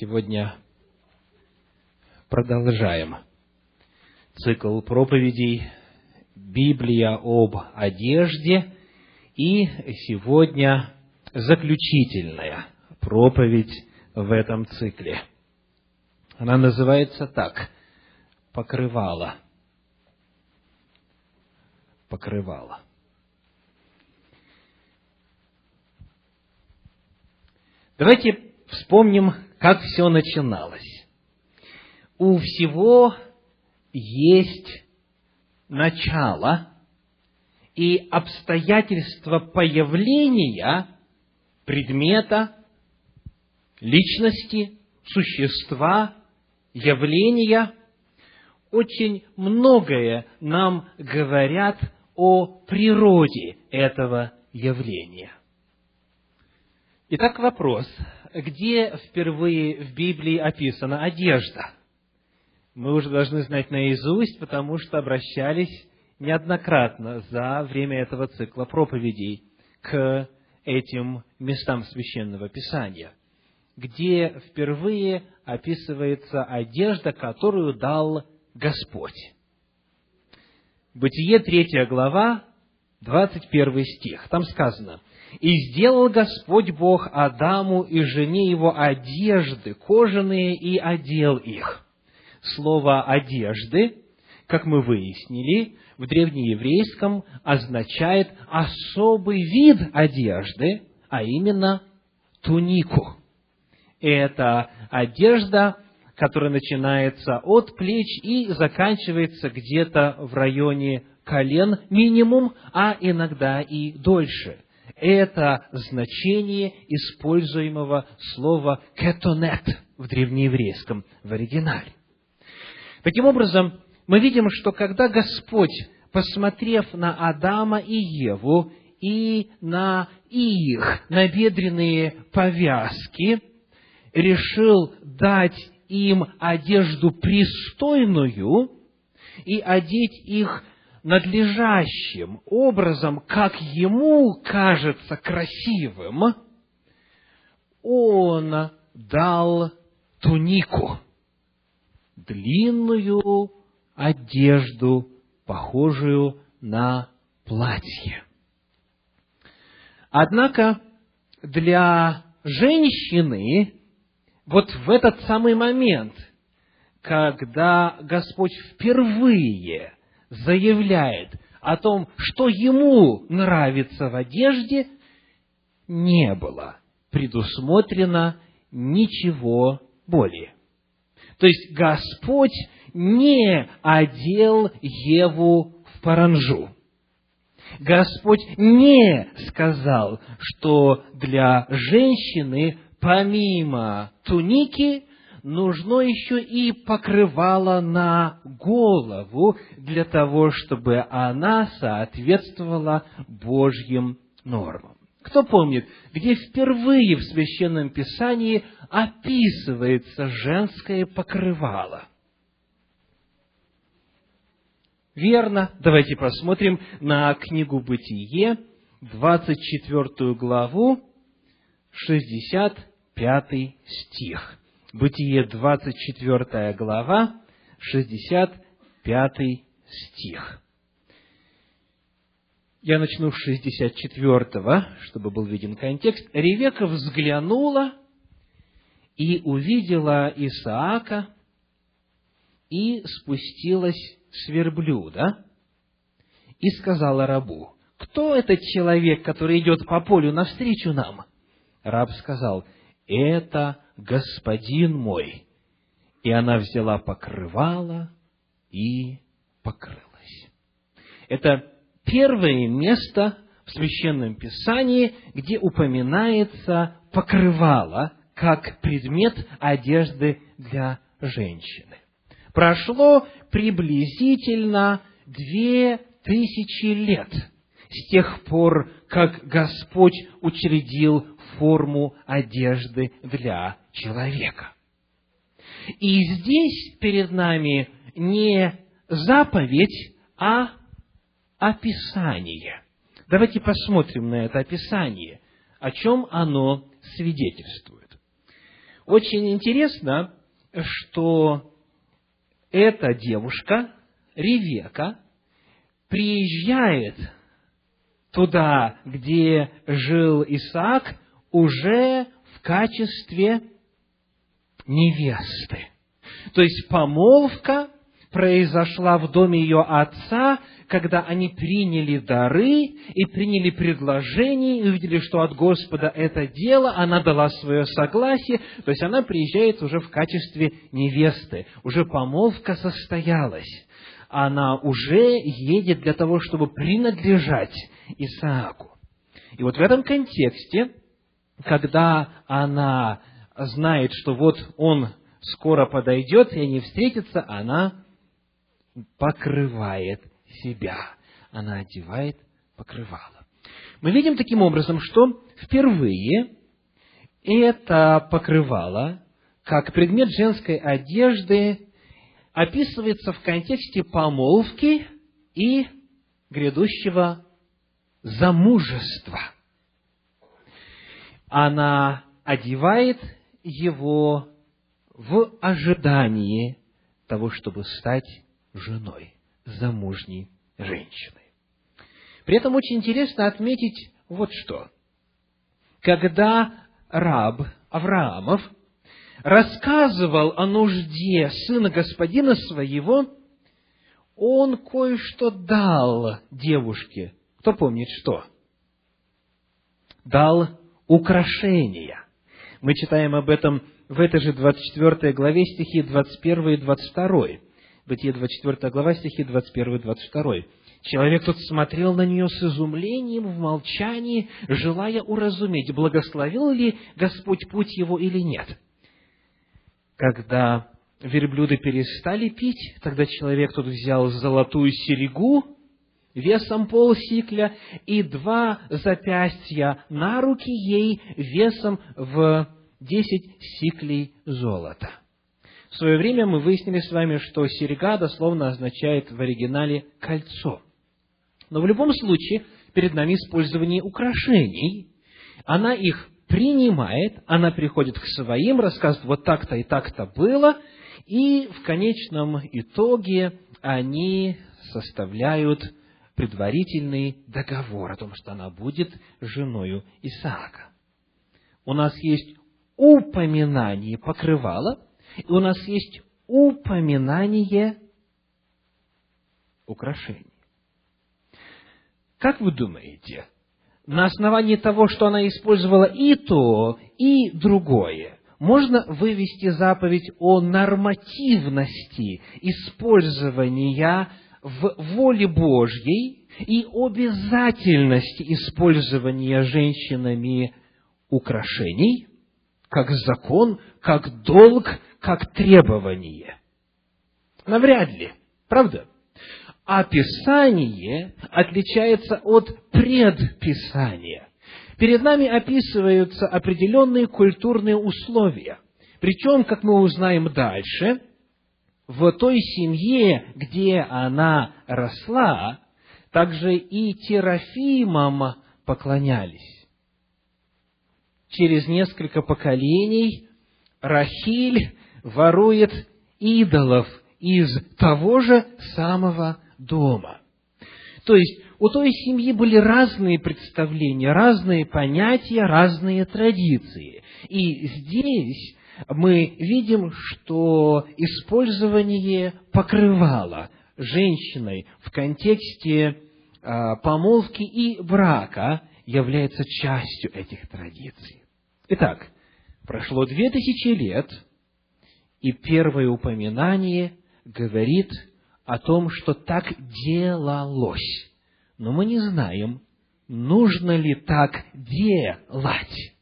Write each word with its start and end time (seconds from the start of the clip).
Сегодня 0.00 0.54
продолжаем 2.28 3.16
цикл 4.36 4.80
проповедей 4.80 5.72
«Библия 6.36 7.18
об 7.20 7.56
одежде». 7.74 8.76
И 9.34 9.66
сегодня 10.06 10.94
заключительная 11.34 12.66
проповедь 13.00 13.72
в 14.14 14.30
этом 14.30 14.66
цикле. 14.66 15.20
Она 16.36 16.56
называется 16.58 17.26
так 17.26 17.68
«Покрывало». 18.52 19.34
Покрывало. 22.08 22.82
Давайте 27.98 28.52
вспомним, 28.68 29.32
как 29.58 29.80
все 29.82 30.08
начиналось. 30.08 31.06
У 32.16 32.38
всего 32.38 33.14
есть 33.92 34.84
начало 35.68 36.72
и 37.74 38.08
обстоятельства 38.10 39.38
появления 39.38 40.88
предмета, 41.64 42.56
личности, 43.80 44.78
существа, 45.04 46.14
явления 46.72 47.72
очень 48.70 49.24
многое 49.36 50.26
нам 50.40 50.88
говорят 50.98 51.78
о 52.14 52.46
природе 52.46 53.56
этого 53.70 54.32
явления. 54.52 55.32
Итак, 57.10 57.38
вопрос, 57.38 57.86
где 58.42 58.96
впервые 59.08 59.84
в 59.84 59.94
Библии 59.94 60.38
описана 60.38 61.02
одежда? 61.02 61.72
Мы 62.74 62.94
уже 62.94 63.10
должны 63.10 63.42
знать 63.42 63.70
наизусть, 63.70 64.38
потому 64.38 64.78
что 64.78 64.98
обращались 64.98 65.88
неоднократно 66.18 67.20
за 67.30 67.64
время 67.64 68.02
этого 68.02 68.28
цикла 68.28 68.64
проповедей 68.64 69.44
к 69.80 70.28
этим 70.64 71.24
местам 71.38 71.82
священного 71.84 72.48
писания, 72.48 73.12
где 73.76 74.40
впервые 74.48 75.22
описывается 75.44 76.44
одежда, 76.44 77.12
которую 77.12 77.74
дал 77.74 78.24
Господь. 78.54 79.34
Бытие, 80.94 81.38
третья 81.40 81.86
глава, 81.86 82.44
двадцать 83.00 83.48
первый 83.50 83.84
стих. 83.84 84.28
Там 84.28 84.42
сказано, 84.44 85.00
и 85.40 85.70
сделал 85.70 86.08
Господь 86.08 86.70
Бог 86.70 87.08
Адаму 87.12 87.82
и 87.82 88.02
жене 88.02 88.50
его 88.50 88.78
одежды 88.78 89.74
кожаные 89.74 90.54
и 90.54 90.78
одел 90.78 91.36
их. 91.36 91.84
Слово 92.40 93.02
«одежды», 93.02 93.96
как 94.46 94.64
мы 94.64 94.80
выяснили, 94.80 95.76
в 95.98 96.06
древнееврейском 96.06 97.24
означает 97.42 98.28
особый 98.48 99.42
вид 99.42 99.90
одежды, 99.92 100.82
а 101.08 101.22
именно 101.22 101.82
тунику. 102.42 103.16
Это 104.00 104.70
одежда, 104.90 105.76
которая 106.14 106.50
начинается 106.50 107.38
от 107.38 107.76
плеч 107.76 108.06
и 108.22 108.46
заканчивается 108.48 109.50
где-то 109.50 110.16
в 110.20 110.32
районе 110.34 111.04
колен 111.24 111.80
минимум, 111.90 112.54
а 112.72 112.96
иногда 113.00 113.60
и 113.60 113.92
дольше– 113.92 114.60
это 115.00 115.66
значение 115.72 116.72
используемого 116.88 118.06
слова 118.34 118.82
«кетонет» 118.96 119.64
в 119.96 120.08
древнееврейском, 120.08 121.04
в 121.22 121.32
оригинале. 121.32 121.92
Таким 123.02 123.26
образом, 123.26 123.80
мы 124.06 124.20
видим, 124.20 124.48
что 124.50 124.72
когда 124.72 125.08
Господь, 125.08 125.70
посмотрев 126.12 126.92
на 126.94 127.14
Адама 127.14 127.78
и 127.78 127.94
Еву 127.94 128.72
и 129.00 129.50
на 129.60 130.08
их 130.30 131.02
набедренные 131.08 132.24
повязки, 132.32 133.40
решил 134.12 134.94
дать 135.02 135.58
им 135.88 136.26
одежду 136.38 137.10
пристойную 137.12 138.70
и 139.44 139.60
одеть 139.60 140.26
их 140.26 140.64
надлежащим 141.02 142.40
образом, 142.46 143.20
как 143.26 143.60
ему 143.60 144.40
кажется 144.44 145.16
красивым, 145.16 146.34
он 147.82 148.70
дал 148.94 149.72
тунику, 150.20 150.98
длинную 152.16 153.50
одежду, 153.94 155.08
похожую 155.46 156.40
на 156.60 157.08
платье. 157.44 158.24
Однако 160.10 160.80
для 161.42 162.24
женщины 162.44 163.74
вот 164.46 164.70
в 164.86 164.90
этот 164.90 165.20
самый 165.22 165.54
момент, 165.54 166.14
когда 167.02 167.98
Господь 168.00 168.52
впервые 168.72 169.97
заявляет 170.30 171.34
о 171.60 171.76
том, 171.76 172.08
что 172.16 172.48
ему 172.48 173.26
нравится 173.28 174.08
в 174.08 174.14
одежде, 174.16 174.86
не 175.86 176.34
было 176.34 176.76
предусмотрено 177.10 178.36
ничего 178.70 179.80
более. 180.06 180.52
То 181.38 181.46
есть 181.46 181.72
Господь 181.72 182.54
не 182.92 183.68
одел 183.82 184.70
Еву 184.80 185.76
в 185.94 186.00
паранжу. 186.02 186.70
Господь 187.80 188.40
не 188.56 189.28
сказал, 189.48 190.20
что 190.38 191.04
для 191.14 191.66
женщины 191.68 192.78
помимо 193.00 194.10
туники 194.24 195.04
нужно 195.42 196.00
еще 196.00 196.42
и 196.42 196.72
покрывало 196.72 197.80
на 197.80 198.40
голову 198.44 199.56
для 199.76 200.04
того, 200.04 200.50
чтобы 200.50 201.04
она 201.10 201.66
соответствовала 201.78 203.04
Божьим 203.28 204.18
нормам. 204.44 204.96
Кто 205.22 205.42
помнит, 205.42 205.86
где 206.14 206.34
впервые 206.34 207.16
в 207.16 207.22
Священном 207.22 207.90
Писании 207.90 208.64
описывается 208.88 210.28
женское 210.28 211.04
покрывало? 211.04 212.08
Верно. 215.14 215.70
Давайте 215.80 216.16
посмотрим 216.16 216.80
на 217.00 217.34
книгу 217.34 217.80
«Бытие», 217.80 218.56
24 219.00 220.34
главу, 220.34 221.00
65 221.90 223.76
стих. 223.84 224.58
Бытие 224.94 225.44
24 225.44 226.72
глава, 226.72 227.42
65 227.78 229.32
стих. 229.86 230.62
Я 232.80 232.98
начну 232.98 233.30
с 233.30 233.34
64, 233.34 234.86
чтобы 235.02 235.30
был 235.30 235.44
виден 235.44 235.76
контекст. 235.76 236.26
Ревека 236.32 236.86
взглянула 236.86 237.98
и 239.18 239.42
увидела 239.44 240.32
Исаака, 240.34 241.34
и 242.70 243.02
спустилась 243.04 244.18
с 244.30 244.48
верблюда, 244.48 245.44
и 246.60 246.70
сказала 246.70 247.26
рабу, 247.26 247.74
«Кто 247.98 248.34
этот 248.34 248.60
человек, 248.62 249.22
который 249.22 249.60
идет 249.60 249.84
по 249.84 250.00
полю 250.00 250.32
навстречу 250.32 250.94
нам?» 250.94 251.26
Раб 251.82 252.10
сказал, 252.12 252.64
«Это 253.06 253.82
господин 253.98 254.96
мой. 254.96 255.44
И 256.22 256.30
она 256.30 256.56
взяла 256.58 256.98
покрывало 256.98 258.10
и 258.70 259.18
покрылась. 259.62 260.48
Это 261.28 261.72
первое 262.04 262.68
место 262.68 263.38
в 263.66 263.70
Священном 263.72 264.36
Писании, 264.36 265.14
где 265.34 265.58
упоминается 265.58 266.96
покрывало 267.12 268.12
как 268.34 268.80
предмет 268.80 269.34
одежды 269.58 270.40
для 270.56 271.00
женщины. 271.20 271.96
Прошло 272.54 273.26
приблизительно 273.50 275.02
две 275.26 275.98
тысячи 276.22 276.86
лет 276.86 277.32
с 277.90 278.10
тех 278.10 278.44
пор, 278.44 278.90
как 279.08 279.46
Господь 279.46 280.14
учредил 280.40 281.26
форму 281.58 282.14
одежды 282.26 283.12
для 283.22 283.76
человека. 283.98 284.72
И 285.98 286.22
здесь 286.34 286.96
перед 286.98 287.30
нами 287.30 287.88
не 288.14 288.78
заповедь, 289.08 290.14
а 290.36 290.72
описание. 291.58 292.82
Давайте 293.28 293.60
посмотрим 293.60 294.30
на 294.30 294.44
это 294.44 294.60
описание, 294.60 295.40
о 295.80 295.90
чем 295.90 296.26
оно 296.30 296.88
свидетельствует. 297.16 298.18
Очень 299.06 299.50
интересно, 299.50 300.34
что 300.72 301.74
эта 302.70 303.14
девушка, 303.14 303.90
Ревека, 304.34 305.18
приезжает 306.08 307.16
туда, 308.32 308.98
где 309.04 309.70
жил 309.86 310.42
Исаак, 310.42 311.16
уже 311.50 312.26
в 312.54 312.60
качестве 312.62 313.62
невесты. 314.88 315.86
То 316.54 316.62
есть 316.62 316.88
помолвка 316.88 317.88
произошла 318.32 319.18
в 319.18 319.30
доме 319.30 319.60
ее 319.60 319.80
отца, 319.80 320.58
когда 320.86 321.20
они 321.20 321.50
приняли 321.50 322.18
дары 322.18 322.82
и 323.14 323.24
приняли 323.26 323.70
предложение, 323.70 324.80
и 324.80 324.88
увидели, 324.88 325.18
что 325.18 325.40
от 325.40 325.54
Господа 325.54 326.08
это 326.14 326.46
дело, 326.46 326.94
она 326.96 327.22
дала 327.22 327.48
свое 327.48 327.84
согласие, 327.86 328.60
то 328.84 328.90
есть 328.90 329.02
она 329.02 329.22
приезжает 329.22 329.82
уже 329.82 330.00
в 330.00 330.10
качестве 330.10 330.72
невесты, 330.92 331.66
уже 331.84 332.04
помолвка 332.04 332.74
состоялась. 332.74 333.86
Она 334.28 334.76
уже 334.76 335.38
едет 335.40 336.00
для 336.00 336.12
того, 336.12 336.38
чтобы 336.40 336.68
принадлежать 336.68 337.74
Исааку. 338.18 338.98
И 339.56 339.62
вот 339.62 339.76
в 339.76 339.80
этом 339.80 340.02
контексте, 340.02 340.90
когда 341.64 342.28
она 342.46 343.20
знает, 343.66 344.12
что 344.12 344.34
вот 344.34 344.56
он 344.76 345.08
скоро 345.40 345.86
подойдет, 345.86 346.52
и 346.52 346.60
они 346.60 346.80
встретятся, 346.80 347.44
она 347.46 348.04
покрывает 349.18 350.22
себя. 350.62 350.96
Она 351.50 351.80
одевает 351.80 352.36
покрывало. 352.76 353.46
Мы 354.00 354.12
видим 354.12 354.36
таким 354.36 354.62
образом, 354.62 355.00
что 355.00 355.42
впервые 355.62 356.56
это 357.42 358.28
покрывало, 358.30 359.22
как 359.64 359.92
предмет 359.92 360.28
женской 360.30 360.76
одежды, 360.76 361.88
описывается 362.52 363.32
в 363.32 363.40
контексте 363.40 364.04
помолвки 364.04 365.06
и 365.54 365.86
грядущего 366.50 367.44
замужества. 368.22 369.40
Она 371.48 372.24
одевает 372.44 373.18
его 373.68 374.48
в 375.14 375.52
ожидании 375.60 376.78
того, 377.26 377.50
чтобы 377.50 377.84
стать 377.84 378.28
женой, 378.72 379.34
замужней 379.64 380.48
женщиной. 380.78 381.42
При 382.44 382.56
этом 382.56 382.74
очень 382.74 382.96
интересно 382.96 383.46
отметить 383.46 384.12
вот 384.28 384.50
что. 384.52 384.88
Когда 386.00 386.86
раб 387.08 387.60
Авраамов 387.90 388.62
рассказывал 389.42 390.52
о 390.56 390.66
нужде 390.66 391.50
сына 391.66 391.90
господина 391.90 392.54
своего, 392.54 393.26
он 394.36 394.78
кое-что 394.78 395.50
дал 395.50 396.38
девушке. 396.50 397.34
Кто 397.58 397.72
помнит 397.74 398.08
что? 398.20 398.44
Дал 400.24 400.68
украшения. 401.06 402.24
Мы 402.80 402.94
читаем 402.94 403.34
об 403.34 403.50
этом 403.50 403.82
в 404.08 404.20
этой 404.20 404.40
же 404.40 404.52
24 404.52 405.32
главе 405.32 405.64
стихи 405.64 406.02
21 406.02 406.68
и 406.68 406.76
22. 406.76 407.46
Бытие 408.06 408.32
24 408.32 408.90
глава, 408.92 409.14
стихи 409.14 409.42
21 409.42 409.96
и 409.96 409.98
22. 409.98 410.54
Человек 411.02 411.44
тот 411.44 411.58
смотрел 411.62 412.14
на 412.14 412.24
нее 412.24 412.48
с 412.48 412.62
изумлением, 412.62 413.48
в 413.48 413.58
молчании, 413.58 414.48
желая 414.68 415.22
уразуметь, 415.22 415.92
благословил 415.92 416.70
ли 416.70 416.96
Господь 417.16 417.68
путь 417.68 417.96
его 417.96 418.16
или 418.16 418.38
нет. 418.38 418.78
Когда 420.16 420.88
верблюды 421.20 421.78
перестали 421.78 422.48
пить, 422.48 422.96
тогда 423.02 423.26
человек 423.26 423.72
тот 423.72 423.86
взял 423.86 424.28
золотую 424.28 424.92
серегу 424.92 425.77
весом 426.38 426.86
полсикля 426.86 427.74
и 428.06 428.22
два 428.22 428.80
запястья 428.90 430.04
на 430.08 430.40
руки 430.40 430.70
ей 430.70 431.20
весом 431.36 431.98
в 432.16 432.68
десять 433.00 433.56
сиклей 433.60 434.32
золота. 434.44 435.10
В 435.90 435.96
свое 435.96 436.18
время 436.18 436.46
мы 436.46 436.60
выяснили 436.60 437.00
с 437.00 437.10
вами, 437.10 437.38
что 437.38 437.66
серега 437.66 438.18
дословно 438.18 438.68
означает 438.68 439.30
в 439.30 439.40
оригинале 439.40 440.04
кольцо. 440.20 440.82
Но 441.70 441.80
в 441.80 441.86
любом 441.86 442.12
случае, 442.12 442.64
перед 442.92 443.14
нами 443.14 443.34
использование 443.34 444.02
украшений. 444.02 445.08
Она 445.64 445.94
их 445.94 446.28
принимает, 446.46 447.42
она 447.46 447.70
приходит 447.70 448.18
к 448.18 448.24
своим, 448.24 448.80
рассказывает, 448.80 449.26
вот 449.26 449.44
так-то 449.44 449.76
и 449.76 449.82
так-то 449.82 450.26
было, 450.34 450.78
и 451.26 451.68
в 451.68 451.82
конечном 451.84 452.60
итоге 452.72 453.58
они 453.82 454.56
составляют 454.92 455.82
предварительный 456.38 457.42
договор 457.48 458.12
о 458.12 458.16
том, 458.16 458.32
что 458.32 458.52
она 458.52 458.70
будет 458.70 459.12
женою 459.40 460.04
Исаака. 460.22 460.92
У 461.84 461.94
нас 461.94 462.16
есть 462.22 462.56
упоминание 462.96 464.16
покрывала, 464.16 465.04
и 465.36 465.50
у 465.50 465.58
нас 465.58 465.76
есть 465.88 466.22
упоминание 466.46 467.98
украшений. 469.84 470.52
Как 472.38 472.60
вы 472.60 472.70
думаете, 472.70 473.46
на 474.06 474.26
основании 474.26 474.76
того, 474.76 475.08
что 475.08 475.26
она 475.26 475.44
использовала 475.48 476.04
и 476.04 476.36
то, 476.36 477.00
и 477.18 477.50
другое, 477.50 478.38
можно 478.60 479.04
вывести 479.08 479.70
заповедь 479.70 480.30
о 480.38 480.60
нормативности 480.60 482.42
использования 482.60 484.28
в 484.68 484.94
воле 485.14 485.46
Божьей 485.46 486.48
и 486.60 486.84
обязательности 486.92 488.42
использования 488.52 489.62
женщинами 489.62 490.74
украшений, 491.30 492.28
как 492.88 493.10
закон, 493.10 493.80
как 494.00 494.42
долг, 494.42 494.88
как 495.20 495.52
требование? 495.52 496.56
Навряд 497.66 498.10
ли. 498.10 498.30
Правда? 498.68 499.06
А 499.84 500.04
Писание 500.04 501.34
отличается 501.50 502.40
от 502.44 502.90
предписания. 502.90 504.48
Перед 504.98 505.22
нами 505.22 505.46
описываются 505.46 506.46
определенные 506.46 507.26
культурные 507.26 507.96
условия. 507.96 508.78
Причем, 509.20 509.64
как 509.64 509.82
мы 509.82 510.00
узнаем 510.00 510.52
дальше, 510.52 511.20
в 512.08 512.32
той 512.32 512.58
семье, 512.58 513.52
где 513.54 514.00
она 514.00 514.72
росла, 514.86 515.80
также 516.32 516.74
и 516.76 517.12
терафимам 517.14 518.54
поклонялись. 518.84 519.86
Через 521.50 521.86
несколько 521.86 522.42
поколений 522.42 523.48
Рахиль 524.00 524.96
ворует 525.22 525.92
идолов 526.38 527.06
из 527.40 527.68
того 527.96 528.40
же 528.40 528.66
самого 528.94 529.58
дома. 529.78 530.40
То 531.24 531.36
есть 531.36 531.60
у 531.78 531.88
той 531.90 532.10
семьи 532.10 532.52
были 532.52 532.76
разные 532.76 533.38
представления, 533.38 534.32
разные 534.32 534.86
понятия, 534.86 535.62
разные 535.62 536.24
традиции. 536.24 537.22
И 537.48 537.86
здесь 537.86 538.77
мы 539.08 539.56
видим, 539.58 540.12
что 540.12 541.06
использование 541.16 542.54
покрывала 542.72 543.70
женщиной 543.96 544.86
в 545.00 545.10
контексте 545.10 546.22
а, 546.62 546.96
помолвки 546.96 547.62
и 547.62 548.00
брака 548.02 548.82
является 549.06 549.64
частью 549.64 550.34
этих 550.34 550.68
традиций. 550.68 551.42
Итак, 551.88 552.28
прошло 552.86 553.24
две 553.24 553.50
тысячи 553.50 553.88
лет, 553.88 554.30
и 555.40 555.52
первое 555.52 556.08
упоминание 556.08 557.14
говорит 557.44 558.10
о 558.64 558.78
том, 558.78 559.08
что 559.10 559.34
так 559.34 559.72
делалось. 560.04 561.30
Но 561.78 561.92
мы 561.92 562.04
не 562.04 562.18
знаем, 562.18 562.82
нужно 563.28 563.96
ли 563.96 564.14
так 564.14 564.64
делать. 564.74 566.14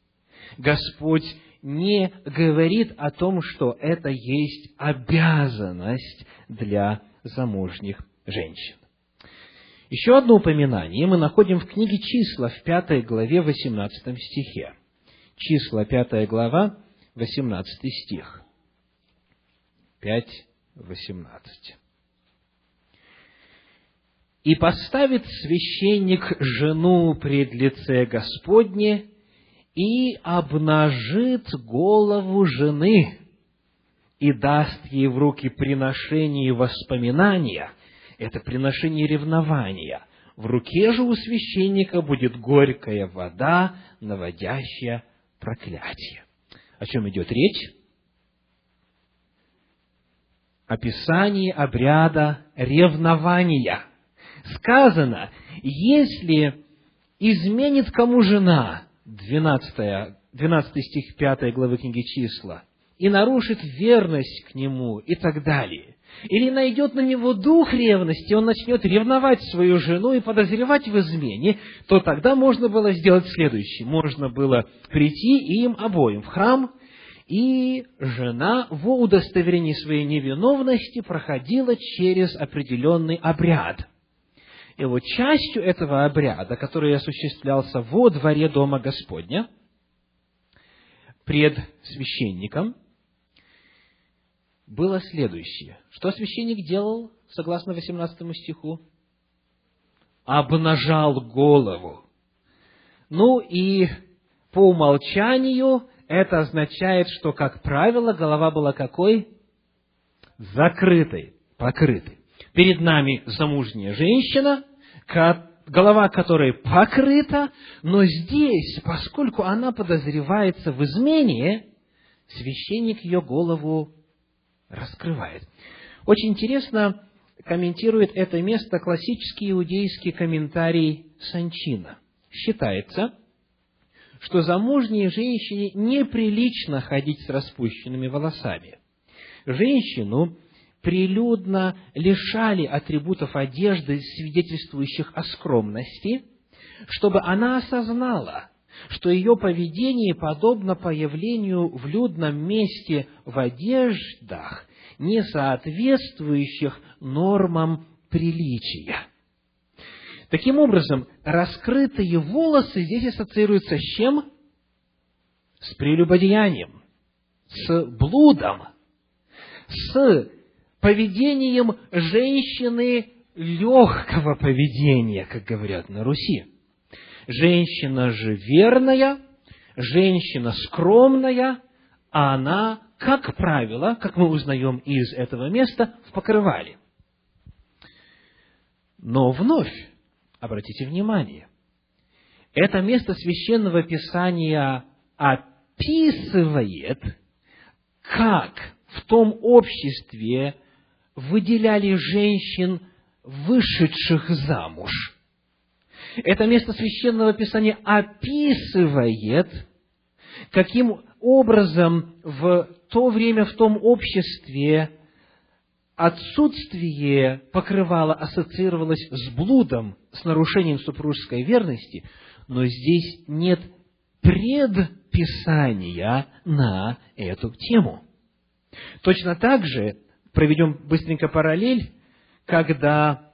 Господь 0.58 1.24
не 1.66 2.12
говорит 2.24 2.94
о 2.96 3.10
том, 3.10 3.42
что 3.42 3.76
это 3.80 4.08
есть 4.08 4.70
обязанность 4.78 6.24
для 6.48 7.02
замужних 7.24 7.98
женщин. 8.24 8.76
Еще 9.90 10.16
одно 10.16 10.36
упоминание 10.36 11.06
мы 11.06 11.16
находим 11.16 11.58
в 11.58 11.66
книге 11.66 11.98
«Числа» 11.98 12.48
в 12.50 12.62
пятой 12.62 13.02
главе, 13.02 13.42
18 13.42 14.16
стихе. 14.16 14.74
Числа, 15.36 15.84
пятая 15.84 16.26
глава, 16.28 16.78
18 17.16 17.66
стих. 18.04 18.42
5, 20.00 20.26
18 20.76 21.76
и 24.44 24.54
поставит 24.54 25.26
священник 25.26 26.36
жену 26.38 27.16
пред 27.16 27.52
лице 27.52 28.06
Господне, 28.06 29.06
и 29.76 30.14
обнажит 30.22 31.46
голову 31.66 32.46
жены 32.46 33.18
и 34.18 34.32
даст 34.32 34.80
ей 34.86 35.06
в 35.06 35.18
руки 35.18 35.50
приношение 35.50 36.52
воспоминания, 36.54 37.70
это 38.18 38.40
приношение 38.40 39.06
ревнования. 39.06 40.02
В 40.34 40.46
руке 40.46 40.92
же 40.92 41.02
у 41.02 41.14
священника 41.14 42.00
будет 42.00 42.38
горькая 42.40 43.06
вода, 43.06 43.76
наводящая 44.00 45.04
проклятие. 45.38 46.24
О 46.78 46.86
чем 46.86 47.08
идет 47.08 47.30
речь? 47.30 47.74
Описание 50.66 51.52
обряда 51.52 52.46
ревнования. 52.56 53.84
Сказано, 54.56 55.30
если 55.62 56.64
изменит 57.18 57.90
кому 57.90 58.22
жена, 58.22 58.85
12, 59.06 60.16
12 60.32 60.84
стих 60.84 61.16
5 61.16 61.54
главы 61.54 61.76
книги 61.78 62.02
числа, 62.02 62.64
и 62.98 63.08
нарушит 63.08 63.58
верность 63.62 64.44
к 64.50 64.54
нему 64.54 64.98
и 64.98 65.14
так 65.14 65.44
далее. 65.44 65.94
Или 66.28 66.50
найдет 66.50 66.94
на 66.94 67.00
него 67.00 67.34
дух 67.34 67.72
ревности, 67.72 68.34
он 68.34 68.46
начнет 68.46 68.84
ревновать 68.84 69.40
свою 69.50 69.78
жену 69.78 70.12
и 70.12 70.20
подозревать 70.20 70.88
в 70.88 70.98
измене, 70.98 71.58
то 71.88 72.00
тогда 72.00 72.34
можно 72.34 72.68
было 72.68 72.92
сделать 72.92 73.26
следующее. 73.28 73.86
Можно 73.86 74.28
было 74.28 74.66
прийти 74.90 75.62
им 75.62 75.76
обоим 75.78 76.22
в 76.22 76.26
храм, 76.26 76.72
и 77.28 77.84
жена 77.98 78.66
в 78.70 78.88
удостоверении 78.88 79.74
своей 79.74 80.04
невиновности 80.04 81.00
проходила 81.00 81.76
через 81.76 82.34
определенный 82.36 83.16
обряд. 83.16 83.86
И 84.76 84.84
вот 84.84 85.02
частью 85.02 85.62
этого 85.62 86.04
обряда, 86.04 86.56
который 86.56 86.94
осуществлялся 86.94 87.80
во 87.80 88.10
дворе 88.10 88.48
Дома 88.48 88.78
Господня, 88.78 89.48
пред 91.24 91.58
священником– 91.82 92.74
было 94.66 95.00
следующее. 95.00 95.78
Что 95.90 96.10
священник 96.10 96.66
делал, 96.66 97.12
согласно 97.30 97.72
18 97.72 98.36
стиху? 98.36 98.80
Обнажал 100.24 101.20
голову. 101.20 102.04
Ну 103.08 103.38
и 103.38 103.86
по 104.50 104.58
умолчанию 104.58 105.88
это 106.08 106.40
означает, 106.40 107.06
что, 107.10 107.32
как 107.32 107.62
правило, 107.62 108.12
голова 108.12 108.50
была 108.50 108.72
какой? 108.72 109.28
Закрытой, 110.38 111.34
покрытой. 111.56 112.15
Перед 112.56 112.80
нами 112.80 113.22
замужняя 113.26 113.92
женщина, 113.92 114.64
голова 115.66 116.08
которой 116.08 116.54
покрыта, 116.54 117.52
но 117.82 118.02
здесь, 118.06 118.80
поскольку 118.82 119.42
она 119.42 119.72
подозревается 119.72 120.72
в 120.72 120.82
измене, 120.82 121.66
священник 122.28 123.04
ее 123.04 123.20
голову 123.20 123.92
раскрывает. 124.70 125.46
Очень 126.06 126.30
интересно 126.30 127.06
комментирует 127.44 128.12
это 128.14 128.40
место 128.40 128.78
классический 128.78 129.50
иудейский 129.50 130.12
комментарий 130.12 131.12
Санчина. 131.30 131.98
Считается, 132.30 133.12
что 134.20 134.40
замужней 134.40 135.08
женщине 135.10 135.72
неприлично 135.74 136.80
ходить 136.80 137.20
с 137.20 137.28
распущенными 137.28 138.06
волосами. 138.06 138.78
Женщину 139.44 140.38
прилюдно 140.86 141.76
лишали 141.94 142.64
атрибутов 142.64 143.34
одежды, 143.34 143.98
свидетельствующих 143.98 145.10
о 145.16 145.24
скромности, 145.24 146.22
чтобы 146.86 147.20
она 147.22 147.56
осознала, 147.56 148.50
что 148.90 149.10
ее 149.10 149.36
поведение 149.36 150.14
подобно 150.14 150.76
появлению 150.76 151.76
в 151.76 151.88
людном 151.88 152.36
месте 152.36 153.08
в 153.24 153.36
одеждах, 153.36 154.64
не 155.00 155.24
соответствующих 155.24 156.80
нормам 157.00 157.88
приличия. 158.08 159.08
Таким 160.30 160.56
образом, 160.60 161.08
раскрытые 161.24 162.20
волосы 162.20 162.80
здесь 162.84 163.12
ассоциируются 163.12 163.76
с 163.76 163.82
чем? 163.96 164.30
С 165.58 165.74
прелюбодеянием, 165.74 166.80
с 167.48 167.86
блудом, 167.86 168.68
с 169.66 170.30
поведением 170.86 171.76
женщины 171.90 173.08
легкого 173.34 174.36
поведения, 174.36 175.26
как 175.26 175.42
говорят 175.42 175.88
на 175.88 176.04
Руси. 176.04 176.44
Женщина 177.26 178.10
же 178.10 178.36
верная, 178.36 179.18
женщина 179.74 180.52
скромная, 180.52 181.60
а 182.12 182.34
она, 182.34 182.82
как 182.98 183.34
правило, 183.34 183.96
как 184.00 184.16
мы 184.16 184.28
узнаем 184.28 184.76
из 184.78 185.12
этого 185.14 185.50
места, 185.50 185.96
в 186.08 186.12
покрывале. 186.12 186.78
Но 188.98 189.32
вновь, 189.32 189.72
обратите 190.38 190.86
внимание, 190.86 191.48
это 192.54 192.80
место 192.80 193.12
священного 193.14 193.82
писания 193.82 194.84
описывает, 195.16 197.02
как 198.02 198.52
в 198.86 199.04
том 199.06 199.36
обществе 199.42 200.54
выделяли 201.16 201.94
женщин, 201.94 202.80
вышедших 203.24 204.28
замуж– 204.28 204.90
это 206.24 206.46
место 206.46 206.72
священного 206.72 207.34
писания 207.34 207.78
описывает, 207.84 209.48
каким 210.50 211.02
образом 211.20 212.14
в 212.22 212.68
то 212.88 213.10
время, 213.10 213.44
в 213.44 213.52
том 213.54 213.78
обществе 213.82 214.90
отсутствие 215.94 217.42
покрывала 217.52 218.14
ассоциировалось 218.14 219.06
с 219.10 219.28
блудом, 219.30 219.96
с 220.12 220.24
нарушением 220.24 220.78
супружеской 220.78 221.42
верности, 221.42 222.04
но 222.48 222.64
здесь 222.64 223.24
нет 223.26 223.60
предписания 224.20 226.26
на 226.44 226.98
эту 227.16 227.52
тему. 227.54 228.04
Точно 229.02 229.36
так 229.36 229.66
же, 229.66 229.96
проведем 230.36 230.78
быстренько 230.86 231.28
параллель, 231.28 231.92
когда 232.44 233.32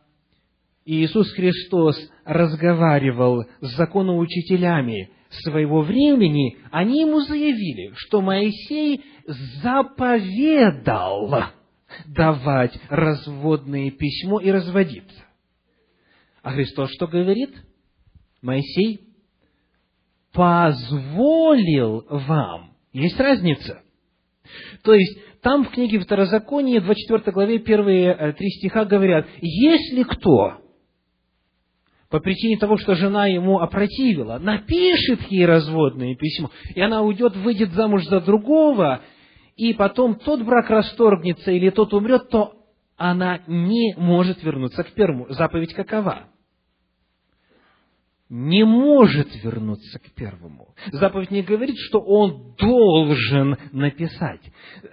Иисус 0.85 1.33
Христос 1.33 1.97
разговаривал 2.25 3.45
с 3.61 3.77
законоучителями 3.77 5.11
своего 5.43 5.83
времени, 5.83 6.59
они 6.71 7.01
ему 7.01 7.21
заявили, 7.21 7.93
что 7.97 8.21
Моисей 8.21 9.03
заповедал 9.63 11.45
давать 12.07 12.79
разводное 12.89 13.91
письмо 13.91 14.39
и 14.39 14.53
разводиться. 14.53 15.25
А 16.43 16.53
Христос 16.53 16.91
что 16.93 17.09
говорит? 17.09 17.51
Моисей 18.43 19.01
позволил 20.33 22.07
вам. 22.09 22.77
Есть 22.93 23.19
разница. 23.19 23.83
То 24.83 24.95
есть, 24.95 25.19
там 25.43 25.65
в 25.65 25.71
книге 25.71 25.99
Второзакония, 25.99 26.81
24 26.81 27.33
главе, 27.33 27.59
первые 27.59 28.13
э, 28.13 28.33
три 28.33 28.49
стиха 28.51 28.85
говорят, 28.85 29.27
если 29.41 30.05
кто 30.05 30.59
по 32.11 32.21
причине 32.21 32.59
того, 32.59 32.77
что 32.77 32.95
жена 32.95 33.27
ему 33.27 33.59
опротивила, 33.59 34.39
напишет 34.39 35.23
ей 35.31 35.47
разводное 35.47 36.15
письмо, 36.15 36.51
и 36.75 36.81
она 36.81 37.03
уйдет, 37.03 37.35
выйдет 37.37 37.73
замуж 37.73 38.05
за 38.05 38.21
другого, 38.21 39.01
и 39.57 39.73
потом 39.73 40.17
тот 40.17 40.43
брак 40.43 40.69
расторгнется 40.69 41.51
или 41.51 41.71
тот 41.71 41.93
умрет, 41.95 42.29
то 42.29 42.53
она 42.97 43.41
не 43.47 43.95
может 43.97 44.43
вернуться 44.45 44.85
к 44.85 44.93
первому. 44.93 45.27
Заповедь 45.31 45.73
какова? 45.73 46.29
Не 48.35 48.65
может 48.65 49.29
вернуться 49.45 49.99
к 49.99 50.11
первому. 50.13 50.75
Заповедь 50.91 51.31
не 51.31 51.43
говорит, 51.43 51.77
что 51.77 52.01
он 52.01 52.55
должен 52.57 53.59
написать. 53.73 54.41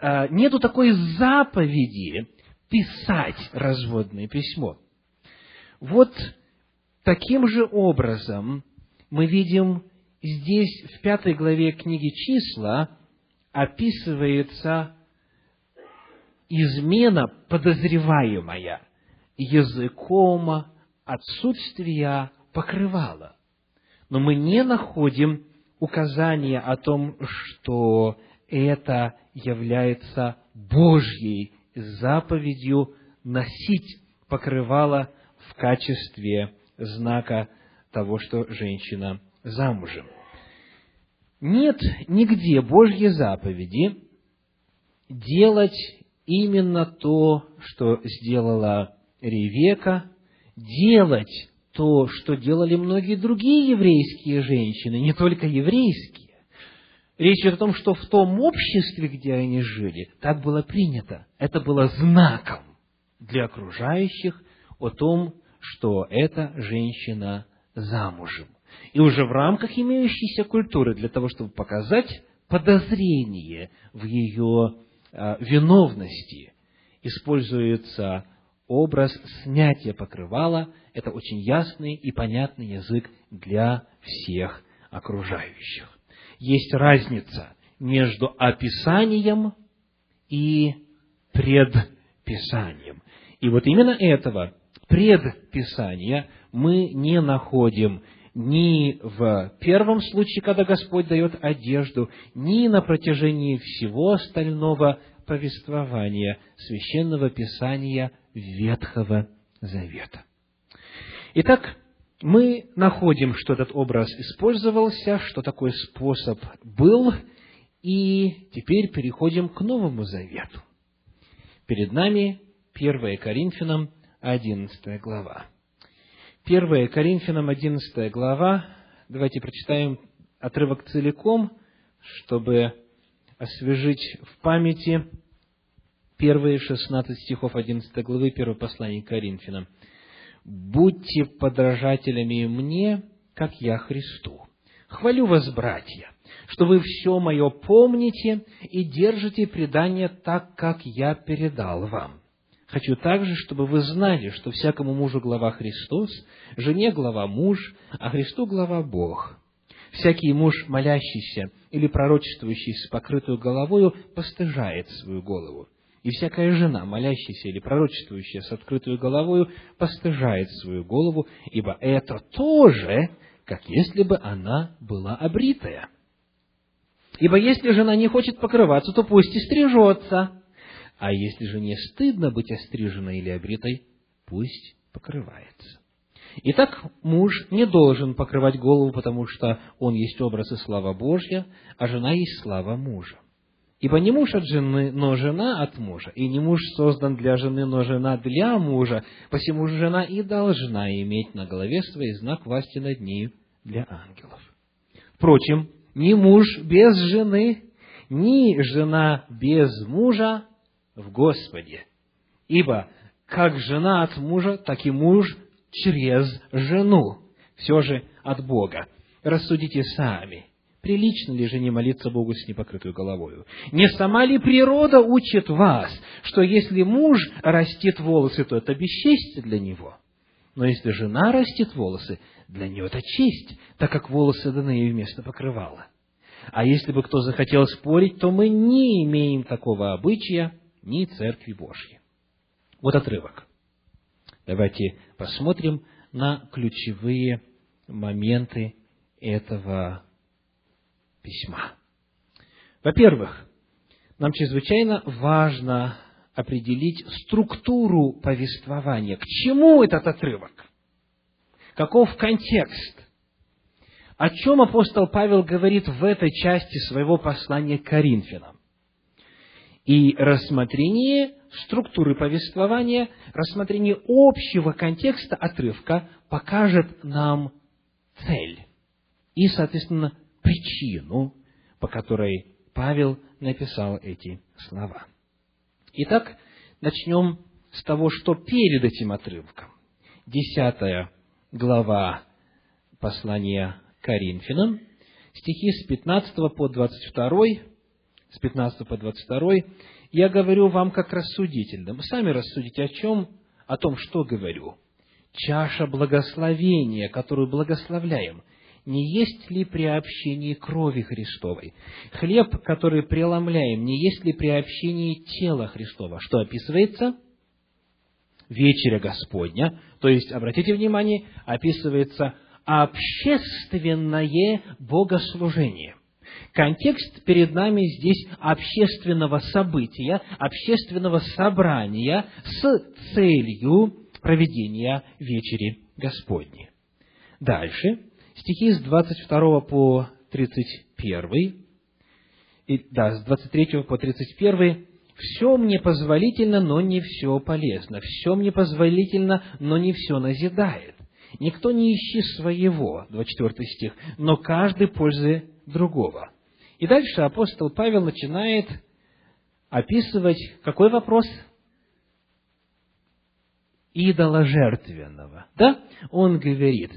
А, 0.02 0.28
нету 0.28 0.60
такой 0.60 0.92
заповеди 0.92 2.28
писать 2.70 3.38
разводное 3.54 4.28
письмо. 4.28 4.78
Вот 5.80 6.12
Таким 7.04 7.48
же 7.48 7.68
образом, 7.72 8.64
мы 9.10 9.26
видим 9.26 9.84
здесь, 10.22 10.84
в 10.94 11.02
пятой 11.02 11.34
главе 11.34 11.72
книги 11.72 12.10
«Числа», 12.10 13.00
описывается 13.52 14.96
измена 16.50 17.28
подозреваемая 17.48 18.82
языком 19.38 20.66
отсутствия 21.04 22.32
покрывала. 22.54 23.36
Но 24.10 24.20
мы 24.20 24.36
не 24.36 24.64
находим 24.64 25.46
указания 25.80 26.60
о 26.60 26.78
том, 26.78 27.16
что 27.20 28.18
это 28.48 29.16
является 29.34 30.38
Божьей 30.54 31.54
заповедью 31.76 32.94
носить 33.24 34.02
покрывало 34.28 35.12
в 35.50 35.54
качестве 35.56 36.54
знака 36.78 37.48
того, 37.92 38.20
что 38.20 38.46
женщина 38.50 39.20
замужем. 39.44 40.06
нет 41.42 41.80
нигде 42.08 42.62
Божьей 42.62 43.10
заповеди 43.10 44.04
делать 45.10 45.78
именно 46.26 46.86
то, 46.86 47.48
что 47.60 48.00
сделала 48.04 48.96
Ревека, 49.22 50.06
делать 50.56 51.50
то, 51.80 52.08
что 52.08 52.36
делали 52.36 52.76
многие 52.76 53.16
другие 53.16 53.70
еврейские 53.70 54.42
женщины, 54.42 55.00
не 55.00 55.14
только 55.14 55.48
еврейские. 55.48 56.36
Речь 57.18 57.40
идет 57.40 57.54
о 57.54 57.58
том, 57.58 57.74
что 57.74 57.94
в 57.94 58.06
том 58.08 58.38
обществе, 58.42 59.08
где 59.08 59.36
они 59.36 59.62
жили, 59.62 60.10
так 60.20 60.44
было 60.44 60.62
принято. 60.62 61.26
Это 61.38 61.62
было 61.62 61.88
знаком 61.88 62.64
для 63.22 63.46
окружающих 63.46 64.44
о 64.78 64.90
том, 64.90 65.36
что 65.62 66.06
эта 66.10 66.52
женщина 66.58 67.46
замужем. 67.76 68.50
И 68.92 69.00
уже 69.00 69.24
в 69.24 69.32
рамках 69.32 69.78
имеющейся 69.78 70.44
культуры, 70.44 70.96
для 70.96 71.08
того, 71.08 71.30
чтобы 71.30 71.50
показать 71.50 72.24
подозрение 72.50 73.70
в 73.94 74.04
ее 74.04 74.76
э, 75.14 75.38
виновности, 75.40 76.52
используется 77.04 78.26
образ 78.70 79.12
снятия 79.44 79.94
покрывала. 79.94 80.72
Это 80.94 81.10
очень 81.10 81.40
ясный 81.40 81.96
и 81.96 82.12
понятный 82.14 82.68
язык 82.68 83.10
для 83.32 83.84
всех 84.02 84.64
окружающих. 84.92 86.00
Есть 86.38 86.74
разница 86.74 87.54
между 87.80 88.34
описанием 88.38 89.54
и 90.30 90.76
предписанием. 91.34 93.02
И 93.42 93.50
вот 93.50 93.66
именно 93.66 93.92
этого 93.92 94.54
предписания 94.88 96.30
мы 96.52 96.90
не 96.94 97.20
находим 97.22 98.04
ни 98.36 99.00
в 99.02 99.54
первом 99.60 100.02
случае, 100.02 100.44
когда 100.44 100.64
Господь 100.64 101.08
дает 101.08 101.38
одежду, 101.42 102.10
ни 102.36 102.68
на 102.68 102.82
протяжении 102.82 103.58
всего 103.58 104.12
остального 104.12 105.00
повествования 105.26 106.38
священного 106.56 107.30
писания 107.30 108.12
Ветхого 108.34 109.28
Завета. 109.62 110.24
Итак, 111.34 111.78
мы 112.22 112.70
находим, 112.76 113.34
что 113.36 113.54
этот 113.54 113.72
образ 113.74 114.10
использовался, 114.20 115.20
что 115.20 115.42
такой 115.42 115.72
способ 115.72 116.40
был, 116.64 117.14
и 117.82 118.50
теперь 118.52 118.92
переходим 118.92 119.50
к 119.50 119.62
Новому 119.62 120.04
Завету. 120.04 120.62
Перед 121.66 121.92
нами 121.92 122.42
1 122.74 123.18
Коринфянам 123.18 123.90
11 124.22 125.02
глава. 125.02 125.46
1 126.46 126.88
Коринфянам 126.90 127.50
11 127.50 128.12
глава. 128.12 128.66
Давайте 129.08 129.40
прочитаем 129.40 130.00
отрывок 130.40 130.84
целиком, 130.90 131.52
чтобы 132.00 132.74
освежить 133.38 134.18
в 134.24 134.42
памяти 134.42 135.06
первые 136.20 136.60
16 136.60 137.18
стихов 137.18 137.56
11 137.56 138.04
главы 138.04 138.28
1 138.36 138.56
послания 138.56 139.02
Коринфянам. 139.02 139.68
«Будьте 140.46 141.26
подражателями 141.26 142.46
мне, 142.46 143.04
как 143.34 143.54
я 143.62 143.78
Христу. 143.78 144.42
Хвалю 144.90 145.26
вас, 145.26 145.52
братья, 145.54 146.12
что 146.48 146.66
вы 146.66 146.82
все 146.82 147.20
мое 147.20 147.50
помните 147.50 148.44
и 148.70 148.84
держите 148.84 149.48
предание 149.48 150.10
так, 150.10 150.56
как 150.56 150.82
я 150.84 151.16
передал 151.16 151.88
вам. 151.88 152.20
Хочу 152.68 152.96
также, 152.96 153.34
чтобы 153.36 153.66
вы 153.66 153.82
знали, 153.82 154.30
что 154.30 154.52
всякому 154.52 154.94
мужу 154.94 155.22
глава 155.22 155.52
Христос, 155.52 156.10
жене 156.58 156.92
глава 156.92 157.28
муж, 157.28 157.76
а 157.92 158.10
Христу 158.10 158.46
глава 158.46 158.84
Бог. 158.84 159.40
Всякий 159.92 160.34
муж, 160.34 160.54
молящийся 160.68 161.52
или 161.72 161.88
пророчествующий 161.88 162.74
с 162.74 162.90
покрытую 162.90 163.38
головою, 163.38 163.96
постыжает 164.16 164.90
свою 164.90 165.22
голову. 165.22 165.68
И 166.04 166.12
всякая 166.12 166.54
жена, 166.54 166.86
молящаяся 166.86 167.50
или 167.50 167.60
пророчествующая 167.60 168.42
с 168.42 168.52
открытую 168.52 168.98
головою, 168.98 169.50
постыжает 169.78 170.50
свою 170.62 170.86
голову, 170.86 171.28
ибо 171.52 171.78
это 171.82 172.20
тоже, 172.32 173.10
как 173.46 173.68
если 173.68 174.04
бы 174.04 174.18
она 174.22 174.78
была 174.80 175.16
обритая. 175.16 175.90
Ибо 177.20 177.38
если 177.38 177.72
жена 177.72 177.96
не 177.98 178.08
хочет 178.08 178.40
покрываться, 178.40 178.94
то 178.94 179.04
пусть 179.04 179.36
и 179.36 179.40
стрижется. 179.40 180.42
А 180.98 181.12
если 181.12 181.46
же 181.46 181.60
не 181.60 181.76
стыдно 181.76 182.32
быть 182.32 182.52
остриженной 182.52 183.20
или 183.20 183.30
обритой, 183.30 183.84
пусть 184.26 184.76
покрывается. 184.94 185.80
Итак, 186.44 186.82
муж 187.02 187.34
не 187.52 187.66
должен 187.66 188.16
покрывать 188.16 188.58
голову, 188.58 188.94
потому 188.94 189.28
что 189.28 189.60
он 189.80 189.96
есть 189.96 190.20
образ 190.22 190.52
и 190.52 190.56
слава 190.58 190.94
Божья, 190.94 191.46
а 191.78 191.88
жена 191.88 192.12
есть 192.12 192.42
слава 192.42 192.76
мужа. 192.76 193.18
Ибо 193.80 194.00
не 194.00 194.12
муж 194.12 194.34
от 194.36 194.44
жены, 194.46 194.92
но 194.92 195.16
жена 195.16 195.64
от 195.64 195.78
мужа, 195.78 196.12
и 196.14 196.28
не 196.28 196.40
муж 196.40 196.60
создан 196.76 197.16
для 197.16 197.38
жены, 197.38 197.66
но 197.66 197.84
жена 197.84 198.18
для 198.18 198.58
мужа, 198.58 199.06
посему 199.30 199.68
же 199.68 199.78
жена 199.78 200.04
и 200.04 200.22
должна 200.22 200.92
иметь 201.02 201.34
на 201.34 201.46
голове 201.46 201.82
своей 201.84 202.14
знак 202.16 202.46
власти 202.46 202.80
над 202.80 203.00
ней 203.00 203.30
для 203.64 203.88
ангелов. 203.90 204.42
Впрочем, 205.16 205.70
ни 205.96 206.14
муж 206.14 206.46
без 206.64 206.98
жены, 207.10 207.64
ни 208.10 208.62
жена 208.62 209.26
без 209.30 209.70
мужа 209.88 210.44
в 210.96 211.10
Господе. 211.12 211.86
Ибо 212.50 212.90
как 213.28 213.58
жена 213.60 214.04
от 214.04 214.18
мужа, 214.18 214.58
так 214.58 214.86
и 214.86 214.92
муж 214.92 215.26
через 215.72 216.28
жену. 216.52 217.20
Все 217.56 217.82
же 217.82 218.04
от 218.24 218.46
Бога. 218.46 218.88
Рассудите 219.24 219.84
сами. 219.96 220.48
Прилично 220.82 221.34
ли 221.34 221.48
жене 221.48 221.72
молиться 221.72 222.10
Богу 222.10 222.34
с 222.34 222.48
непокрытой 222.48 222.94
головою? 222.94 223.46
Не 223.72 223.90
сама 223.90 224.26
ли 224.26 224.38
природа 224.38 225.02
учит 225.02 225.50
вас, 225.50 225.92
что 226.24 226.42
если 226.42 226.84
муж 226.84 227.20
растит 227.42 228.00
волосы, 228.00 228.46
то 228.46 228.56
это 228.56 228.74
бесчестие 228.74 229.44
для 229.44 229.60
него? 229.60 229.98
Но 230.56 230.66
если 230.66 230.92
жена 230.92 231.32
растит 231.32 231.76
волосы, 231.76 232.20
для 232.48 232.68
нее 232.70 232.86
это 232.86 233.02
честь, 233.02 233.60
так 233.78 233.92
как 233.92 234.10
волосы 234.10 234.52
даны 234.52 234.72
ей 234.72 234.92
вместо 234.92 235.22
покрывала. 235.22 235.88
А 236.52 236.66
если 236.66 236.92
бы 236.94 237.04
кто 237.04 237.20
захотел 237.22 237.66
спорить, 237.66 238.20
то 238.20 238.32
мы 238.32 238.48
не 238.48 239.04
имеем 239.04 239.44
такого 239.44 239.94
обычая, 239.94 240.54
ни 240.82 241.06
Церкви 241.06 241.54
Божьей. 241.54 242.00
Вот 242.82 242.96
отрывок. 242.96 243.46
Давайте 244.48 244.98
посмотрим 245.18 245.84
на 246.14 246.50
ключевые 246.52 247.42
моменты 247.88 248.76
этого 249.20 250.04
письма. 251.22 251.74
Во-первых, 252.84 253.48
нам 254.18 254.32
чрезвычайно 254.32 255.02
важно 255.06 255.98
определить 256.34 257.06
структуру 257.24 258.14
повествования. 258.14 259.18
К 259.18 259.26
чему 259.26 259.84
этот 259.84 260.08
отрывок? 260.08 260.52
Каков 261.76 262.16
контекст? 262.18 263.00
О 264.18 264.30
чем 264.30 264.62
апостол 264.62 265.08
Павел 265.08 265.44
говорит 265.44 265.88
в 265.88 266.04
этой 266.04 266.32
части 266.32 266.78
своего 266.88 267.18
послания 267.18 267.78
к 267.78 267.84
Коринфянам? 267.84 268.60
И 269.86 270.16
рассмотрение 270.18 271.36
структуры 271.64 272.16
повествования, 272.16 273.10
рассмотрение 273.34 273.98
общего 274.08 274.72
контекста 274.74 275.36
отрывка 275.36 276.10
покажет 276.30 277.04
нам 277.04 277.54
цель 278.26 278.66
и, 279.36 279.48
соответственно, 279.48 280.14
причину, 280.42 281.34
по 281.80 281.88
которой 281.88 282.56
Павел 282.74 283.20
написал 283.40 283.98
эти 283.98 284.42
слова. 284.68 285.06
Итак, 285.94 286.38
начнем 286.82 287.40
с 287.72 287.84
того, 287.84 288.10
что 288.10 288.36
перед 288.36 288.84
этим 288.84 289.12
отрывком. 289.12 289.70
Десятая 290.26 291.12
глава 291.52 292.24
послания 293.00 293.82
Коринфянам, 294.02 294.80
стихи 295.34 295.72
с 295.72 295.88
15 295.88 296.36
по 296.56 296.68
22 296.68 297.70
с 298.32 298.40
15 298.40 298.88
по 298.88 298.98
22, 298.98 299.54
я 300.12 300.30
говорю 300.30 300.70
вам 300.70 300.92
как 300.92 301.12
рассудительным. 301.12 302.02
Сами 302.02 302.30
рассудите 302.30 302.84
о 302.84 302.88
чем? 302.88 303.28
О 303.66 303.78
том, 303.78 303.98
что 303.98 304.24
говорю. 304.24 304.78
Чаша 305.34 305.88
благословения, 305.88 307.10
которую 307.10 307.50
благословляем, 307.50 308.44
не 308.86 309.18
есть 309.18 309.50
ли 309.50 309.66
при 309.66 309.86
общении 309.86 310.54
крови 310.54 311.02
Христовой? 311.02 311.74
Хлеб, 312.12 312.50
который 312.64 313.04
преломляем, 313.04 313.86
не 313.86 314.02
есть 314.02 314.24
ли 314.24 314.34
при 314.34 314.48
общении 314.50 315.24
тела 315.40 315.68
Христова? 315.68 316.20
Что 316.22 316.40
описывается? 316.40 317.16
Вечеря 318.50 319.00
Господня, 319.00 319.80
то 320.02 320.10
есть, 320.10 320.32
обратите 320.32 320.74
внимание, 320.74 321.26
описывается 321.46 322.34
общественное 322.66 324.62
богослужение. 324.80 325.96
Контекст 326.54 327.24
перед 327.26 327.54
нами 327.54 327.82
здесь 328.00 328.28
общественного 328.40 329.40
события, 329.40 330.22
общественного 330.38 331.20
собрания 331.36 332.26
с 332.44 333.14
целью 333.14 333.94
проведения 334.22 335.04
вечери 335.20 335.80
Господней. 335.98 336.70
Дальше, 337.40 338.00
стихи 338.36 338.72
с 338.72 338.80
22 338.82 339.62
по 339.62 340.10
34. 340.32 340.90
31, 341.00 341.66
и, 342.68 342.86
да, 342.92 343.16
с 343.16 343.24
23 343.24 343.84
по 343.84 343.98
31, 343.98 344.86
«Все 345.16 345.58
мне 345.58 345.80
позволительно, 345.80 346.62
но 346.62 346.80
не 346.80 347.02
все 347.02 347.40
полезно. 347.40 348.00
Все 348.02 348.36
мне 348.36 348.52
позволительно, 348.54 349.44
но 349.60 349.78
не 349.78 349.92
все 349.92 350.20
назидает. 350.20 350.96
Никто 351.40 351.72
не 351.72 351.94
ищи 351.94 352.22
своего», 352.38 353.06
24 353.10 353.68
стих, 353.68 353.94
«но 354.18 354.38
каждый 354.38 354.88
пользы 354.88 355.50
другого». 355.66 356.32
И 356.78 356.88
дальше 356.88 357.22
апостол 357.22 357.70
Павел 357.70 358.06
начинает 358.06 358.70
описывать 359.70 360.40
какой 360.64 360.90
вопрос? 360.90 361.26
Идоложертвенного. 363.94 365.48
Да? 365.58 365.82
Он 366.12 366.40
говорит, 366.40 366.92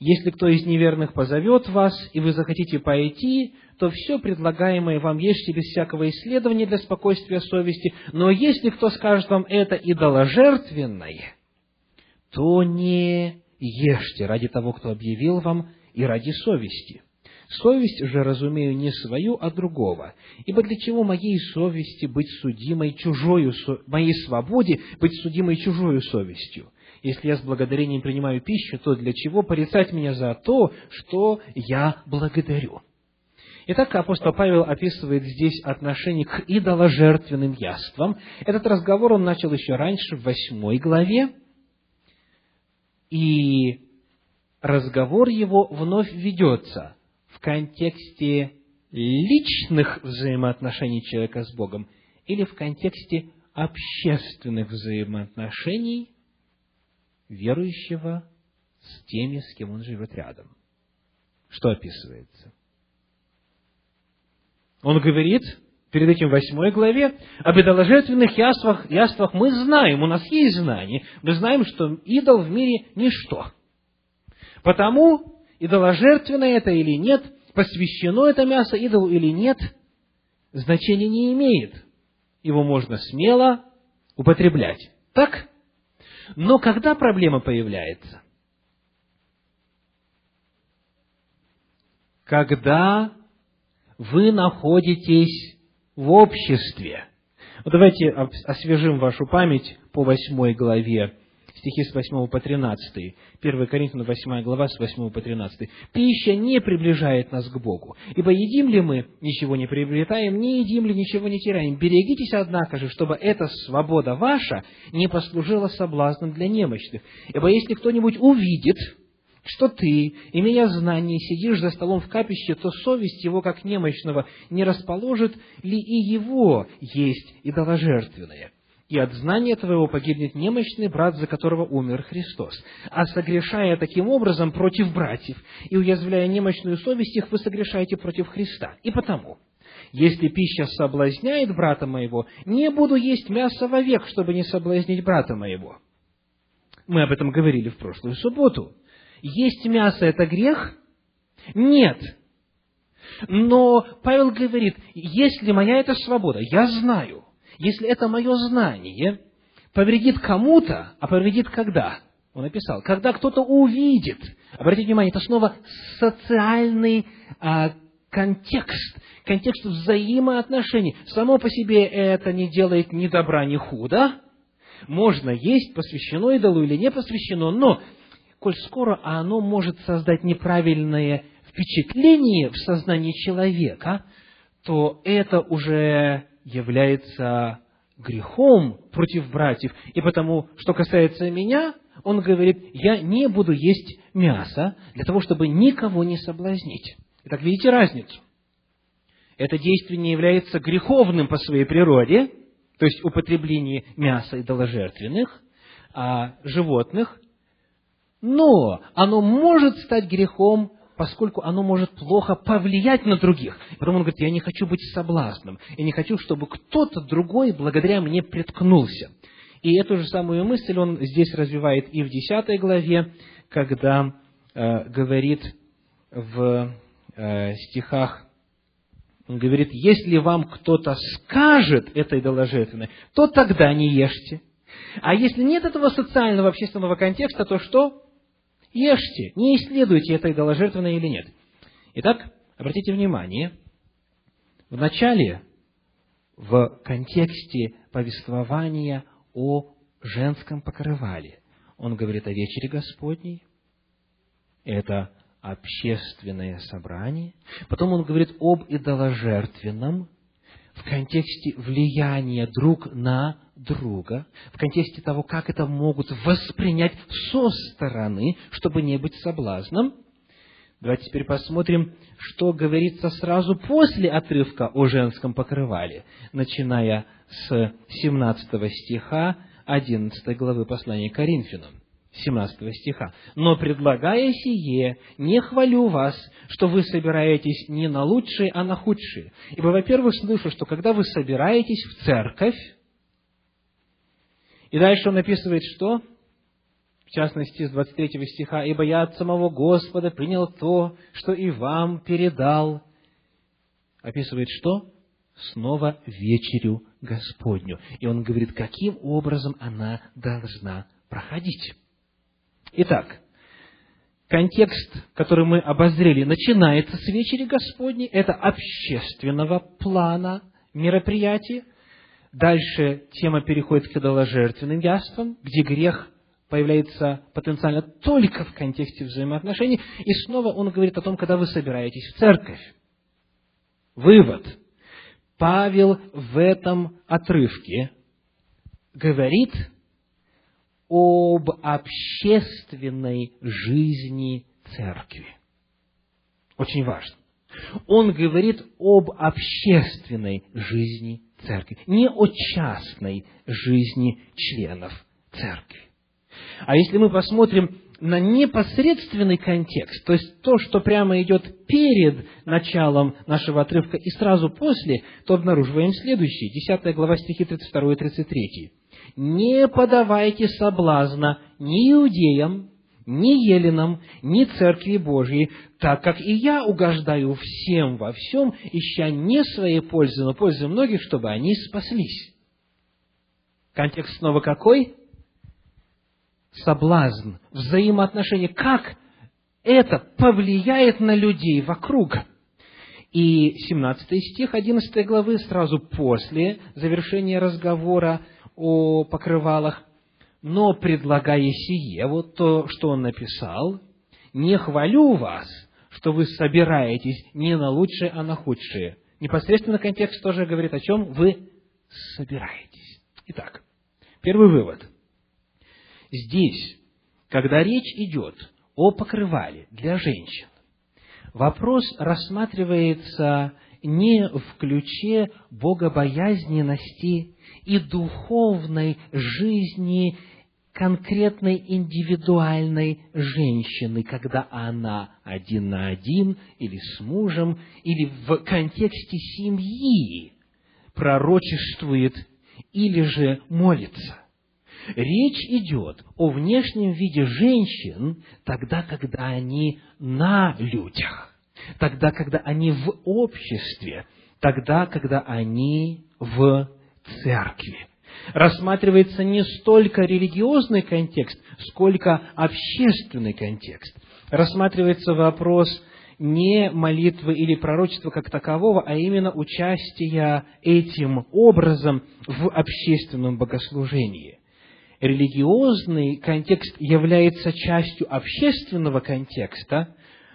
если 0.00 0.30
кто 0.30 0.48
из 0.48 0.66
неверных 0.66 1.14
позовет 1.14 1.68
вас, 1.68 1.94
и 2.12 2.20
вы 2.20 2.32
захотите 2.32 2.78
пойти, 2.78 3.54
то 3.78 3.90
все 3.90 4.18
предлагаемое 4.18 5.00
вам 5.00 5.18
ешьте 5.18 5.52
без 5.52 5.64
всякого 5.64 6.08
исследования 6.10 6.66
для 6.66 6.78
спокойствия 6.78 7.40
совести. 7.40 7.94
Но 8.12 8.30
если 8.30 8.70
кто 8.70 8.90
скажет 8.90 9.28
вам 9.30 9.44
это 9.48 9.76
идоложертвенное, 9.76 11.34
то 12.32 12.62
не 12.62 13.42
ешьте 13.58 14.26
ради 14.26 14.48
того, 14.48 14.72
кто 14.72 14.90
объявил 14.90 15.40
вам, 15.40 15.70
и 15.94 16.02
ради 16.02 16.30
совести. 16.30 17.02
Совесть 17.48 18.04
же 18.04 18.22
разумею 18.22 18.76
не 18.76 18.90
свою, 18.90 19.36
а 19.40 19.50
другого. 19.50 20.14
Ибо 20.44 20.62
для 20.62 20.76
чего 20.76 21.04
моей 21.04 21.38
совести 21.52 22.06
быть 22.06 22.28
судимой 22.40 22.94
чужою, 22.94 23.52
моей 23.86 24.12
свободе 24.24 24.80
быть 25.00 25.14
судимой 25.22 25.56
чужою 25.56 26.00
совестью? 26.00 26.70
Если 27.04 27.28
я 27.28 27.36
с 27.36 27.42
благодарением 27.42 28.00
принимаю 28.00 28.40
пищу, 28.40 28.78
то 28.78 28.94
для 28.94 29.12
чего 29.12 29.42
порицать 29.42 29.92
меня 29.92 30.14
за 30.14 30.34
то, 30.34 30.72
что 30.88 31.38
я 31.54 32.02
благодарю? 32.06 32.80
Итак, 33.66 33.94
апостол 33.94 34.32
Павел 34.32 34.62
описывает 34.62 35.22
здесь 35.22 35.62
отношение 35.64 36.24
к 36.24 36.44
идоложертвенным 36.46 37.52
яствам. 37.58 38.16
Этот 38.46 38.66
разговор 38.66 39.12
он 39.12 39.24
начал 39.24 39.52
еще 39.52 39.76
раньше, 39.76 40.16
в 40.16 40.22
восьмой 40.22 40.78
главе. 40.78 41.34
И 43.10 43.82
разговор 44.62 45.28
его 45.28 45.66
вновь 45.66 46.10
ведется 46.10 46.96
в 47.26 47.38
контексте 47.38 48.52
личных 48.90 50.02
взаимоотношений 50.02 51.02
человека 51.02 51.44
с 51.44 51.54
Богом 51.54 51.86
или 52.24 52.44
в 52.44 52.54
контексте 52.54 53.26
общественных 53.52 54.70
взаимоотношений 54.70 56.13
верующего 57.34 58.28
с 58.80 59.04
теми, 59.04 59.40
с 59.40 59.54
кем 59.54 59.70
он 59.70 59.82
живет 59.82 60.14
рядом. 60.14 60.48
Что 61.48 61.70
описывается? 61.70 62.52
Он 64.82 65.00
говорит, 65.00 65.42
перед 65.90 66.08
этим 66.08 66.28
в 66.28 66.32
восьмой 66.32 66.72
главе, 66.72 67.18
об 67.38 67.58
идоложертвенных 67.58 68.36
яствах, 68.36 68.90
яствах 68.90 69.32
мы 69.32 69.50
знаем, 69.64 70.02
у 70.02 70.06
нас 70.06 70.24
есть 70.30 70.56
знание, 70.56 71.04
мы 71.22 71.34
знаем, 71.34 71.64
что 71.64 71.94
идол 72.04 72.42
в 72.42 72.50
мире– 72.50 72.86
ничто. 72.94 73.46
Потому 74.62 75.44
идоложертвенное 75.58 76.56
это 76.56 76.70
или 76.70 76.98
нет, 76.98 77.22
посвящено 77.54 78.26
это 78.26 78.44
мясо 78.44 78.76
идолу 78.76 79.08
или 79.08 79.28
нет, 79.28 79.58
значения 80.52 81.08
не 81.08 81.32
имеет. 81.32 81.84
Его 82.42 82.62
можно 82.62 82.98
смело 82.98 83.64
употреблять. 84.16 84.90
Так? 85.12 85.48
Но 86.36 86.58
когда 86.58 86.94
проблема 86.94 87.40
появляется? 87.40 88.22
Когда 92.24 93.12
вы 93.98 94.32
находитесь 94.32 95.58
в 95.94 96.10
обществе. 96.10 97.04
Вот 97.64 97.72
давайте 97.72 98.10
освежим 98.10 98.98
вашу 98.98 99.26
память 99.26 99.78
по 99.92 100.02
восьмой 100.02 100.54
главе 100.54 101.16
стихи 101.64 101.84
с 101.84 101.94
8 101.94 102.28
по 102.28 102.40
13. 102.40 103.14
1 103.42 103.66
Коринфянам 103.66 104.06
8 104.06 104.42
глава 104.42 104.68
с 104.68 104.78
8 104.78 105.10
по 105.10 105.20
13. 105.20 105.68
«Пища 105.92 106.34
не 106.36 106.60
приближает 106.60 107.32
нас 107.32 107.48
к 107.48 107.58
Богу, 107.58 107.96
ибо 108.14 108.30
едим 108.30 108.68
ли 108.68 108.82
мы, 108.82 109.06
ничего 109.22 109.56
не 109.56 109.66
приобретаем, 109.66 110.38
не 110.38 110.60
едим 110.60 110.86
ли, 110.86 110.94
ничего 110.94 111.28
не 111.28 111.38
теряем. 111.38 111.76
Берегитесь, 111.76 112.34
однако 112.34 112.76
же, 112.76 112.88
чтобы 112.90 113.14
эта 113.14 113.46
свобода 113.66 114.14
ваша 114.14 114.64
не 114.92 115.08
послужила 115.08 115.68
соблазном 115.68 116.32
для 116.32 116.48
немощных. 116.48 117.00
Ибо 117.32 117.48
если 117.48 117.74
кто-нибудь 117.74 118.18
увидит, 118.20 118.76
что 119.46 119.68
ты, 119.68 120.14
имея 120.32 120.68
знание, 120.68 121.18
сидишь 121.18 121.60
за 121.60 121.70
столом 121.70 122.00
в 122.00 122.08
капище, 122.08 122.54
то 122.54 122.70
совесть 122.70 123.24
его, 123.24 123.40
как 123.40 123.64
немощного, 123.64 124.26
не 124.50 124.64
расположит 124.64 125.34
ли 125.62 125.78
и 125.78 126.12
его 126.12 126.66
есть 126.80 127.34
идоложертвенное 127.42 128.52
и 128.88 128.98
от 128.98 129.12
знания 129.14 129.56
твоего 129.56 129.86
погибнет 129.86 130.34
немощный 130.34 130.88
брат, 130.88 131.16
за 131.16 131.26
которого 131.26 131.64
умер 131.64 132.02
Христос. 132.02 132.54
А 132.90 133.06
согрешая 133.06 133.76
таким 133.76 134.08
образом 134.08 134.52
против 134.52 134.92
братьев 134.92 135.42
и 135.70 135.76
уязвляя 135.76 136.26
немощную 136.28 136.76
совесть 136.78 137.16
их, 137.16 137.30
вы 137.32 137.38
согрешаете 137.38 137.96
против 137.96 138.28
Христа. 138.28 138.76
И 138.82 138.90
потому, 138.90 139.38
если 139.92 140.28
пища 140.28 140.66
соблазняет 140.66 141.54
брата 141.56 141.86
моего, 141.86 142.26
не 142.44 142.70
буду 142.70 142.94
есть 142.94 143.30
мясо 143.30 143.68
вовек, 143.68 144.06
чтобы 144.08 144.34
не 144.34 144.44
соблазнить 144.44 145.02
брата 145.02 145.34
моего. 145.34 145.78
Мы 146.86 147.02
об 147.02 147.12
этом 147.12 147.30
говорили 147.30 147.70
в 147.70 147.78
прошлую 147.78 148.14
субботу. 148.16 148.74
Есть 149.22 149.64
мясо– 149.64 150.04
это 150.06 150.26
грех? 150.26 150.76
Нет. 151.54 151.98
Но 153.28 153.86
Павел 154.02 154.30
говорит, 154.30 154.76
если 154.92 155.52
моя 155.52 155.80
это 155.80 155.94
свобода, 155.94 156.40
я 156.42 156.66
знаю– 156.66 157.23
если 157.58 157.88
это 157.88 158.08
мое 158.08 158.34
знание 158.48 159.20
повредит 159.72 160.18
кому-то, 160.18 160.92
а 161.00 161.06
повредит 161.06 161.48
когда? 161.48 161.98
Он 162.34 162.42
написал, 162.42 162.82
когда 162.82 163.12
кто-то 163.12 163.42
увидит. 163.42 164.18
Обратите 164.58 164.86
внимание, 164.86 165.10
это 165.10 165.20
снова 165.20 165.54
социальный 166.00 167.06
а, 167.38 167.72
контекст, 168.10 168.98
контекст 169.24 169.64
взаимоотношений. 169.64 170.96
Само 171.06 171.38
по 171.38 171.48
себе 171.48 171.84
это 171.84 172.32
не 172.32 172.48
делает 172.50 172.92
ни 172.92 173.06
добра, 173.06 173.44
ни 173.44 173.56
худа. 173.56 174.20
Можно 174.88 175.30
есть, 175.30 175.74
посвящено 175.74 176.30
идолу 176.30 176.62
или 176.62 176.76
не 176.76 176.90
посвящено, 176.90 177.52
но 177.52 177.80
коль 178.40 178.54
скоро 178.66 179.00
оно 179.02 179.40
может 179.40 179.78
создать 179.80 180.24
неправильное 180.24 181.24
впечатление 181.48 182.50
в 182.50 182.56
сознании 182.56 183.12
человека, 183.12 184.04
то 184.64 185.00
это 185.04 185.40
уже 185.40 186.24
является 186.44 187.60
грехом 187.98 188.80
против 188.92 189.30
братьев. 189.30 189.72
И 189.92 190.00
потому, 190.00 190.48
что 190.56 190.74
касается 190.74 191.30
меня, 191.30 191.74
он 192.02 192.20
говорит, 192.20 192.58
я 192.72 192.98
не 192.98 193.28
буду 193.28 193.52
есть 193.52 193.98
мясо 194.14 194.76
для 194.94 195.04
того, 195.04 195.20
чтобы 195.20 195.48
никого 195.48 196.04
не 196.04 196.16
соблазнить. 196.16 196.96
Итак, 197.24 197.42
видите 197.42 197.70
разницу? 197.70 198.20
Это 199.36 199.58
действие 199.58 199.98
не 199.98 200.12
является 200.12 200.60
греховным 200.60 201.28
по 201.28 201.38
своей 201.38 201.64
природе, 201.64 202.30
то 202.78 202.86
есть 202.86 203.04
употребление 203.04 203.84
мяса 203.96 204.40
идоложертвенных, 204.40 205.42
а 205.92 206.34
животных, 206.44 207.18
но 208.20 208.80
оно 208.94 209.20
может 209.20 209.78
стать 209.78 210.10
грехом 210.10 210.72
поскольку 210.96 211.42
оно 211.42 211.62
может 211.62 211.90
плохо 211.90 212.34
повлиять 212.34 213.04
на 213.06 213.16
других. 213.16 213.58
Потом 213.78 213.96
он 213.96 214.02
говорит, 214.02 214.20
я 214.20 214.30
не 214.30 214.40
хочу 214.40 214.66
быть 214.66 214.80
соблазном, 214.92 215.58
я 215.76 215.84
не 215.84 215.92
хочу, 215.92 216.18
чтобы 216.18 216.46
кто-то 216.46 217.00
другой 217.00 217.52
благодаря 217.52 218.00
мне 218.00 218.22
приткнулся. 218.22 219.10
И 219.62 219.76
эту 219.78 219.96
же 219.96 220.06
самую 220.06 220.44
мысль 220.44 220.78
он 220.78 220.98
здесь 221.00 221.34
развивает 221.34 221.88
и 221.92 222.02
в 222.02 222.08
10 222.08 222.60
главе, 222.60 223.14
когда 223.48 224.12
э, 224.54 224.88
говорит 224.90 225.42
в 226.10 226.74
э, 227.16 227.54
стихах, 227.54 228.26
он 229.26 229.38
говорит, 229.38 229.70
если 229.72 230.18
вам 230.18 230.44
кто-то 230.44 230.94
скажет 230.94 231.88
это 231.94 232.18
идоложертвенное, 232.18 232.90
то 233.14 233.26
тогда 233.26 233.72
не 233.72 233.88
ешьте. 233.88 234.42
А 235.00 235.14
если 235.14 235.42
нет 235.42 235.64
этого 235.64 235.88
социального 235.88 236.50
общественного 236.50 236.94
контекста, 236.96 237.46
то 237.46 237.58
что? 237.58 238.03
Ешьте, 238.74 239.32
не 239.36 239.56
исследуйте, 239.56 240.14
это 240.14 240.32
идоложертвенное 240.32 240.96
или 240.96 241.06
нет. 241.06 241.28
Итак, 241.94 242.34
обратите 242.56 242.92
внимание, 242.92 243.52
в 244.68 244.76
начале, 244.76 245.42
в 246.36 246.80
контексте 246.84 247.76
повествования 247.92 249.04
о 249.32 249.76
женском 250.02 250.60
покрывале, 250.60 251.40
он 251.76 251.94
говорит 251.94 252.26
о 252.26 252.32
вечере 252.32 252.68
Господней, 252.68 253.44
это 254.64 255.12
общественное 255.40 256.58
собрание. 256.58 257.34
Потом 257.68 257.92
он 257.92 258.02
говорит 258.02 258.34
об 258.40 258.64
идоложертвенном, 258.68 260.08
в 260.74 260.84
контексте 260.84 261.54
влияния 261.56 262.46
друг 262.46 262.92
на 262.92 263.38
друга, 263.56 264.26
в 264.52 264.58
контексте 264.58 265.00
того, 265.02 265.22
как 265.22 265.48
это 265.48 265.66
могут 265.66 266.10
воспринять 266.24 266.94
со 267.30 267.50
стороны, 267.50 268.36
чтобы 268.50 268.82
не 268.82 268.98
быть 268.98 269.14
соблазном. 269.16 269.94
Давайте 270.80 271.04
теперь 271.04 271.24
посмотрим, 271.24 271.94
что 272.18 272.52
говорится 272.52 273.08
сразу 273.10 273.56
после 273.56 274.10
отрывка 274.10 274.68
о 274.68 274.86
женском 274.86 275.32
покрывале, 275.32 276.04
начиная 276.32 277.06
с 277.28 277.72
17 277.88 278.72
стиха 278.72 279.36
11 279.66 280.36
главы 280.36 280.66
послания 280.66 281.10
к 281.10 281.14
Коринфянам. 281.14 281.83
17 282.14 282.76
стиха. 282.76 283.12
«Но 283.34 283.56
предлагая 283.56 284.32
сие, 284.32 284.98
не 285.18 285.40
хвалю 285.40 285.88
вас, 285.88 286.16
что 286.48 286.68
вы 286.68 286.82
собираетесь 286.84 287.68
не 287.68 287.88
на 287.88 288.04
лучшие, 288.04 288.50
а 288.52 288.64
на 288.64 288.76
худшие. 288.76 289.32
Ибо, 289.56 289.68
во-первых, 289.68 290.14
слышу, 290.14 290.50
что 290.50 290.64
когда 290.64 290.92
вы 290.92 291.04
собираетесь 291.04 291.84
в 291.84 292.04
церковь, 292.04 292.56
и 294.70 294.78
дальше 294.78 295.08
он 295.08 295.16
описывает, 295.16 295.62
что? 295.76 296.00
В 297.06 297.10
частности, 297.10 297.66
с 297.66 297.70
23 297.70 298.26
стиха, 298.26 298.64
«Ибо 298.64 298.82
я 298.82 299.02
от 299.02 299.16
самого 299.16 299.50
Господа 299.50 300.10
принял 300.10 300.48
то, 300.48 300.96
что 301.12 301.32
и 301.32 301.50
вам 301.50 302.00
передал». 302.00 302.82
Описывает 304.02 304.48
что? 304.48 304.92
Снова 305.52 305.98
вечерю 306.06 306.82
Господню. 307.00 307.78
И 308.00 308.06
он 308.06 308.22
говорит, 308.22 308.52
каким 308.52 308.98
образом 309.02 309.56
она 309.58 310.00
должна 310.14 310.86
проходить. 311.08 311.74
Итак, 312.76 313.20
контекст, 314.28 314.92
который 315.14 315.44
мы 315.44 315.60
обозрели, 315.60 316.24
начинается 316.24 316.96
с 316.96 317.06
вечери 317.06 317.44
Господней, 317.44 318.06
это 318.06 318.32
общественного 318.32 319.60
плана 319.78 320.42
мероприятия. 320.72 321.64
Дальше 322.32 323.04
тема 323.12 323.42
переходит 323.42 323.92
к 323.92 323.96
идоложертвенным 323.96 324.80
яствам, 324.80 325.36
где 325.42 325.62
грех 325.62 326.08
появляется 326.48 327.22
потенциально 327.32 327.82
только 327.82 328.44
в 328.44 328.54
контексте 328.54 329.04
взаимоотношений. 329.04 329.80
И 330.04 330.12
снова 330.26 330.48
он 330.52 330.70
говорит 330.70 330.98
о 330.98 331.02
том, 331.02 331.16
когда 331.16 331.36
вы 331.36 331.46
собираетесь 331.46 332.12
в 332.12 332.18
церковь. 332.18 332.60
Вывод. 333.94 334.44
Павел 335.38 336.00
в 336.12 336.38
этом 336.38 336.98
отрывке 337.06 337.90
говорит 338.94 339.52
об 340.88 341.50
общественной 341.62 343.32
жизни 343.40 344.46
церкви. 344.76 345.26
Очень 346.56 346.84
важно. 346.84 347.16
Он 347.86 348.12
говорит 348.12 348.62
об 348.78 349.10
общественной 349.10 350.44
жизни 350.54 351.22
церкви, 351.46 351.78
не 351.86 352.08
о 352.08 352.26
частной 352.26 353.24
жизни 353.46 354.18
членов 354.34 354.92
церкви. 355.32 355.80
А 356.66 356.76
если 356.76 356.98
мы 356.98 357.10
посмотрим 357.10 357.78
на 358.00 358.18
непосредственный 358.18 359.36
контекст, 359.36 360.04
то 360.04 360.12
есть 360.12 360.42
то, 360.42 360.58
что 360.58 360.80
прямо 360.80 361.20
идет 361.22 361.66
перед 361.66 362.26
началом 362.44 363.14
нашего 363.26 363.62
отрывка 363.62 363.96
и 363.96 364.10
сразу 364.10 364.50
после, 364.50 365.02
то 365.26 365.34
обнаруживаем 365.34 365.92
следующее, 365.92 366.50
10 366.50 366.94
глава 366.94 367.16
стихи 367.16 367.44
32 367.44 367.92
и 367.92 367.96
33 367.96 368.72
не 369.16 369.68
подавайте 369.68 370.48
соблазна 370.48 371.38
ни 371.58 371.92
иудеям, 371.92 372.70
ни 373.06 373.50
еленам, 373.50 374.00
ни 374.22 374.44
церкви 374.44 374.96
Божьей, 374.96 375.50
так 375.78 376.02
как 376.02 376.20
и 376.20 376.32
я 376.32 376.64
угождаю 376.64 377.34
всем 377.34 377.96
во 377.96 378.12
всем, 378.12 378.54
ища 378.72 379.10
не 379.10 379.44
своей 379.44 379.80
пользы, 379.80 380.24
но 380.24 380.34
пользы 380.34 380.68
многих, 380.68 381.02
чтобы 381.02 381.30
они 381.30 381.54
спаслись. 381.54 382.34
Контекст 383.74 384.18
снова 384.18 384.40
какой? 384.40 384.94
Соблазн, 386.52 387.34
взаимоотношения. 387.50 388.48
Как 388.48 388.96
это 389.64 389.98
повлияет 390.16 391.00
на 391.00 391.14
людей 391.14 391.60
вокруг? 391.60 392.16
И 393.10 393.54
17 393.68 394.08
стих 394.32 394.54
11 394.54 395.06
главы, 395.06 395.38
сразу 395.38 395.78
после 395.78 396.58
завершения 396.74 397.38
разговора 397.38 398.20
о 398.56 399.04
покрывалах, 399.04 399.84
но 400.42 400.74
предлагая 400.74 401.50
сие, 401.50 402.06
вот 402.06 402.36
то, 402.36 402.66
что 402.68 402.90
он 402.90 403.02
написал, 403.02 403.80
не 404.32 404.58
хвалю 404.58 405.14
вас, 405.14 405.46
что 405.90 406.12
вы 406.12 406.26
собираетесь 406.26 407.24
не 407.34 407.56
на 407.56 407.70
лучшее, 407.70 408.10
а 408.10 408.22
на 408.22 408.34
худшее. 408.34 408.98
Непосредственно 409.20 409.78
контекст 409.78 410.22
тоже 410.22 410.44
говорит 410.44 410.74
о 410.74 410.80
чем? 410.80 411.12
Вы 411.12 411.48
собираетесь. 412.16 413.00
Итак, 413.26 413.62
первый 414.20 414.50
вывод. 414.50 414.86
Здесь, 416.10 416.78
когда 417.28 417.62
речь 417.62 417.94
идет 417.96 418.34
о 418.76 418.90
покрывале 418.90 419.66
для 419.70 419.96
женщин, 419.96 420.48
вопрос 421.32 421.84
рассматривается 421.98 423.52
не 423.82 424.28
в 424.28 424.56
ключе 424.58 425.30
богобоязненности 425.50 427.33
и 427.64 427.78
духовной 427.78 428.98
жизни 429.12 430.16
конкретной 430.72 431.64
индивидуальной 431.68 433.00
женщины, 433.14 434.02
когда 434.02 434.48
она 434.50 435.14
один 435.22 435.70
на 435.70 435.86
один 435.88 436.36
или 436.58 436.78
с 436.78 437.00
мужем, 437.00 437.58
или 437.84 438.10
в 438.26 438.38
контексте 438.38 439.16
семьи 439.16 440.32
пророчествует 440.94 442.14
или 442.72 443.02
же 443.02 443.40
молится. 443.48 444.18
Речь 444.96 445.40
идет 445.48 446.04
о 446.16 446.30
внешнем 446.30 446.92
виде 446.92 447.24
женщин 447.24 448.22
тогда, 448.44 448.82
когда 448.82 449.28
они 449.28 449.80
на 449.98 450.56
людях, 450.58 451.34
тогда, 451.78 452.10
когда 452.10 452.38
они 452.38 452.72
в 452.72 453.00
обществе, 453.04 454.06
тогда, 454.40 454.86
когда 454.86 455.20
они 455.20 456.06
в 456.18 456.68
церкви. 457.22 457.86
Рассматривается 458.32 459.22
не 459.22 459.44
столько 459.44 460.02
религиозный 460.02 460.82
контекст, 460.82 461.38
сколько 461.58 462.22
общественный 462.34 463.32
контекст. 463.32 463.96
Рассматривается 464.30 465.14
вопрос 465.14 465.68
не 466.18 466.70
молитвы 466.70 467.34
или 467.34 467.56
пророчества 467.56 468.10
как 468.10 468.30
такового, 468.30 468.82
а 468.86 468.94
именно 468.94 469.32
участия 469.32 470.44
этим 470.62 471.26
образом 471.32 472.02
в 472.26 472.48
общественном 472.48 473.36
богослужении. 473.36 474.38
Религиозный 475.00 476.16
контекст 476.16 476.74
является 476.78 477.52
частью 477.52 478.06
общественного 478.14 479.00
контекста, 479.00 479.94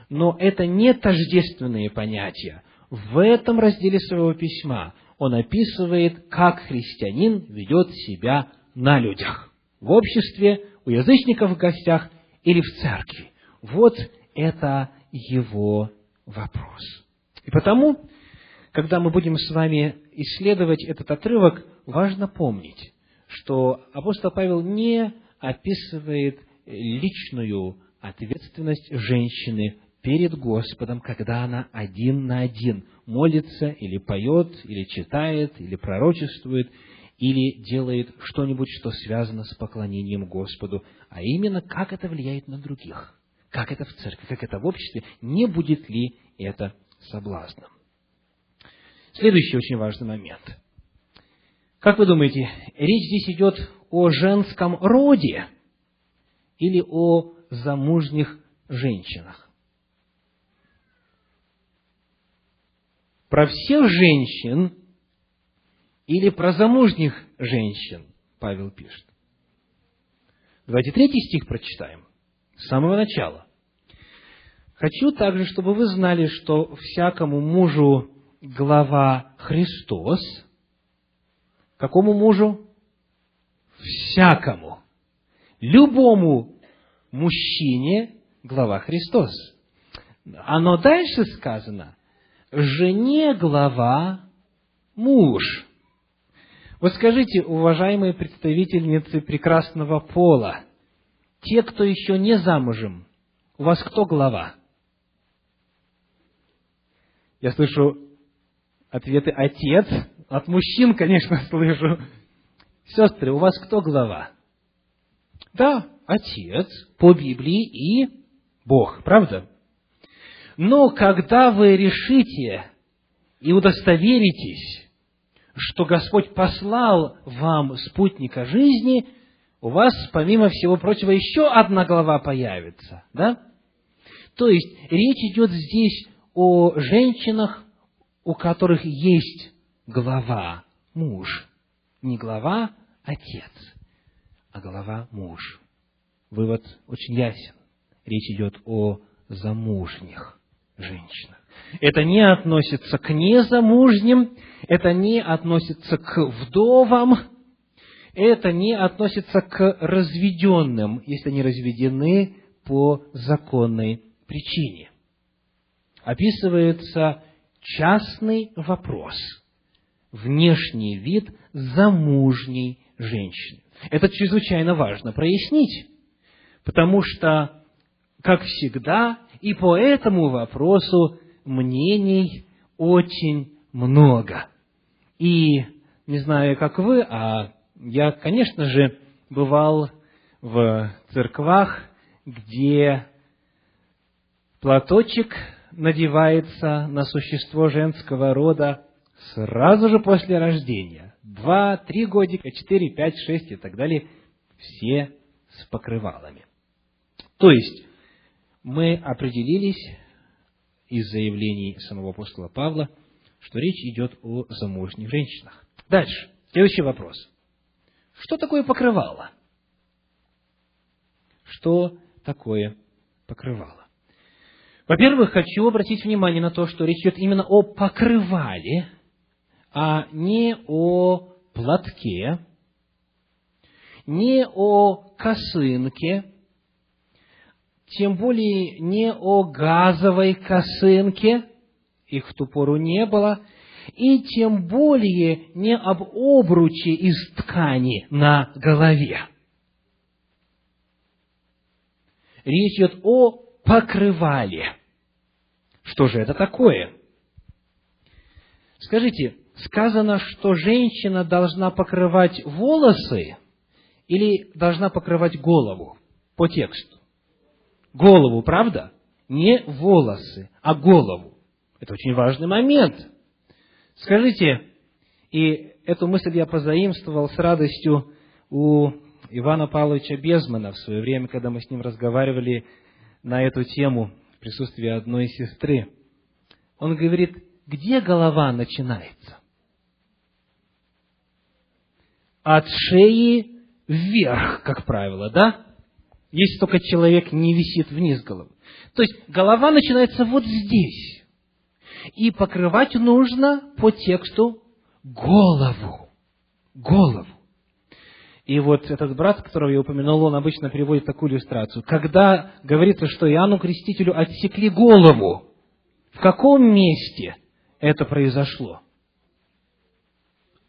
но 0.09 0.35
это 0.39 0.65
не 0.67 0.93
тождественные 0.93 1.89
понятия. 1.89 2.61
В 2.89 3.19
этом 3.19 3.59
разделе 3.59 3.99
своего 3.99 4.33
письма 4.33 4.93
он 5.19 5.35
описывает, 5.35 6.29
как 6.29 6.61
христианин 6.61 7.45
ведет 7.49 7.91
себя 7.91 8.47
на 8.73 8.99
людях. 8.99 9.53
В 9.81 9.91
обществе, 9.91 10.65
у 10.85 10.89
язычников 10.89 11.51
в 11.51 11.57
гостях 11.57 12.09
или 12.43 12.61
в 12.61 12.81
церкви. 12.81 13.31
Вот 13.61 13.95
это 14.33 14.89
его 15.11 15.91
вопрос. 16.25 16.81
И 17.43 17.51
потому, 17.51 18.09
когда 18.71 18.99
мы 19.01 19.11
будем 19.11 19.35
с 19.35 19.51
вами 19.51 19.97
исследовать 20.13 20.83
этот 20.85 21.11
отрывок, 21.11 21.65
важно 21.85 22.27
помнить, 22.29 22.93
что 23.27 23.85
апостол 23.93 24.31
Павел 24.31 24.61
не 24.61 25.13
описывает 25.39 26.39
личную 26.65 27.77
ответственность 27.99 28.87
женщины 28.91 29.79
перед 30.01 30.33
Господом, 30.35 31.01
когда 31.01 31.43
она 31.43 31.67
один 31.73 32.25
на 32.25 32.39
один 32.39 32.85
молится, 33.09 33.69
или 33.69 33.97
поет, 33.97 34.53
или 34.63 34.85
читает, 34.85 35.59
или 35.59 35.75
пророчествует, 35.75 36.71
или 37.17 37.61
делает 37.63 38.13
что-нибудь, 38.23 38.69
что 38.79 38.91
связано 38.91 39.43
с 39.43 39.55
поклонением 39.55 40.27
Господу, 40.27 40.83
а 41.09 41.21
именно, 41.21 41.61
как 41.61 41.91
это 41.91 42.07
влияет 42.07 42.47
на 42.47 42.59
других, 42.59 43.19
как 43.49 43.71
это 43.71 43.83
в 43.83 43.93
церкви, 43.93 44.25
как 44.27 44.43
это 44.43 44.59
в 44.59 44.65
обществе, 44.65 45.03
не 45.21 45.47
будет 45.47 45.89
ли 45.89 46.17
это 46.37 46.73
соблазном. 47.11 47.69
Следующий 49.13 49.57
очень 49.57 49.77
важный 49.77 50.07
момент. 50.07 50.57
Как 51.79 51.97
вы 51.97 52.05
думаете, 52.05 52.47
речь 52.77 53.07
здесь 53.07 53.35
идет 53.35 53.71
о 53.89 54.09
женском 54.09 54.77
роде 54.79 55.47
или 56.57 56.83
о 56.87 57.33
замужних 57.49 58.39
женщинах? 58.69 59.48
Про 63.29 63.47
всех 63.47 63.87
женщин 63.87 64.75
или 66.07 66.29
про 66.29 66.51
замужних 66.53 67.13
женщин, 67.37 68.07
Павел 68.39 68.71
пишет. 68.71 69.05
Давайте 70.65 70.91
третий 70.91 71.21
стих 71.21 71.47
прочитаем, 71.47 72.05
с 72.55 72.67
самого 72.67 72.95
начала. 72.95 73.45
Хочу 74.73 75.11
также, 75.11 75.45
чтобы 75.45 75.73
вы 75.73 75.85
знали, 75.87 76.27
что 76.27 76.75
всякому 76.75 77.41
мужу 77.41 78.11
глава 78.41 79.35
Христос. 79.37 80.19
Какому 81.77 82.13
мужу? 82.13 82.67
Всякому. 83.77 84.79
Любому 85.59 86.55
мужчине 87.11 88.15
глава 88.43 88.79
Христос. 88.79 89.31
Оно 90.45 90.77
дальше 90.77 91.25
сказано, 91.25 91.97
жене 92.51 93.33
глава 93.33 94.21
муж. 94.95 95.43
Вот 96.81 96.93
скажите, 96.93 97.41
уважаемые 97.43 98.13
представительницы 98.13 99.21
прекрасного 99.21 99.99
пола, 99.99 100.61
те, 101.41 101.61
кто 101.61 101.83
еще 101.83 102.17
не 102.17 102.37
замужем, 102.37 103.05
у 103.57 103.63
вас 103.63 103.83
кто 103.83 104.05
глава? 104.05 104.55
Я 107.41 107.51
слышу 107.51 107.97
ответы 108.89 109.31
отец. 109.31 109.85
От 110.27 110.47
мужчин, 110.47 110.95
конечно, 110.95 111.37
слышу. 111.49 111.99
Сестры, 112.85 113.31
у 113.31 113.37
вас 113.37 113.57
кто 113.65 113.81
глава? 113.81 114.31
Да, 115.53 115.87
отец 116.05 116.67
по 116.97 117.13
Библии 117.13 117.65
и 117.65 118.25
Бог, 118.65 119.03
правда? 119.03 119.49
Но 120.61 120.89
когда 120.89 121.51
вы 121.51 121.77
решите 121.77 122.65
и 123.39 123.53
удостоверитесь, 123.53 124.89
что 125.55 125.85
Господь 125.85 126.33
послал 126.33 127.15
вам 127.23 127.77
спутника 127.77 128.43
жизни, 128.43 129.07
у 129.61 129.69
вас, 129.69 129.93
помимо 130.11 130.49
всего 130.49 130.75
прочего, 130.75 131.11
еще 131.11 131.47
одна 131.47 131.85
глава 131.85 132.19
появится, 132.19 133.03
да? 133.13 133.41
То 134.35 134.49
есть, 134.49 134.67
речь 134.91 135.31
идет 135.31 135.49
здесь 135.49 136.09
о 136.33 136.77
женщинах, 136.77 137.63
у 138.25 138.33
которых 138.33 138.83
есть 138.83 139.53
глава 139.87 140.65
муж. 140.93 141.47
Не 142.01 142.17
глава 142.17 142.71
отец, 143.05 143.53
а 144.51 144.59
глава 144.59 145.07
муж. 145.11 145.61
Вывод 146.29 146.65
очень 146.85 147.13
ясен. 147.13 147.53
Речь 148.03 148.29
идет 148.31 148.59
о 148.65 148.99
замужних 149.29 150.35
женщинах. 150.79 151.37
Это 151.81 152.03
не 152.03 152.21
относится 152.21 152.97
к 152.97 153.13
незамужним, 153.13 154.37
это 154.67 154.93
не 154.93 155.21
относится 155.21 155.97
к 155.97 156.17
вдовам, 156.17 157.17
это 158.13 158.51
не 158.51 158.73
относится 158.73 159.41
к 159.41 159.77
разведенным, 159.79 161.01
если 161.05 161.29
они 161.29 161.41
разведены 161.41 162.37
по 162.65 163.05
законной 163.13 164.01
причине. 164.27 164.89
Описывается 166.03 167.23
частный 167.61 168.51
вопрос, 168.55 169.15
внешний 170.11 170.97
вид 170.97 171.29
замужней 171.53 172.79
женщины. 172.97 173.61
Это 173.91 174.09
чрезвычайно 174.09 174.75
важно 174.75 175.13
прояснить, 175.13 175.87
потому 176.63 177.01
что, 177.01 177.63
как 178.21 178.41
всегда, 178.43 179.19
и 179.41 179.53
по 179.53 179.77
этому 179.77 180.29
вопросу 180.29 181.19
мнений 181.45 182.45
очень 182.77 183.53
много. 183.71 184.47
И 185.17 185.65
не 186.07 186.19
знаю, 186.19 186.57
как 186.57 186.79
вы, 186.79 187.01
а 187.01 187.53
я, 187.75 188.11
конечно 188.11 188.65
же, 188.65 188.97
бывал 189.29 189.89
в 190.41 190.91
церквах, 191.11 191.83
где 192.25 193.05
платочек 194.61 195.35
надевается 195.71 196.87
на 196.87 197.03
существо 197.03 197.69
женского 197.69 198.33
рода 198.33 198.85
сразу 199.33 199.89
же 199.89 199.99
после 199.99 200.37
рождения. 200.37 201.15
Два, 201.23 201.77
три 201.77 202.05
годика, 202.05 202.49
четыре, 202.51 202.89
пять, 202.89 203.17
шесть 203.25 203.51
и 203.51 203.55
так 203.55 203.75
далее. 203.75 204.07
Все 204.57 205.11
с 205.49 205.65
покрывалами. 205.65 206.45
То 207.37 207.51
есть, 207.51 207.85
мы 208.63 208.95
определились 208.95 209.97
из 210.87 211.09
заявлений 211.11 211.77
самого 211.79 212.11
апостола 212.11 212.49
Павла, 212.49 212.89
что 213.39 213.59
речь 213.59 213.83
идет 213.85 214.17
о 214.21 214.45
замужних 214.49 215.09
женщинах. 215.09 215.65
Дальше. 215.87 216.29
Следующий 216.51 216.81
вопрос. 216.81 217.15
Что 218.13 218.37
такое 218.37 218.63
покрывало? 218.63 219.31
Что 221.43 221.97
такое 222.23 222.75
покрывало? 223.27 223.87
Во-первых, 224.87 225.31
хочу 225.31 225.67
обратить 225.67 226.03
внимание 226.03 226.41
на 226.41 226.49
то, 226.49 226.65
что 226.65 226.83
речь 226.83 226.99
идет 227.01 227.17
именно 227.17 227.43
о 227.43 227.61
покрывале, 227.61 228.89
а 229.71 230.07
не 230.11 230.55
о 230.67 231.35
платке, 231.53 232.39
не 234.07 234.45
о 234.47 234.95
косынке, 235.15 236.33
тем 237.97 238.15
более 238.15 238.79
не 238.79 239.11
о 239.11 239.43
газовой 239.43 240.35
косынке, 240.35 241.45
их 242.07 242.27
в 242.27 242.33
ту 242.33 242.45
пору 242.45 242.77
не 242.77 243.05
было, 243.05 243.41
и 243.95 244.21
тем 244.23 244.67
более 244.67 245.47
не 245.55 245.75
об 245.75 246.03
обруче 246.03 246.91
из 246.91 247.33
ткани 247.35 248.07
на 248.09 248.51
голове. 248.55 249.21
Речь 252.45 252.77
идет 252.77 252.99
о 253.03 253.31
покрывале. 253.63 254.75
Что 255.83 256.07
же 256.07 256.19
это 256.19 256.33
такое? 256.33 256.93
Скажите, 258.77 259.35
сказано, 259.55 260.19
что 260.19 260.53
женщина 260.53 261.23
должна 261.23 261.71
покрывать 261.71 262.41
волосы 262.45 263.37
или 264.07 264.51
должна 264.55 264.89
покрывать 264.89 265.39
голову 265.39 265.97
по 266.35 266.47
тексту? 266.47 266.98
Голову, 267.93 268.41
правда? 268.43 268.91
Не 269.27 269.63
волосы, 269.65 270.49
а 270.61 270.75
голову. 270.75 271.37
Это 271.79 271.93
очень 271.93 272.13
важный 272.13 272.47
момент. 272.47 272.95
Скажите, 273.95 274.61
и 275.31 275.73
эту 275.85 276.07
мысль 276.07 276.35
я 276.35 276.45
позаимствовал 276.45 277.29
с 277.29 277.37
радостью 277.37 278.13
у 278.49 278.91
Ивана 279.29 279.67
Павловича 279.67 280.17
Безмана 280.17 280.71
в 280.71 280.77
свое 280.77 281.01
время, 281.01 281.27
когда 281.27 281.49
мы 281.49 281.61
с 281.61 281.69
ним 281.69 281.81
разговаривали 281.81 282.65
на 283.23 283.43
эту 283.43 283.63
тему 283.63 284.11
в 284.35 284.39
присутствии 284.39 284.87
одной 284.87 285.27
сестры. 285.27 285.89
Он 286.77 286.95
говорит, 286.95 287.43
где 287.67 288.01
голова 288.01 288.51
начинается? 288.51 289.37
От 292.43 292.65
шеи 292.67 293.59
вверх, 293.87 294.63
как 294.63 294.85
правило, 294.85 295.29
да? 295.29 295.65
Если 296.31 296.59
только 296.59 296.79
человек 296.79 297.31
не 297.31 297.53
висит 297.53 297.89
вниз 297.89 298.23
головы. 298.23 298.51
То 298.95 299.01
есть 299.01 299.15
голова 299.27 299.71
начинается 299.71 300.25
вот 300.25 300.43
здесь. 300.43 301.23
И 302.15 302.31
покрывать 302.31 302.93
нужно 302.93 303.73
по 303.77 303.91
тексту 303.91 304.61
голову. 305.03 306.09
Голову. 306.75 307.27
И 308.45 308.59
вот 308.59 308.89
этот 308.89 309.15
брат, 309.15 309.41
которого 309.43 309.69
я 309.69 309.79
упомянул, 309.79 310.23
он 310.23 310.33
обычно 310.33 310.69
приводит 310.69 311.05
такую 311.05 311.31
иллюстрацию. 311.31 311.83
Когда 311.85 312.53
говорится, 312.63 313.07
что 313.07 313.31
Иоанну 313.31 313.59
Крестителю 313.59 314.17
отсекли 314.19 314.69
голову, 314.69 315.49
в 316.11 316.19
каком 316.19 316.63
месте 316.63 317.35
это 317.79 318.05
произошло? 318.05 318.81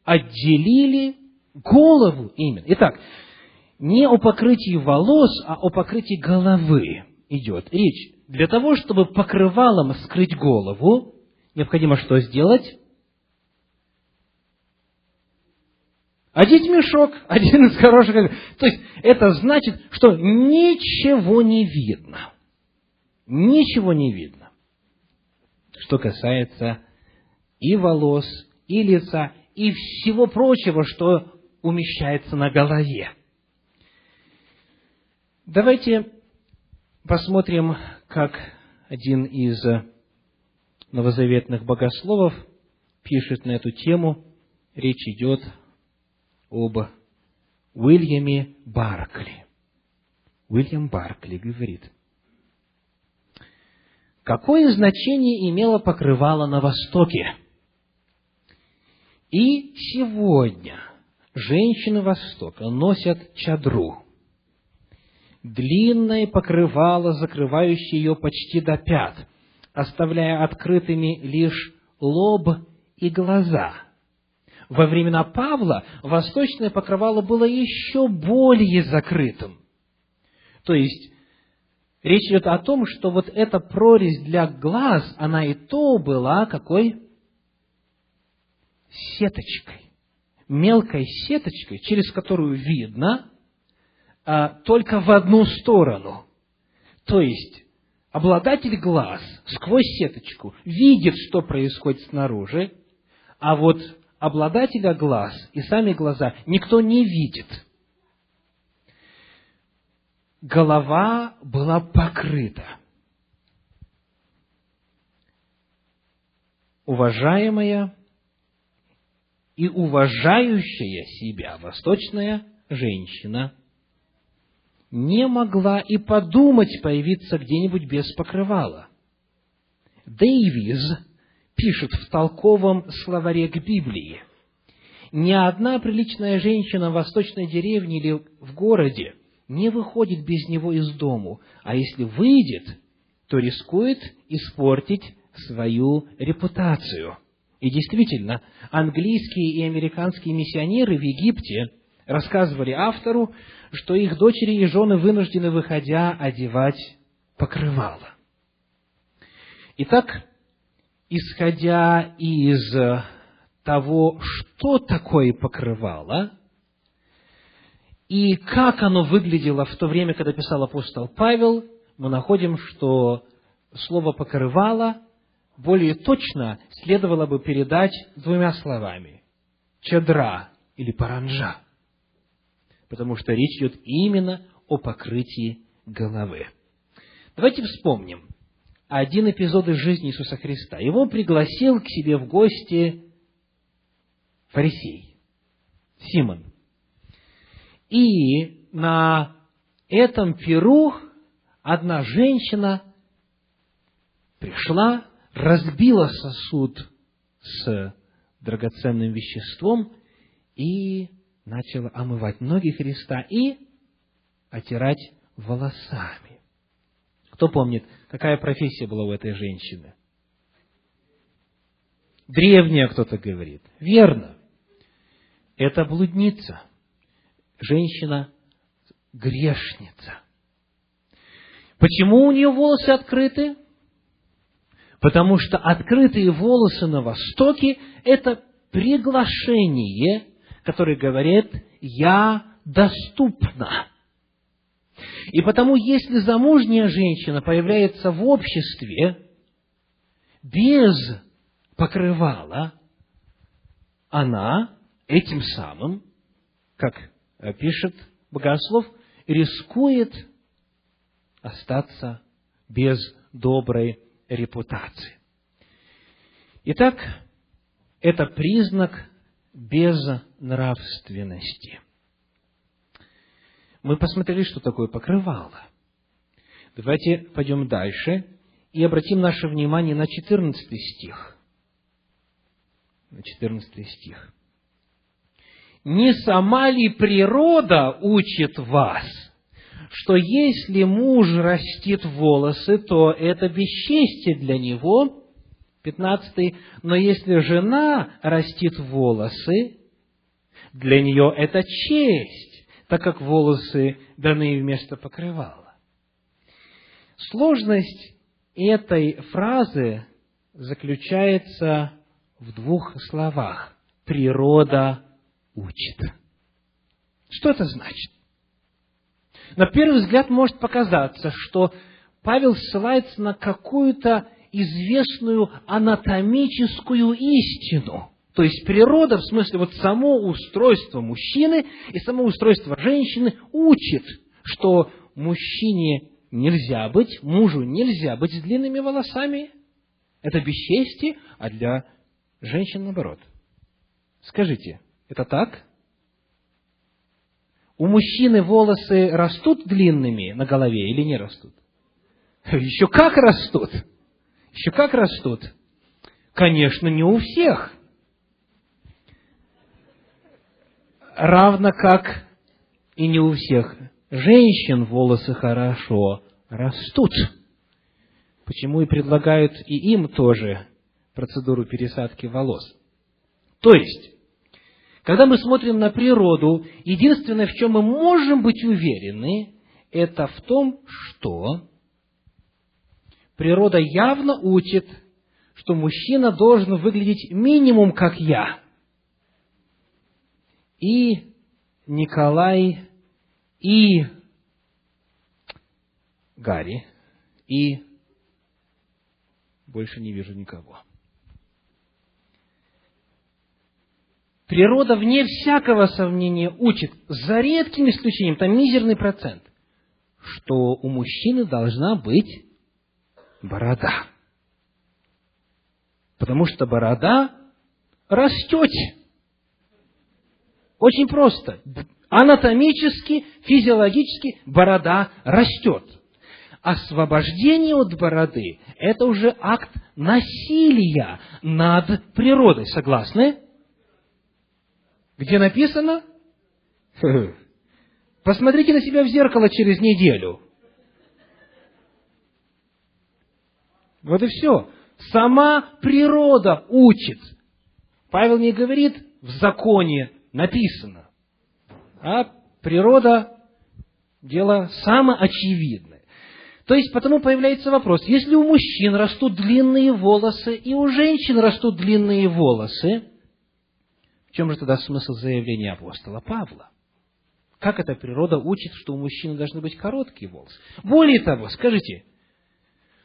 Отделили 0.05 1.17
голову 1.55 2.33
именно. 2.37 2.65
Итак, 2.67 2.99
не 3.81 4.07
о 4.07 4.19
покрытии 4.19 4.77
волос, 4.77 5.31
а 5.47 5.55
о 5.55 5.71
покрытии 5.71 6.21
головы 6.21 7.05
идет 7.31 7.73
речь. 7.73 8.15
Для 8.29 8.47
того, 8.47 8.77
чтобы 8.77 9.07
покрывалом 9.07 9.95
скрыть 10.05 10.37
голову, 10.37 11.15
необходимо 11.55 11.97
что 11.97 12.21
сделать? 12.21 12.79
Одеть 16.33 16.69
мешок, 16.69 17.13
один 17.29 17.67
из 17.67 17.77
хороших. 17.79 18.31
То 18.59 18.67
есть, 18.67 18.81
это 19.03 19.33
значит, 19.33 19.81
что 19.93 20.15
ничего 20.15 21.41
не 21.41 21.65
видно. 21.65 22.35
Ничего 23.27 23.95
не 23.95 24.13
видно. 24.13 24.51
Что 25.79 25.99
касается 25.99 26.81
и 27.59 27.77
волос, 27.77 28.27
и 28.67 28.83
лица, 28.83 29.33
и 29.55 29.73
всего 29.73 30.27
прочего, 30.27 30.85
что 30.85 31.33
умещается 31.63 32.37
на 32.37 32.51
голове. 32.51 33.13
Давайте 35.53 36.09
посмотрим, 37.09 37.75
как 38.07 38.39
один 38.89 39.25
из 39.25 39.61
новозаветных 40.93 41.65
богословов 41.65 42.33
пишет 43.03 43.45
на 43.45 43.57
эту 43.57 43.73
тему. 43.73 44.23
Речь 44.77 45.09
идет 45.09 45.41
об 46.51 46.79
Уильяме 47.75 48.55
Баркли. 48.65 49.45
Уильям 50.49 50.89
Баркли 50.89 51.39
говорит, 51.39 51.91
какое 54.23 54.71
значение 54.71 55.51
имело 55.51 55.81
покрывало 55.81 56.47
на 56.47 56.61
Востоке? 56.61 57.35
И 59.33 59.75
сегодня 59.75 60.79
женщины 61.35 62.03
Востока 62.03 62.71
носят 62.71 63.35
чадру– 63.35 64.05
длинное 65.43 66.27
покрывало, 66.27 67.13
закрывающее 67.15 68.03
ее 68.03 68.17
почти 68.17 68.61
до 68.61 68.77
пят, 68.77 69.27
оставляя 69.73 70.45
открытыми 70.45 71.21
лишь 71.23 71.73
лоб 72.01 72.49
и 72.97 73.09
глаза. 73.09 73.75
Во 74.69 74.87
времена 74.87 75.25
Павла 75.25 75.85
восточное 76.03 76.71
покрывало 76.71 77.23
было 77.23 77.45
еще 77.45 78.09
более 78.09 78.85
закрытым. 78.85 79.59
То 80.65 80.75
есть, 80.75 81.13
речь 82.03 82.31
идет 82.31 82.47
о 82.47 82.59
том, 82.59 82.85
что 82.87 83.11
вот 83.11 83.29
эта 83.29 83.59
прорезь 83.59 84.23
для 84.23 84.47
глаз, 84.47 85.15
она 85.19 85.45
и 85.45 85.55
то 85.55 85.99
была 85.99 86.47
какой? 86.47 87.03
Сеточкой. 88.91 89.91
Мелкой 90.49 91.05
сеточкой, 91.05 91.79
через 91.79 92.11
которую 92.13 92.57
видно 92.57 93.31
а, 94.25 94.49
только 94.65 95.01
в 95.01 95.11
одну 95.11 95.45
сторону. 95.45 96.27
То 97.07 97.21
есть, 97.21 97.65
обладатель 98.13 98.77
глаз 98.77 99.21
сквозь 99.47 99.87
сеточку 99.99 100.55
видит, 100.65 101.15
что 101.29 101.43
происходит 101.43 102.03
снаружи, 102.03 102.73
а 103.39 103.57
вот 103.57 103.81
обладателя 104.19 104.95
глаз 104.95 105.35
и 105.53 105.63
сами 105.63 105.93
глаза 105.93 106.35
никто 106.47 106.81
не 106.81 107.05
видит. 107.05 107.47
Голова 110.43 111.35
была 111.43 111.81
покрыта. 111.81 112.65
Уважаемая 116.87 117.95
и 119.57 119.69
уважающая 119.69 121.05
себя 121.05 121.59
восточная 121.59 122.47
женщина 122.69 123.55
не 124.91 125.27
могла 125.27 125.81
и 125.81 125.97
подумать 125.99 126.83
появиться 126.83 127.39
где-нибудь 127.39 127.85
без 127.85 128.13
покрывала. 128.15 128.89
Дэйвиз 130.07 130.99
пишет 131.55 131.93
в 131.93 132.11
толковом 132.11 132.91
словаре 133.05 133.49
к 133.49 133.57
Библии. 133.57 134.23
Ни 135.13 135.33
одна 135.33 135.79
приличная 135.79 136.41
женщина 136.41 136.91
в 136.91 136.95
восточной 136.95 137.47
деревне 137.47 137.99
или 137.99 138.13
в 138.41 138.55
городе 138.55 139.15
не 139.49 139.71
выходит 139.71 140.25
без 140.25 140.49
него 140.49 140.73
из 140.73 140.89
дому, 140.97 141.41
а 141.63 141.75
если 141.75 142.05
выйдет, 142.05 142.79
то 143.29 143.39
рискует 143.39 143.99
испортить 144.29 145.03
свою 145.47 146.07
репутацию. 146.19 147.17
И 147.61 147.71
действительно, 147.71 148.41
английские 148.71 149.53
и 149.53 149.63
американские 149.65 150.35
миссионеры 150.35 150.97
в 150.97 151.03
Египте 151.03 151.67
рассказывали 152.11 152.73
автору, 152.73 153.33
что 153.73 153.95
их 153.95 154.19
дочери 154.19 154.57
и 154.57 154.67
жены 154.67 154.97
вынуждены, 154.97 155.51
выходя, 155.51 156.17
одевать 156.19 156.99
покрывало. 157.37 158.09
Итак, 159.77 160.25
исходя 161.09 162.15
из 162.19 162.61
того, 163.63 164.19
что 164.21 164.79
такое 164.79 165.33
покрывало, 165.33 166.33
и 168.09 168.35
как 168.35 168.83
оно 168.83 169.05
выглядело 169.05 169.65
в 169.65 169.77
то 169.77 169.87
время, 169.87 170.15
когда 170.15 170.33
писал 170.33 170.65
апостол 170.65 171.07
Павел, 171.07 171.65
мы 171.97 172.09
находим, 172.09 172.59
что 172.59 173.25
слово 173.87 174.13
«покрывало» 174.13 174.97
более 175.57 175.95
точно 175.95 176.59
следовало 176.83 177.27
бы 177.27 177.39
передать 177.39 177.93
двумя 178.17 178.53
словами– 178.55 179.23
«чадра» 179.81 180.49
или 180.75 180.91
«паранжа» 180.91 181.59
потому 182.91 183.17
что 183.17 183.33
речь 183.33 183.57
идет 183.59 183.81
именно 183.85 184.45
о 184.67 184.77
покрытии 184.77 185.61
головы. 185.87 186.49
Давайте 187.37 187.63
вспомним 187.63 188.29
один 188.89 189.31
эпизод 189.31 189.69
из 189.69 189.77
жизни 189.77 190.09
Иисуса 190.09 190.37
Христа. 190.37 190.79
Его 190.79 191.07
пригласил 191.07 191.81
к 191.81 191.87
себе 191.87 192.19
в 192.19 192.27
гости 192.27 193.05
фарисей, 194.49 195.17
Симон. 196.01 196.53
И 197.89 198.67
на 198.73 199.37
этом 199.89 200.35
перу 200.35 200.93
одна 201.63 202.03
женщина 202.03 202.83
пришла, 204.41 205.07
разбила 205.33 206.09
сосуд 206.09 206.91
с 207.41 207.95
драгоценным 208.41 209.13
веществом 209.13 209.93
и 210.57 211.20
начала 211.51 211.91
омывать 211.93 212.41
ноги 212.41 212.71
Христа 212.71 213.21
и 213.29 213.59
отирать 214.51 215.13
волосами. 215.37 216.41
Кто 217.31 217.49
помнит, 217.49 217.85
какая 218.09 218.37
профессия 218.37 218.87
была 218.87 219.05
у 219.05 219.13
этой 219.13 219.33
женщины? 219.33 219.95
Древняя, 222.29 222.87
кто-то 222.89 223.19
говорит. 223.19 223.63
Верно. 223.81 224.37
Это 225.57 225.85
блудница. 225.85 226.63
Женщина 227.61 228.33
грешница. 229.13 230.21
Почему 231.79 232.27
у 232.27 232.33
нее 232.33 232.51
волосы 232.51 232.91
открыты? 232.91 233.57
Потому 235.01 235.39
что 235.39 235.59
открытые 235.59 236.31
волосы 236.31 236.87
на 236.87 237.03
Востоке– 237.03 237.79
это 238.05 238.43
приглашение 238.71 240.30
который 240.65 240.97
говорит 240.97 241.53
«я 241.81 242.45
доступна». 242.65 243.87
И 245.33 245.41
потому, 245.41 245.77
если 245.77 246.19
замужняя 246.19 246.89
женщина 246.89 247.41
появляется 247.41 248.11
в 248.11 248.23
обществе 248.25 249.29
без 250.43 250.95
покрывала, 251.77 252.75
она 254.11 254.77
этим 255.07 255.41
самым, 255.43 256.03
как 256.77 256.95
пишет 257.59 257.95
Богослов, 258.31 258.87
рискует 259.27 260.13
остаться 261.43 262.21
без 262.69 262.99
доброй 263.33 264.01
репутации. 264.29 265.19
Итак, 266.65 266.99
это 268.01 268.27
признак 268.27 269.10
без 269.53 269.99
нравственности. 270.39 271.81
Мы 273.83 273.97
посмотрели, 273.97 274.43
что 274.43 274.61
такое 274.61 274.89
покрывало. 274.89 275.67
Давайте 276.77 277.19
пойдем 277.35 277.67
дальше 277.67 278.27
и 278.73 278.85
обратим 278.85 279.21
наше 279.21 279.49
внимание 279.49 279.95
на 279.95 280.07
14 280.07 280.61
стих. 280.63 281.37
На 283.11 283.23
14 283.23 283.89
стих. 283.89 284.33
«Не 285.83 286.13
сама 286.13 286.71
ли 286.71 286.91
природа 286.91 287.99
учит 288.03 288.59
вас, 288.59 289.07
что 289.91 290.15
если 290.15 290.85
муж 290.85 291.27
растит 291.37 292.05
волосы, 292.05 292.79
то 292.79 293.11
это 293.11 293.49
бесчестие 293.49 294.37
для 294.37 294.59
него, 294.59 295.25
Пятнадцатый. 295.83 296.57
Но 296.83 296.95
если 296.95 297.39
жена 297.39 298.11
растит 298.23 298.79
волосы, 298.79 299.79
для 300.73 301.03
нее 301.03 301.33
это 301.37 301.63
честь, 301.63 302.67
так 302.89 303.03
как 303.03 303.21
волосы 303.21 303.97
даны 304.17 304.61
вместо 304.61 304.97
покрывала. 304.97 305.75
Сложность 307.17 308.15
этой 308.55 309.15
фразы 309.33 310.05
заключается 310.53 311.93
в 312.39 312.53
двух 312.53 312.95
словах. 313.09 313.77
Природа 314.05 315.05
учит. 315.55 315.99
Что 317.29 317.51
это 317.51 317.65
значит? 317.65 318.13
На 319.57 319.67
первый 319.67 320.01
взгляд 320.01 320.31
может 320.31 320.59
показаться, 320.59 321.31
что 321.31 321.73
Павел 322.23 322.55
ссылается 322.55 323.21
на 323.23 323.35
какую-то 323.35 324.29
известную 324.53 325.51
анатомическую 325.67 327.13
истину. 327.13 328.11
То 328.35 328.43
есть 328.43 328.65
природа, 328.65 329.19
в 329.19 329.25
смысле 329.25 329.59
вот 329.59 329.75
само 329.75 330.27
устройство 330.27 331.01
мужчины 331.01 331.67
и 331.93 331.99
само 332.01 332.25
устройство 332.25 332.77
женщины 332.79 333.35
учит, 333.53 334.05
что 334.43 334.91
мужчине 335.15 336.11
нельзя 336.31 336.89
быть, 336.89 337.23
мужу 337.23 337.63
нельзя 337.63 338.17
быть 338.17 338.33
с 338.33 338.43
длинными 338.43 338.79
волосами. 338.79 339.51
Это 340.23 340.41
бесчестие, 340.41 341.17
а 341.39 341.51
для 341.51 341.85
женщин 342.41 342.85
наоборот. 342.85 343.19
Скажите, 344.23 344.81
это 345.09 345.25
так? 345.25 345.65
У 347.79 347.87
мужчины 347.87 348.43
волосы 348.43 349.09
растут 349.11 349.65
длинными 349.65 350.33
на 350.33 350.45
голове 350.45 350.91
или 350.91 351.03
не 351.03 351.17
растут? 351.17 351.55
Еще 352.53 352.87
как 352.87 353.17
растут! 353.17 353.71
Еще 354.53 354.71
как 354.71 354.95
растут? 354.95 355.43
Конечно, 356.35 356.89
не 356.89 357.03
у 357.03 357.19
всех. 357.19 357.73
Равно 361.17 361.71
как 361.73 362.25
и 362.97 363.07
не 363.07 363.19
у 363.19 363.33
всех 363.33 363.77
женщин 364.11 364.85
волосы 364.85 365.35
хорошо 365.35 366.23
растут. 366.49 367.13
почему 368.45 368.83
и 368.83 368.87
предлагают 368.87 369.53
и 369.67 369.93
им 369.93 370.09
тоже 370.09 370.67
процедуру 371.15 371.67
пересадки 371.67 372.27
волос. 372.27 372.63
То 373.61 373.73
есть, 373.75 374.11
когда 375.05 375.27
мы 375.27 375.39
смотрим 375.39 375.79
на 375.79 375.91
природу, 375.91 376.67
единственное, 376.85 377.47
в 377.47 377.53
чем 377.53 377.73
мы 377.73 377.83
можем 377.83 378.43
быть 378.43 378.65
уверены, 378.65 379.55
это 379.93 380.27
в 380.27 380.41
том, 380.43 380.81
что 380.87 381.69
природа 383.41 383.79
явно 383.79 384.39
учит, 384.39 384.87
что 385.55 385.75
мужчина 385.75 386.31
должен 386.31 386.77
выглядеть 386.77 387.31
минимум 387.31 387.93
как 387.93 388.21
я. 388.21 388.61
И 390.79 391.33
Николай, 391.87 392.91
и 393.59 394.05
Гарри, 396.37 396.85
и 397.47 397.83
больше 399.67 400.03
не 400.03 400.13
вижу 400.13 400.35
никого. 400.35 400.81
Природа, 404.49 404.97
вне 404.97 405.25
всякого 405.25 405.87
сомнения, 405.87 406.51
учит, 406.59 406.93
за 407.09 407.41
редким 407.41 407.89
исключением, 407.89 408.37
там 408.37 408.55
мизерный 408.55 408.97
процент, 408.97 409.43
что 410.19 410.75
у 410.75 410.91
мужчины 410.91 411.47
должна 411.47 411.97
быть 411.97 412.50
борода. 413.43 414.07
Потому 416.19 416.47
что 416.47 416.67
борода 416.67 417.31
растет. 418.09 418.71
Очень 420.79 421.09
просто. 421.09 421.61
Анатомически, 422.09 423.25
физиологически 423.45 424.41
борода 424.47 425.11
растет. 425.25 425.85
Освобождение 426.63 427.75
от 427.75 427.99
бороды– 427.99 428.59
это 428.79 429.07
уже 429.07 429.35
акт 429.41 429.71
насилия 429.97 431.19
над 431.41 432.13
природой. 432.13 432.67
Согласны? 432.67 433.39
Где 435.17 435.39
написано? 435.39 436.03
Посмотрите 438.25 438.75
на 438.75 438.81
себя 438.81 439.05
в 439.05 439.09
зеркало 439.09 439.49
через 439.49 439.81
неделю. 439.81 440.41
Вот 444.03 444.23
и 444.23 444.27
все. 444.27 444.69
Сама 445.13 445.71
природа 445.81 446.65
учит. 446.69 447.19
Павел 448.11 448.39
не 448.39 448.53
говорит, 448.53 448.97
в 449.23 449.31
законе 449.41 450.11
написано. 450.33 451.09
А 452.03 452.25
природа– 452.63 453.37
дело 454.23 454.71
самоочевидное. 454.85 456.03
То 456.67 456.75
есть, 456.75 456.93
потому 456.93 457.21
появляется 457.21 457.71
вопрос, 457.71 458.05
если 458.07 458.35
у 458.35 458.45
мужчин 458.45 458.95
растут 458.95 459.35
длинные 459.35 459.93
волосы, 459.93 460.55
и 460.57 460.75
у 460.75 460.87
женщин 460.89 461.39
растут 461.39 461.77
длинные 461.77 462.29
волосы, 462.29 463.05
в 464.29 464.33
чем 464.33 464.51
же 464.51 464.57
тогда 464.57 464.77
смысл 464.77 465.15
заявления 465.15 465.73
апостола 465.73 466.21
Павла? 466.21 466.71
Как 467.59 467.81
эта 467.81 467.95
природа 467.95 468.39
учит, 468.39 468.73
что 468.75 468.95
у 468.95 468.99
мужчины 468.99 469.37
должны 469.37 469.61
быть 469.61 469.77
короткие 469.77 470.31
волосы? 470.31 470.55
Более 470.83 471.21
того, 471.21 471.49
скажите, 471.49 472.05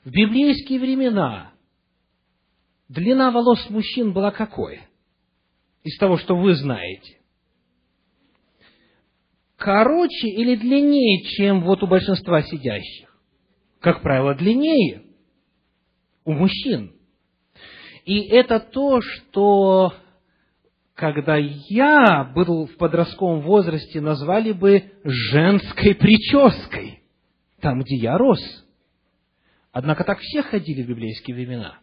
в 0.06 0.12
библейские 0.12 0.80
времена 0.80 1.51
длина 2.88 3.32
волос 3.32 3.70
мужчин 3.70 4.14
была 4.14 4.32
какой? 4.32 4.82
Из 5.84 5.97
того, 5.97 6.18
что 6.18 6.38
вы 6.38 6.56
знаете. 6.56 7.18
Короче 9.58 10.28
или 10.28 10.56
длиннее, 10.56 11.24
чем 11.24 11.64
вот 11.64 11.82
у 11.82 11.88
большинства 11.88 12.43
сидящих? 12.43 13.10
Как 13.80 14.01
правило, 14.01 14.36
длиннее 14.36 15.03
у 16.24 16.34
мужчин. 16.34 16.93
И 18.06 18.20
это 18.20 18.60
то, 18.60 19.01
что 19.01 19.93
когда 20.93 21.38
я 21.38 22.32
был 22.36 22.68
в 22.68 22.78
подростковом 22.78 23.41
возрасте, 23.41 24.01
назвали 24.01 24.51
бы 24.51 24.91
женской 25.03 25.95
прической, 25.95 27.01
там, 27.60 27.82
где 27.82 27.95
я 27.95 28.18
рос. 28.18 28.39
Однако 29.76 30.05
так 30.05 30.19
все 30.19 30.41
ходили 30.41 30.84
в 30.84 30.88
библейские 30.88 31.36
времена. 31.36 31.78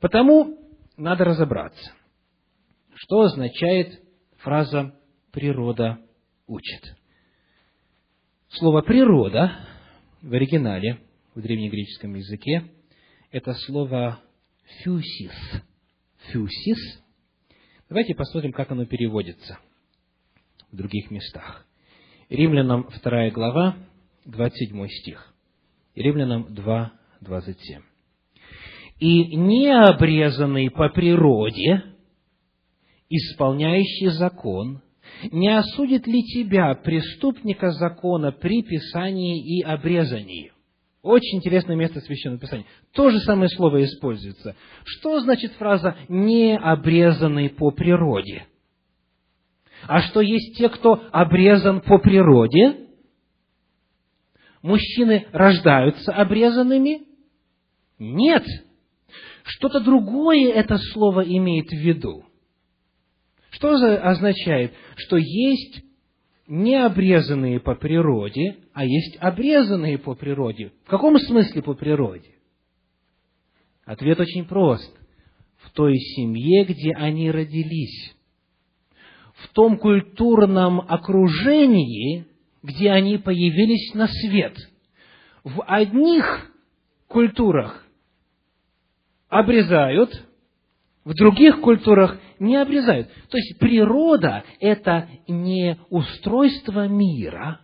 Потому 0.00 0.58
надо 0.96 1.26
разобраться, 1.26 1.92
что 2.94 3.20
означает 3.20 4.02
фраза 4.38 4.98
«природа 5.32 5.98
учит». 6.46 6.96
Слово 8.48 8.80
«природа» 8.80 9.52
в 10.22 10.32
оригинале, 10.32 11.00
в 11.34 11.42
древнегреческом 11.42 12.14
языке, 12.14 12.72
это 13.30 13.52
слово 13.52 14.18
«фюсис». 14.82 15.62
«Фюсис» 16.32 17.02
Давайте 17.90 18.14
посмотрим, 18.14 18.52
как 18.52 18.70
оно 18.70 18.86
переводится 18.86 19.58
в 20.72 20.76
других 20.76 21.10
местах. 21.10 21.66
Римлянам 22.30 22.88
2 23.02 23.28
глава, 23.30 23.76
27 24.24 24.88
стих. 24.88 25.29
Римлянам 25.94 26.54
2, 26.54 26.92
27. 27.20 27.82
«И 28.98 29.36
необрезанный 29.36 30.70
по 30.70 30.88
природе, 30.90 31.82
исполняющий 33.08 34.08
закон, 34.08 34.82
не 35.32 35.48
осудит 35.48 36.06
ли 36.06 36.22
тебя, 36.22 36.74
преступника 36.74 37.70
закона, 37.72 38.32
при 38.32 38.62
писании 38.62 39.58
и 39.58 39.62
обрезании?» 39.62 40.52
Очень 41.02 41.38
интересное 41.38 41.76
место 41.76 42.00
Священного 42.00 42.40
Писания. 42.40 42.66
То 42.92 43.08
же 43.10 43.20
самое 43.20 43.48
слово 43.48 43.82
используется. 43.84 44.54
Что 44.84 45.20
значит 45.20 45.52
фраза 45.52 45.96
«не 46.08 46.56
обрезанный 46.56 47.48
по 47.48 47.70
природе»? 47.70 48.46
А 49.88 50.02
что 50.02 50.20
есть 50.20 50.58
те, 50.58 50.68
кто 50.68 51.02
обрезан 51.10 51.80
по 51.80 51.98
природе? 51.98 52.89
Мужчины 54.62 55.26
рождаются 55.32 56.12
обрезанными? 56.12 57.02
Нет. 57.98 58.44
Что-то 59.44 59.80
другое 59.80 60.52
это 60.52 60.78
слово 60.92 61.22
имеет 61.22 61.68
в 61.68 61.76
виду. 61.76 62.24
Что 63.50 63.74
означает? 63.74 64.74
Что 64.96 65.16
есть 65.16 65.82
не 66.46 66.74
обрезанные 66.74 67.60
по 67.60 67.74
природе, 67.74 68.58
а 68.72 68.84
есть 68.84 69.16
обрезанные 69.20 69.98
по 69.98 70.14
природе. 70.14 70.72
В 70.84 70.90
каком 70.90 71.18
смысле 71.18 71.62
по 71.62 71.74
природе? 71.74 72.34
Ответ 73.84 74.20
очень 74.20 74.44
прост. 74.44 74.92
В 75.58 75.70
той 75.70 75.96
семье, 75.96 76.64
где 76.64 76.92
они 76.92 77.30
родились. 77.30 78.14
В 79.34 79.48
том 79.52 79.78
культурном 79.78 80.80
окружении, 80.80 82.26
где 82.62 82.90
они 82.90 83.18
появились 83.18 83.94
на 83.94 84.06
свет. 84.06 84.56
В 85.44 85.62
одних 85.64 86.52
культурах 87.08 87.86
обрезают, 89.28 90.26
в 91.04 91.14
других 91.14 91.60
культурах 91.60 92.20
не 92.38 92.56
обрезают. 92.56 93.08
То 93.30 93.38
есть 93.38 93.58
природа– 93.58 94.44
это 94.60 95.08
не 95.26 95.78
устройство 95.88 96.88
мира, 96.88 97.60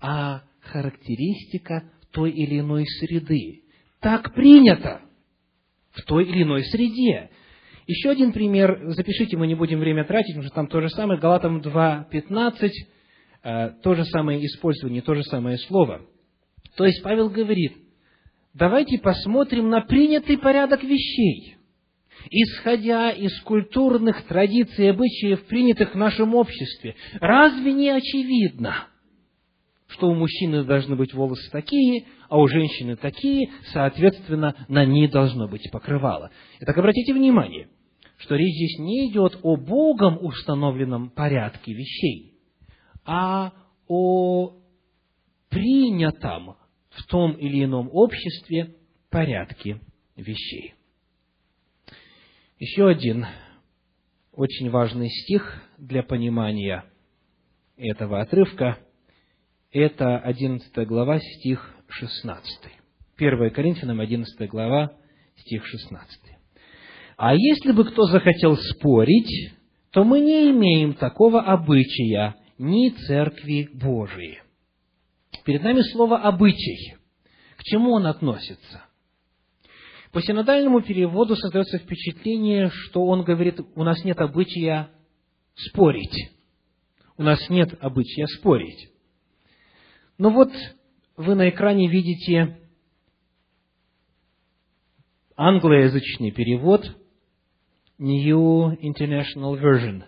а 0.00 0.42
характеристика 0.60 1.84
той 2.10 2.30
или 2.30 2.60
иной 2.60 2.84
среды. 2.86 3.62
Так 4.00 4.34
принято 4.34 5.02
в 5.92 6.02
той 6.04 6.24
или 6.24 6.42
иной 6.42 6.64
среде. 6.64 7.30
Еще 7.86 8.10
один 8.10 8.32
пример, 8.32 8.80
запишите, 8.92 9.36
мы 9.36 9.46
не 9.46 9.54
будем 9.54 9.80
время 9.80 10.04
тратить, 10.04 10.34
потому 10.34 10.46
что 10.46 10.54
там 10.54 10.66
то 10.68 10.80
же 10.80 10.90
самое, 10.90 11.18
Галатам 11.18 11.60
2.15, 11.60 12.66
э, 12.66 12.68
то 13.42 13.94
же 13.94 14.04
самое 14.06 14.44
использование, 14.44 15.02
то 15.02 15.14
же 15.14 15.22
самое 15.24 15.58
слово. 15.58 16.02
То 16.76 16.84
есть 16.84 17.02
Павел 17.02 17.30
говорит, 17.30 17.72
давайте 18.54 18.98
посмотрим 18.98 19.68
на 19.68 19.80
принятый 19.80 20.38
порядок 20.38 20.82
вещей– 20.82 21.56
исходя 22.30 23.10
из 23.10 23.38
культурных 23.42 24.24
традиций 24.26 24.86
и 24.86 24.88
обычаев, 24.88 25.44
принятых 25.46 25.94
в 25.94 25.98
нашем 25.98 26.34
обществе, 26.34 26.94
разве 27.20 27.72
не 27.72 27.90
очевидно, 27.90 28.86
что 29.88 30.08
у 30.08 30.14
мужчины 30.14 30.64
должны 30.64 30.96
быть 30.96 31.14
волосы 31.14 31.50
такие, 31.50 32.06
а 32.28 32.38
у 32.38 32.46
женщины 32.46 32.96
такие, 32.96 33.50
соответственно, 33.72 34.54
на 34.68 34.84
ней 34.84 35.08
должно 35.08 35.48
быть 35.48 35.70
покрывало. 35.70 36.30
Итак, 36.60 36.76
обратите 36.76 37.14
внимание, 37.14 37.68
что 38.18 38.34
речь 38.34 38.54
здесь 38.54 38.78
не 38.80 39.10
идет 39.10 39.38
о 39.42 39.56
Богом 39.56 40.18
установленном 40.20 41.10
порядке 41.10 41.72
вещей, 41.72 42.34
а 43.10 43.54
о 43.88 44.52
принятом 45.48 46.56
в 46.90 47.06
том 47.06 47.32
или 47.32 47.64
ином 47.64 47.88
обществе 47.90 48.74
порядке 49.08 49.80
вещей. 50.14 50.74
Еще 52.58 52.86
один 52.86 53.24
очень 54.32 54.68
важный 54.68 55.08
стих 55.08 55.62
для 55.78 56.02
понимания 56.02 56.84
этого 57.78 58.20
отрывка– 58.20 58.78
это 59.72 60.18
11 60.18 60.86
глава, 60.86 61.18
стих 61.18 61.74
16. 61.88 62.44
1 63.16 63.50
Коринфянам 63.50 64.00
11 64.00 64.50
глава, 64.50 64.92
стих 65.34 65.64
16. 65.64 66.20
«А 67.16 67.34
если 67.34 67.72
бы 67.72 67.86
кто 67.86 68.02
захотел 68.04 68.58
спорить, 68.58 69.54
то 69.92 70.04
мы 70.04 70.20
не 70.20 70.50
имеем 70.50 70.92
такого 70.92 71.40
обычая 71.40 72.34
ни 72.58 72.90
Церкви 72.90 73.68
Божией». 73.72 74.40
Перед 75.44 75.62
нами 75.62 75.80
слово 75.92 76.18
«обычай». 76.18 76.96
К 77.56 77.64
чему 77.64 77.92
он 77.92 78.06
относится? 78.06 78.84
По 80.12 80.22
синодальному 80.22 80.80
переводу 80.80 81.36
создается 81.36 81.78
впечатление, 81.78 82.70
что 82.70 83.04
он 83.04 83.24
говорит, 83.24 83.60
у 83.74 83.82
нас 83.82 84.04
нет 84.04 84.20
обычая 84.20 84.90
спорить. 85.54 86.30
У 87.16 87.22
нас 87.22 87.38
нет 87.50 87.76
обычая 87.80 88.26
спорить. 88.26 88.90
Но 90.18 90.30
вот 90.30 90.50
вы 91.16 91.34
на 91.34 91.48
экране 91.48 91.88
видите 91.88 92.58
англоязычный 95.36 96.30
перевод 96.30 96.84
New 97.98 98.72
International 98.80 99.60
Version. 99.60 100.04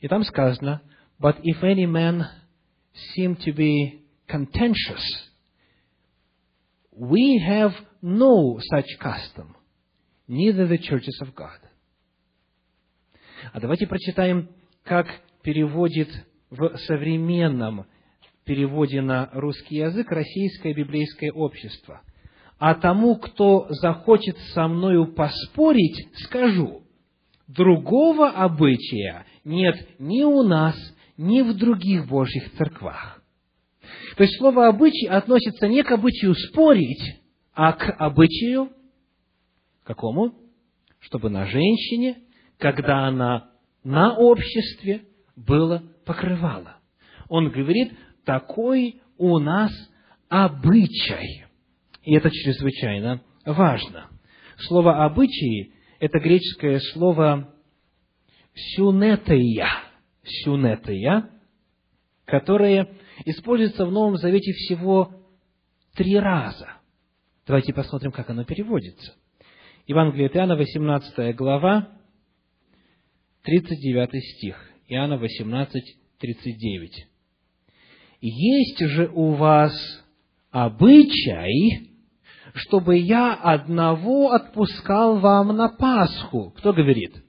И 0.00 0.08
там 0.08 0.22
сказано, 0.22 0.82
But 1.20 1.38
if 1.42 1.62
any 1.64 1.86
man 1.86 2.28
seem 3.14 3.36
to 3.44 3.52
be 3.52 4.02
contentious, 4.28 5.28
we 6.92 7.42
have 7.46 7.72
no 8.02 8.58
such 8.70 8.86
custom, 9.00 9.54
neither 10.28 10.66
the 10.66 10.78
churches 10.78 11.18
of 11.22 11.34
God. 11.34 11.58
А 13.52 13.60
давайте 13.60 13.86
прочитаем, 13.86 14.48
как 14.84 15.06
переводит 15.42 16.08
в 16.50 16.76
современном 16.86 17.86
переводе 18.44 19.00
на 19.00 19.28
русский 19.32 19.76
язык 19.76 20.10
Российское 20.10 20.72
библейское 20.72 21.30
общество. 21.32 22.02
А 22.58 22.74
тому, 22.74 23.16
кто 23.16 23.66
захочет 23.70 24.36
со 24.54 24.66
мною 24.66 25.14
поспорить, 25.14 26.08
скажу, 26.24 26.82
другого 27.46 28.30
обычая 28.30 29.26
нет 29.44 29.76
ни 30.00 30.24
у 30.24 30.42
нас, 30.42 30.76
ни 31.18 31.42
в 31.42 31.54
других 31.54 32.06
Божьих 32.06 32.52
церквах. 32.52 33.22
То 34.16 34.22
есть 34.22 34.38
слово 34.38 34.68
«обычай» 34.68 35.06
относится 35.06 35.68
не 35.68 35.82
к 35.82 35.90
обычаю 35.90 36.34
спорить, 36.34 37.20
а 37.52 37.72
к 37.72 37.90
обычаю 37.98 38.70
какому? 39.84 40.34
Чтобы 41.00 41.28
на 41.28 41.46
женщине, 41.46 42.18
когда 42.58 43.06
она 43.06 43.50
на 43.84 44.16
обществе, 44.16 45.02
было 45.36 45.82
покрывало. 46.04 46.76
Он 47.28 47.50
говорит, 47.50 47.92
такой 48.24 49.00
у 49.16 49.38
нас 49.38 49.72
обычай. 50.28 51.46
И 52.02 52.14
это 52.14 52.30
чрезвычайно 52.30 53.22
важно. 53.44 54.08
Слово 54.66 55.04
«обычаи»– 55.04 55.72
это 56.00 56.18
греческое 56.18 56.80
слово 56.92 57.54
«сюнетея», 58.54 59.87
«сюнетея», 60.44 61.30
которое 62.24 62.88
используется 63.24 63.86
в 63.86 63.92
Новом 63.92 64.16
Завете 64.16 64.52
всего 64.52 65.12
три 65.94 66.18
раза. 66.18 66.68
Давайте 67.46 67.72
посмотрим, 67.72 68.12
как 68.12 68.28
оно 68.30 68.44
переводится. 68.44 69.14
Евангелие 69.86 70.26
от 70.26 70.36
Иоанна, 70.36 70.56
18 70.56 71.34
глава, 71.34 71.88
39 73.42 74.24
стих. 74.36 74.70
Иоанна 74.88 75.16
18, 75.16 75.82
39. 76.18 77.06
«Есть 78.20 78.78
же 78.80 79.10
у 79.14 79.32
вас 79.32 79.72
обычай, 80.50 81.90
чтобы 82.54 82.98
я 82.98 83.34
одного 83.34 84.32
отпускал 84.32 85.18
вам 85.18 85.56
на 85.56 85.68
Пасху». 85.68 86.52
Кто 86.56 86.72
говорит? 86.72 87.24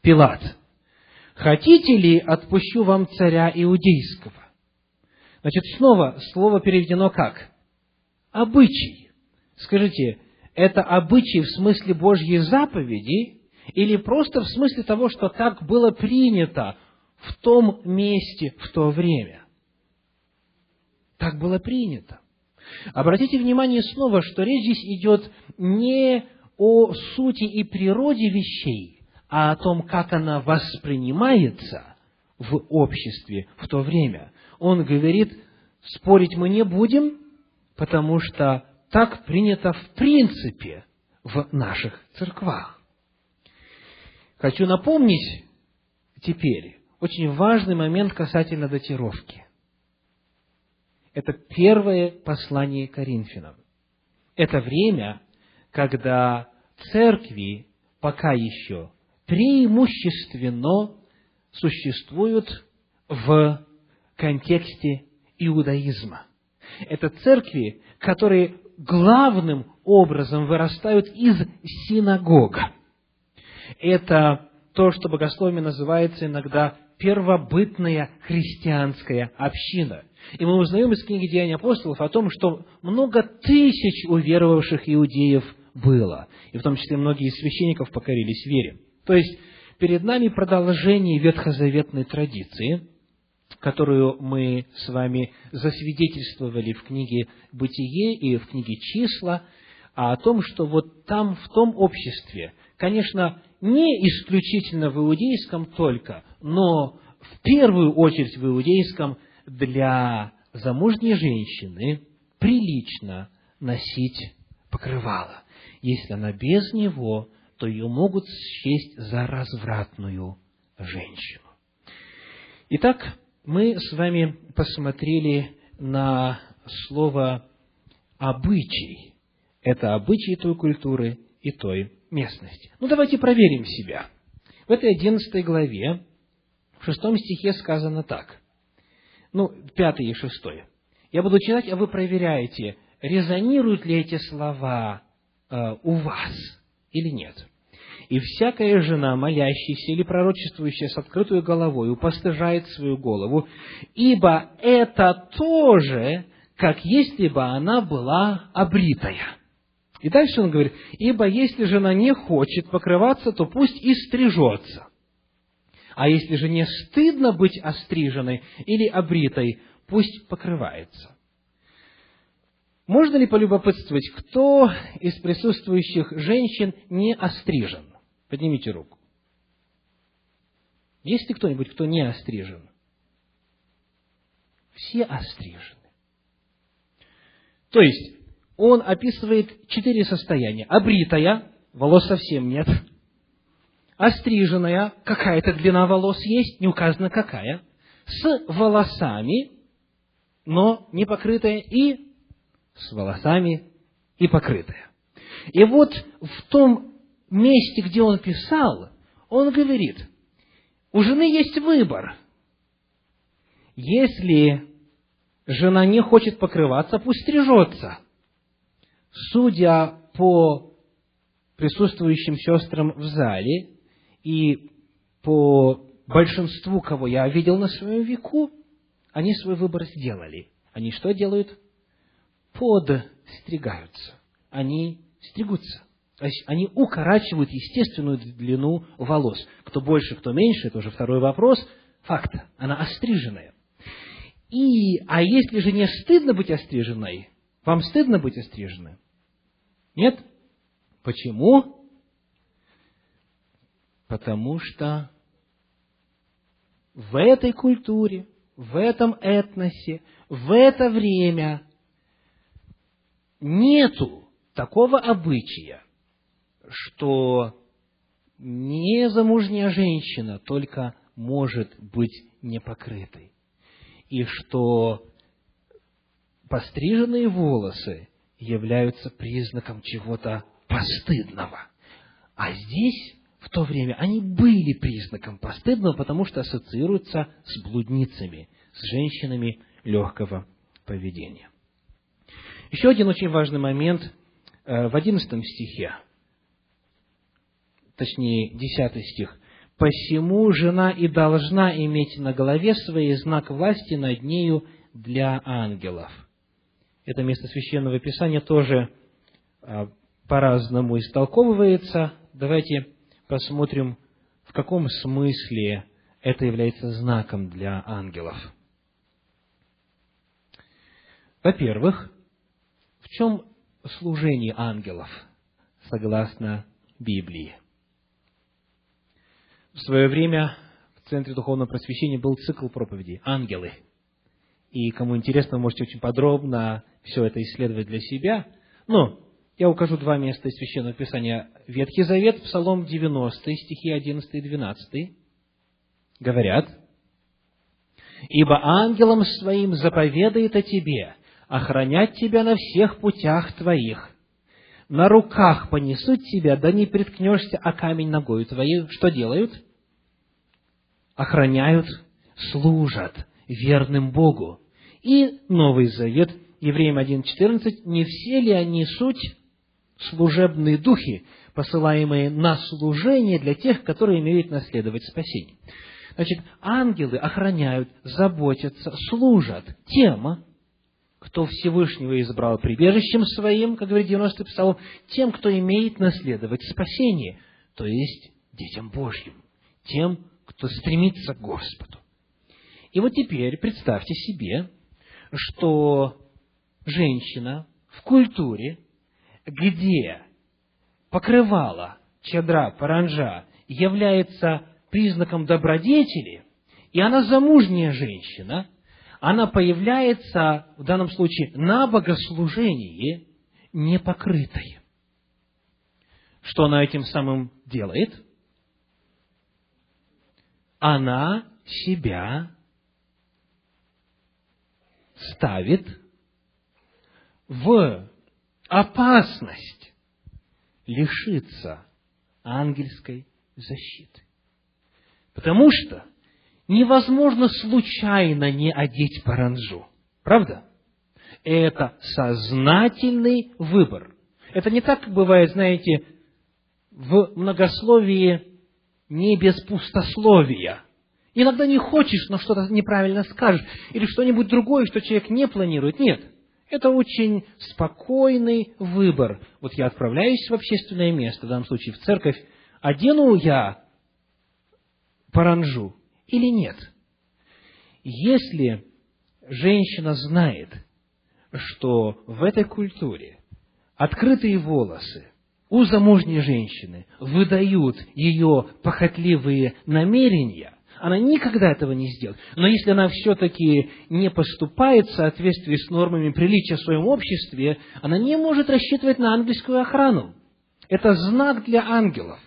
Пилат. 0.00 0.56
«Хотите 1.36 1.96
ли, 1.96 2.18
отпущу 2.18 2.82
вам 2.82 3.06
царя 3.08 3.52
иудейского?» 3.54 4.32
Значит, 5.42 5.64
снова 5.76 6.18
слово 6.32 6.60
переведено 6.60 7.08
как? 7.08 7.52
Обычай. 8.32 9.12
Скажите, 9.54 10.18
это 10.54 10.82
обычай 10.82 11.40
в 11.42 11.48
смысле 11.50 11.94
Божьей 11.94 12.38
заповеди 12.38 13.42
или 13.74 13.96
просто 13.96 14.40
в 14.40 14.48
смысле 14.48 14.82
того, 14.82 15.08
что 15.08 15.28
так 15.28 15.64
было 15.64 15.92
принято 15.92 16.76
в 17.18 17.36
том 17.36 17.80
месте, 17.84 18.54
в 18.58 18.72
то 18.72 18.90
время? 18.90 19.44
Так 21.18 21.38
было 21.38 21.60
принято. 21.60 22.18
Обратите 22.92 23.38
внимание 23.38 23.82
снова, 23.82 24.22
что 24.22 24.42
речь 24.42 24.64
здесь 24.64 24.98
идет 24.98 25.30
не 25.58 26.24
о 26.56 26.92
сути 27.14 27.44
и 27.44 27.62
природе 27.62 28.30
вещей, 28.30 28.95
а 29.28 29.52
о 29.52 29.56
том, 29.56 29.82
как 29.82 30.12
она 30.12 30.40
воспринимается 30.40 31.96
в 32.38 32.56
обществе 32.68 33.48
в 33.56 33.66
то 33.68 33.80
время. 33.80 34.32
Он 34.58 34.84
говорит, 34.84 35.36
спорить 35.82 36.36
мы 36.36 36.48
не 36.48 36.64
будем, 36.64 37.18
потому 37.76 38.20
что 38.20 38.64
так 38.90 39.24
принято 39.24 39.72
в 39.72 39.90
принципе 39.90 40.84
в 41.24 41.48
наших 41.52 42.00
церквах. 42.14 42.80
Хочу 44.38 44.66
напомнить 44.66 45.44
теперь 46.20 46.78
очень 47.00 47.32
важный 47.32 47.74
момент 47.74 48.12
касательно 48.12 48.68
датировки. 48.68 49.44
Это 51.14 51.32
первое 51.32 52.10
послание 52.10 52.88
Коринфянам. 52.88 53.56
Это 54.36 54.60
время, 54.60 55.22
когда 55.70 56.48
церкви 56.92 57.68
пока 58.00 58.32
еще 58.32 58.90
преимущественно 59.26 60.92
существуют 61.52 62.64
в 63.08 63.66
контексте 64.16 65.04
иудаизма. 65.38 66.26
Это 66.88 67.10
церкви, 67.10 67.82
которые 67.98 68.56
главным 68.78 69.66
образом 69.84 70.46
вырастают 70.46 71.06
из 71.08 71.36
синагога. 71.88 72.72
Это 73.80 74.50
то, 74.74 74.90
что 74.90 75.08
богословие 75.08 75.62
называется 75.62 76.26
иногда 76.26 76.76
первобытная 76.98 78.10
христианская 78.22 79.30
община. 79.36 80.04
И 80.38 80.44
мы 80.44 80.58
узнаем 80.58 80.92
из 80.92 81.04
книги 81.04 81.28
Деяний 81.28 81.54
апостолов 81.54 82.00
о 82.00 82.08
том, 82.08 82.30
что 82.30 82.66
много 82.82 83.22
тысяч 83.22 84.08
уверовавших 84.08 84.82
иудеев 84.86 85.44
было, 85.74 86.26
и 86.52 86.58
в 86.58 86.62
том 86.62 86.76
числе 86.76 86.96
многие 86.96 87.28
из 87.28 87.38
священников 87.38 87.90
покорились 87.90 88.44
вере. 88.46 88.78
То 89.06 89.14
есть, 89.14 89.38
перед 89.78 90.02
нами 90.02 90.28
продолжение 90.28 91.20
ветхозаветной 91.20 92.04
традиции, 92.04 92.88
которую 93.60 94.20
мы 94.20 94.66
с 94.74 94.88
вами 94.88 95.32
засвидетельствовали 95.52 96.72
в 96.72 96.82
книге 96.82 97.28
«Бытие» 97.52 98.14
и 98.16 98.36
в 98.36 98.46
книге 98.48 98.74
«Числа», 98.76 99.44
о 99.94 100.14
том, 100.16 100.42
что 100.42 100.66
вот 100.66 101.06
там, 101.06 101.36
в 101.36 101.48
том 101.48 101.74
обществе, 101.76 102.52
конечно, 102.76 103.40
не 103.62 104.06
исключительно 104.06 104.90
в 104.90 104.96
иудейском 104.98 105.64
только, 105.66 106.22
но 106.42 106.98
в 107.20 107.40
первую 107.42 107.94
очередь 107.94 108.36
в 108.36 108.44
иудейском 108.44 109.16
для 109.46 110.32
замужней 110.52 111.14
женщины 111.14 112.02
прилично 112.38 113.30
носить 113.58 114.34
покрывало. 114.70 115.44
Если 115.80 116.12
она 116.12 116.32
без 116.32 116.74
него, 116.74 117.30
то 117.58 117.66
ее 117.66 117.88
могут 117.88 118.24
счесть 118.26 118.96
за 118.98 119.26
развратную 119.26 120.38
женщину. 120.78 121.44
Итак, 122.68 123.18
мы 123.44 123.78
с 123.78 123.92
вами 123.92 124.36
посмотрели 124.54 125.56
на 125.78 126.40
слово 126.88 127.48
«обычай». 128.18 129.14
Это 129.62 129.94
обычаи 129.94 130.36
той 130.36 130.54
культуры 130.54 131.18
и 131.40 131.50
той 131.50 131.92
местности. 132.10 132.72
Ну, 132.80 132.88
давайте 132.88 133.18
проверим 133.18 133.64
себя. 133.64 134.06
В 134.68 134.72
этой 134.72 134.90
одиннадцатой 134.90 135.42
главе, 135.42 136.04
в 136.78 136.84
шестом 136.84 137.16
стихе 137.16 137.52
сказано 137.52 138.02
так. 138.02 138.40
Ну, 139.32 139.52
пятый 139.74 140.06
и 140.06 140.14
шестой. 140.14 140.64
Я 141.12 141.22
буду 141.22 141.38
читать, 141.38 141.68
а 141.68 141.76
вы 141.76 141.88
проверяете, 141.88 142.76
резонируют 143.00 143.84
ли 143.86 144.00
эти 144.00 144.18
слова 144.18 145.02
э, 145.50 145.76
у 145.82 145.94
вас 145.94 146.32
или 146.98 147.10
нет. 147.10 147.34
И 148.08 148.20
всякая 148.20 148.80
жена, 148.82 149.16
молящаяся 149.16 149.92
или 149.92 150.02
пророчествующая 150.02 150.88
с 150.88 150.96
открытой 150.96 151.42
головой, 151.42 151.90
упостыжает 151.90 152.66
свою 152.68 152.96
голову, 152.96 153.48
ибо 153.94 154.50
это 154.62 155.28
тоже, 155.36 156.26
как 156.56 156.84
если 156.84 157.28
бы 157.28 157.42
она 157.42 157.80
была 157.80 158.50
обритая. 158.54 159.36
И 160.00 160.08
дальше 160.08 160.40
он 160.40 160.50
говорит, 160.50 160.72
ибо 160.98 161.26
если 161.26 161.64
жена 161.64 161.94
не 161.94 162.14
хочет 162.14 162.70
покрываться, 162.70 163.32
то 163.32 163.46
пусть 163.46 163.82
и 163.82 163.94
стрижется. 163.94 164.86
А 165.96 166.08
если 166.08 166.36
же 166.36 166.48
не 166.48 166.64
стыдно 166.66 167.32
быть 167.32 167.58
остриженной 167.58 168.42
или 168.66 168.86
обритой, 168.88 169.60
пусть 169.88 170.28
покрывается. 170.28 171.15
Можно 172.86 173.16
ли 173.16 173.26
полюбопытствовать, 173.26 174.08
кто 174.16 174.70
из 175.00 175.18
присутствующих 175.20 176.12
женщин 176.12 176.72
не 176.88 177.14
острижен? 177.14 177.84
Поднимите 178.28 178.70
руку. 178.70 178.98
Есть 181.02 181.28
ли 181.28 181.34
кто-нибудь, 181.34 181.70
кто 181.70 181.84
не 181.84 182.00
острижен? 182.02 182.68
Все 184.72 185.02
острижены. 185.04 185.80
То 187.70 187.80
есть, 187.80 188.16
он 188.56 188.82
описывает 188.84 189.68
четыре 189.68 190.04
состояния. 190.04 190.64
Обритая, 190.64 191.50
волос 191.72 192.06
совсем 192.06 192.48
нет. 192.48 192.68
Остриженная, 193.96 194.92
какая-то 195.04 195.54
длина 195.54 195.86
волос 195.86 196.18
есть, 196.24 196.60
не 196.60 196.68
указано 196.68 197.10
какая. 197.10 197.62
С 198.06 198.44
волосами, 198.46 199.50
но 200.44 200.88
не 200.92 201.04
покрытая, 201.04 201.58
и 201.58 202.05
с 202.76 202.92
волосами 202.92 203.70
и 204.18 204.28
покрытая. 204.28 204.90
И 205.52 205.64
вот 205.64 205.92
в 206.20 206.42
том 206.48 206.94
месте, 207.30 207.82
где 207.82 208.02
он 208.02 208.18
писал, 208.18 208.90
он 209.28 209.52
говорит, 209.52 210.08
у 210.92 211.02
жены 211.02 211.30
есть 211.32 211.58
выбор. 211.58 212.16
Если 213.74 214.66
жена 215.46 215.84
не 215.84 216.00
хочет 216.02 216.38
покрываться, 216.38 216.98
пусть 216.98 217.22
стрижется. 217.22 217.98
Судя 219.32 219.98
по 220.14 220.74
присутствующим 221.56 222.36
сестрам 222.36 222.92
в 222.92 223.02
зале 223.02 223.70
и 224.22 224.70
по 225.22 225.86
большинству, 226.06 226.80
кого 226.80 227.06
я 227.06 227.28
видел 227.28 227.58
на 227.58 227.68
своем 227.68 228.02
веку, 228.02 228.50
они 229.12 229.34
свой 229.34 229.56
выбор 229.56 229.84
сделали. 229.84 230.50
Они 230.72 230.90
что 230.92 231.12
делают? 231.12 231.58
Подстригаются. 232.58 234.14
Они 234.50 235.00
стригутся. 235.20 235.82
Они 236.46 236.70
укорачивают 236.74 237.50
естественную 237.50 238.18
длину 238.18 238.84
волос. 238.96 239.38
Кто 239.64 239.80
больше, 239.80 240.14
кто 240.16 240.32
меньше, 240.32 240.68
это 240.68 240.78
уже 240.78 240.90
второй 240.90 241.20
вопрос. 241.20 241.58
Факт. 242.02 242.32
Она 242.56 242.76
остриженная. 242.80 243.54
И, 244.48 244.98
а 245.06 245.22
если 245.22 245.58
же 245.58 245.72
не 245.72 245.86
стыдно 245.86 246.32
быть 246.32 246.50
остриженной, 246.50 247.28
вам 247.64 247.82
стыдно 247.82 248.18
быть 248.18 248.38
остриженной? 248.38 248.96
Нет? 249.94 250.18
Почему? 251.02 251.88
Потому 254.06 254.60
что 254.60 255.10
в 256.94 257.16
этой 257.16 257.52
культуре, 257.52 258.26
в 258.56 258.76
этом 258.76 259.14
этносе, 259.20 260.00
в 260.28 260.50
это 260.52 260.90
время 260.90 261.65
нету 263.40 264.28
такого 264.54 264.98
обычая, 264.98 265.82
что 266.68 267.60
незамужняя 268.38 269.70
женщина 269.70 270.38
только 270.38 270.94
может 271.14 271.74
быть 271.78 272.12
непокрытой. 272.42 273.32
И 274.08 274.24
что 274.24 275.06
постриженные 276.48 277.28
волосы 277.28 278.08
являются 278.38 279.10
признаком 279.10 279.80
чего-то 279.82 280.44
постыдного. 280.68 281.68
А 282.34 282.52
здесь, 282.52 283.16
в 283.40 283.48
то 283.48 283.64
время, 283.64 283.94
они 283.94 284.20
были 284.20 284.78
признаком 284.78 285.38
постыдного, 285.38 285.94
потому 285.94 286.24
что 286.24 286.40
ассоциируются 286.40 287.28
с 287.44 287.62
блудницами, 287.62 288.48
с 288.72 288.90
женщинами 288.90 289.60
легкого 289.84 290.46
поведения. 290.84 291.50
Еще 292.76 292.90
один 292.90 293.08
очень 293.08 293.30
важный 293.30 293.58
момент 293.58 294.02
э, 294.66 294.88
в 294.88 294.94
одиннадцатом 294.94 295.42
стихе, 295.42 295.94
точнее, 297.96 298.50
десятый 298.54 299.02
стих. 299.02 299.34
«Посему 299.78 300.52
жена 300.52 300.90
и 300.90 301.08
должна 301.08 301.74
иметь 301.74 302.18
на 302.18 302.34
голове 302.34 302.74
своей 302.74 303.14
знак 303.14 303.48
власти 303.48 303.94
над 303.94 304.22
нею 304.22 304.66
для 304.92 305.40
ангелов». 305.46 306.12
Это 307.06 307.22
место 307.22 307.46
Священного 307.46 307.98
Писания 307.98 308.40
тоже 308.42 308.90
а, 309.62 309.88
по-разному 310.28 310.98
истолковывается. 310.98 312.12
Давайте 312.34 312.88
посмотрим, 313.26 313.96
в 314.44 314.52
каком 314.52 314.90
смысле 314.90 315.86
это 316.20 316.44
является 316.44 316.90
знаком 316.90 317.48
для 317.48 317.82
ангелов. 317.86 318.36
Во-первых, 321.42 322.12
в 323.06 323.08
чем 323.10 323.42
служение 323.98 324.52
ангелов, 324.56 325.08
согласно 325.88 326.66
Библии? 326.98 327.54
В 329.72 329.78
свое 329.80 330.08
время 330.08 330.56
в 330.96 331.08
Центре 331.08 331.32
Духовного 331.34 331.68
Просвещения 331.68 332.18
был 332.18 332.34
цикл 332.34 332.68
проповедей 332.68 333.20
«Ангелы». 333.24 333.72
И 334.72 334.90
кому 334.90 335.16
интересно, 335.16 335.58
можете 335.58 335.84
очень 335.84 336.00
подробно 336.00 336.82
все 337.02 337.24
это 337.24 337.40
исследовать 337.40 337.86
для 337.86 338.00
себя. 338.00 338.46
Но 338.88 339.20
я 339.56 339.70
укажу 339.70 339.96
два 339.96 340.18
места 340.18 340.48
из 340.48 340.56
Священного 340.56 340.94
Писания. 340.94 341.48
Ветхий 341.68 342.02
Завет, 342.02 342.42
Псалом 342.42 342.86
90, 342.86 343.54
стихи 343.54 343.90
11 343.92 344.34
и 344.34 344.40
12. 344.40 345.16
Говорят, 346.18 346.68
«Ибо 348.28 348.58
ангелом 348.62 349.22
своим 349.24 349.74
заповедает 349.74 350.56
о 350.56 350.62
тебе, 350.62 351.15
охранять 351.48 352.14
тебя 352.14 352.44
на 352.44 352.56
всех 352.56 352.98
путях 352.98 353.52
твоих. 353.54 354.10
На 354.88 355.08
руках 355.08 355.70
понесут 355.70 356.22
тебя, 356.24 356.56
да 356.56 356.70
не 356.72 356.86
приткнешься 356.86 357.56
о 357.58 357.72
камень 357.72 358.10
ногою 358.10 358.46
твоей». 358.46 358.86
Что 358.88 359.10
делают? 359.10 359.52
Охраняют, 361.16 361.86
служат 362.52 363.26
верным 363.48 364.12
Богу. 364.12 364.60
И 365.02 365.40
Новый 365.48 365.86
Завет, 365.86 366.30
Евреям 366.60 366.98
1.14, 366.98 367.82
не 367.84 368.04
все 368.04 368.40
ли 368.40 368.52
они 368.52 368.84
суть 368.84 369.36
служебные 370.10 370.78
духи, 370.78 371.24
посылаемые 371.54 372.30
на 372.30 372.56
служение 372.56 373.38
для 373.38 373.54
тех, 373.54 373.82
которые 373.82 374.20
имеют 374.20 374.50
наследовать 374.50 375.04
спасение. 375.04 375.56
Значит, 376.14 376.40
ангелы 376.60 377.18
охраняют, 377.18 377.88
заботятся, 378.04 378.92
служат 379.08 379.64
тем, 379.86 380.44
кто 381.26 381.44
Всевышнего 381.46 382.20
избрал 382.20 382.56
прибежищем 382.58 383.24
своим, 383.24 383.76
как 383.76 383.88
говорит 383.88 384.08
90-й 384.08 384.44
псалом, 384.44 384.78
тем, 385.08 385.32
кто 385.32 385.50
имеет 385.58 385.98
наследовать 385.98 386.62
спасение, 386.62 387.40
то 387.74 387.84
есть 387.84 388.30
детям 388.52 388.90
Божьим, 388.90 389.42
тем, 389.84 390.24
кто 390.44 390.68
стремится 390.68 391.34
к 391.34 391.40
Господу. 391.40 391.98
И 392.92 393.00
вот 393.00 393.12
теперь 393.12 393.58
представьте 393.58 394.14
себе, 394.14 394.70
что 395.34 396.16
женщина 396.84 397.66
в 397.88 398.02
культуре, 398.02 398.78
где 399.44 400.22
покрывало, 401.10 401.98
чадра, 402.22 402.70
паранжа 402.78 403.46
является 403.66 404.62
признаком 404.90 405.44
добродетели, 405.44 406.44
и 406.92 407.00
она 407.00 407.24
замужняя 407.24 407.90
женщина, 407.90 408.68
она 409.20 409.46
появляется, 409.46 410.66
в 410.76 410.84
данном 410.84 411.08
случае, 411.10 411.52
на 411.56 411.86
богослужении 411.86 413.28
непокрытой. 413.72 414.80
Что 416.42 416.64
она 416.64 416.84
этим 416.84 417.02
самым 417.02 417.52
делает? 417.66 418.24
Она 420.78 421.48
себя 421.64 422.54
ставит 425.32 425.86
в 427.48 428.08
опасность 428.68 429.94
лишиться 430.86 431.86
ангельской 432.44 433.26
защиты. 433.56 434.22
Потому 435.34 435.68
что 435.70 436.04
невозможно 436.68 437.48
случайно 437.48 438.50
не 438.50 438.72
одеть 438.72 439.22
паранжу. 439.24 439.86
Правда? 440.22 440.64
Это 441.44 441.96
сознательный 442.00 443.52
выбор. 443.58 444.14
Это 444.52 444.70
не 444.70 444.80
так, 444.80 445.00
как 445.00 445.12
бывает, 445.12 445.50
знаете, 445.50 446.04
в 446.90 447.32
многословии 447.36 448.42
не 449.08 449.36
без 449.38 449.60
пустословия. 449.62 450.82
Иногда 451.34 451.66
не 451.66 451.78
хочешь, 451.78 452.28
но 452.30 452.38
что-то 452.38 452.66
неправильно 452.70 453.22
скажешь, 453.24 453.64
или 453.92 454.06
что-нибудь 454.06 454.48
другое, 454.48 454.86
что 454.86 455.00
человек 455.00 455.28
не 455.28 455.46
планирует. 455.46 456.00
Нет. 456.00 456.22
Это 456.70 456.90
очень 456.90 457.44
спокойный 457.58 458.74
выбор. 458.78 459.40
Вот 459.60 459.74
я 459.74 459.86
отправляюсь 459.86 460.48
в 460.48 460.54
общественное 460.54 461.12
место, 461.12 461.46
в 461.46 461.48
данном 461.48 461.66
случае 461.66 461.94
в 461.94 461.98
церковь, 461.98 462.36
одену 462.80 463.34
я 463.34 463.84
паранжу 465.32 465.94
или 466.26 466.46
нет? 466.46 466.76
Если 468.02 468.84
женщина 469.48 470.14
знает, 470.14 470.68
что 471.52 472.22
в 472.26 472.42
этой 472.42 472.64
культуре 472.64 473.38
открытые 473.96 474.58
волосы 474.58 475.30
у 475.68 475.84
замужней 475.84 476.40
женщины 476.40 477.06
выдают 477.18 477.96
ее 478.14 478.66
похотливые 478.82 479.74
намерения, 479.86 480.74
она 481.00 481.18
никогда 481.18 481.72
этого 481.72 481.92
не 481.92 482.08
сделает. 482.12 482.38
Но 482.56 482.66
если 482.66 482.90
она 482.90 483.08
все-таки 483.08 483.90
не 484.08 484.30
поступает 484.30 485.06
в 485.06 485.14
соответствии 485.14 485.76
с 485.76 485.90
нормами 485.90 486.30
приличия 486.30 486.76
в 486.76 486.80
своем 486.80 487.06
обществе, 487.06 487.78
она 488.02 488.18
не 488.18 488.36
может 488.36 488.70
рассчитывать 488.70 489.18
на 489.18 489.34
ангельскую 489.34 489.80
охрану. 489.80 490.34
Это 490.88 491.14
знак 491.14 491.64
для 491.64 491.86
ангелов. 491.86 492.40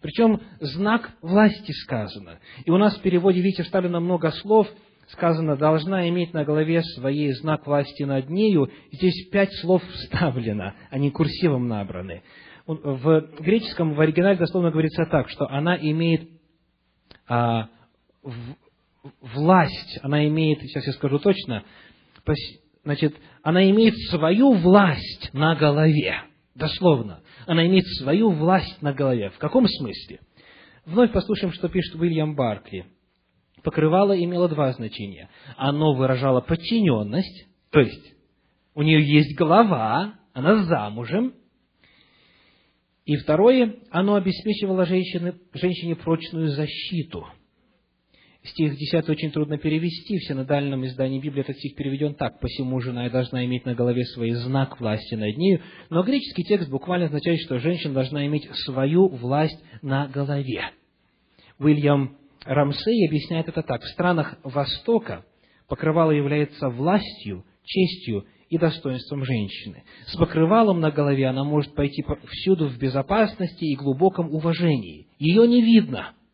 Причем 0.00 0.40
знак 0.60 1.10
власти 1.22 1.72
сказано. 1.72 2.38
И 2.64 2.70
у 2.70 2.78
нас 2.78 2.96
в 2.96 3.02
переводе, 3.02 3.40
видите, 3.40 3.62
вставлено 3.62 4.00
много 4.00 4.30
слов, 4.30 4.68
сказано, 5.08 5.56
должна 5.56 6.08
иметь 6.08 6.34
на 6.34 6.44
голове 6.44 6.82
своей 6.82 7.32
знак 7.32 7.66
власти 7.66 8.02
над 8.02 8.28
нею. 8.28 8.70
Здесь 8.92 9.28
пять 9.30 9.52
слов 9.60 9.82
вставлено, 9.84 10.74
они 10.90 11.10
курсивом 11.10 11.68
набраны. 11.68 12.22
В 12.66 13.20
греческом, 13.38 13.94
в 13.94 14.00
оригинале 14.00 14.36
дословно 14.36 14.70
говорится 14.70 15.06
так, 15.06 15.28
что 15.28 15.48
она 15.48 15.76
имеет 15.76 16.28
а, 17.28 17.68
в, 18.22 18.34
власть, 19.20 20.00
она 20.02 20.26
имеет, 20.26 20.60
сейчас 20.62 20.86
я 20.86 20.92
скажу 20.92 21.18
точно, 21.20 21.62
значит, 22.84 23.16
она 23.42 23.68
имеет 23.70 23.96
свою 24.10 24.52
власть 24.52 25.30
на 25.32 25.54
голове. 25.54 26.22
Дословно. 26.56 27.20
Она 27.46 27.66
имеет 27.66 27.86
свою 27.98 28.30
власть 28.30 28.80
на 28.80 28.94
голове. 28.94 29.28
В 29.30 29.38
каком 29.38 29.68
смысле? 29.68 30.20
Вновь 30.86 31.12
послушаем, 31.12 31.52
что 31.52 31.68
пишет 31.68 31.94
Уильям 32.00 32.34
Баркли. 32.34 32.86
Покрывало 33.62 34.18
имело 34.18 34.48
два 34.48 34.72
значения. 34.72 35.28
Оно 35.56 35.92
выражало 35.92 36.40
подчиненность, 36.40 37.46
то 37.70 37.80
есть 37.80 38.14
у 38.74 38.82
нее 38.82 39.02
есть 39.02 39.36
голова, 39.36 40.14
она 40.32 40.64
замужем. 40.64 41.34
И 43.04 43.16
второе, 43.16 43.76
оно 43.90 44.14
обеспечивало 44.14 44.86
женщине, 44.86 45.34
женщине 45.52 45.94
прочную 45.94 46.48
защиту– 46.48 47.26
Стих 48.50 48.76
10 48.76 49.08
очень 49.08 49.32
трудно 49.32 49.58
перевести, 49.58 50.18
в 50.18 50.24
синодальном 50.24 50.86
издании 50.86 51.20
Библии 51.20 51.40
этот 51.40 51.56
стих 51.56 51.74
переведен 51.74 52.14
так, 52.14 52.38
«Посему 52.38 52.80
жена 52.80 53.06
и 53.06 53.10
должна 53.10 53.44
иметь 53.44 53.64
на 53.64 53.74
голове 53.74 54.04
свой 54.04 54.30
знак 54.32 54.78
власти 54.80 55.14
над 55.14 55.36
нею», 55.36 55.62
но 55.90 56.02
греческий 56.04 56.44
текст 56.44 56.70
буквально 56.70 57.06
означает, 57.06 57.40
что 57.40 57.58
женщина 57.58 57.94
должна 57.94 58.24
иметь 58.26 58.48
свою 58.64 59.08
власть 59.08 59.58
на 59.82 60.06
голове. 60.06 60.70
Уильям 61.58 62.16
Рамсей 62.44 63.08
объясняет 63.08 63.48
это 63.48 63.62
так. 63.62 63.82
В 63.82 63.88
странах 63.88 64.38
Востока 64.44 65.24
покрывало 65.68 66.12
является 66.12 66.68
властью, 66.68 67.44
честью 67.64 68.26
и 68.48 68.58
достоинством 68.58 69.24
женщины. 69.24 69.82
С 70.06 70.16
покрывалом 70.16 70.80
на 70.80 70.92
голове 70.92 71.26
она 71.26 71.42
может 71.42 71.74
пойти 71.74 72.04
всюду 72.28 72.68
в 72.68 72.78
безопасности 72.78 73.64
и 73.64 73.74
глубоком 73.74 74.32
уважении. 74.32 75.08
Ее 75.18 75.48
не 75.48 75.62
видно– 75.62 76.12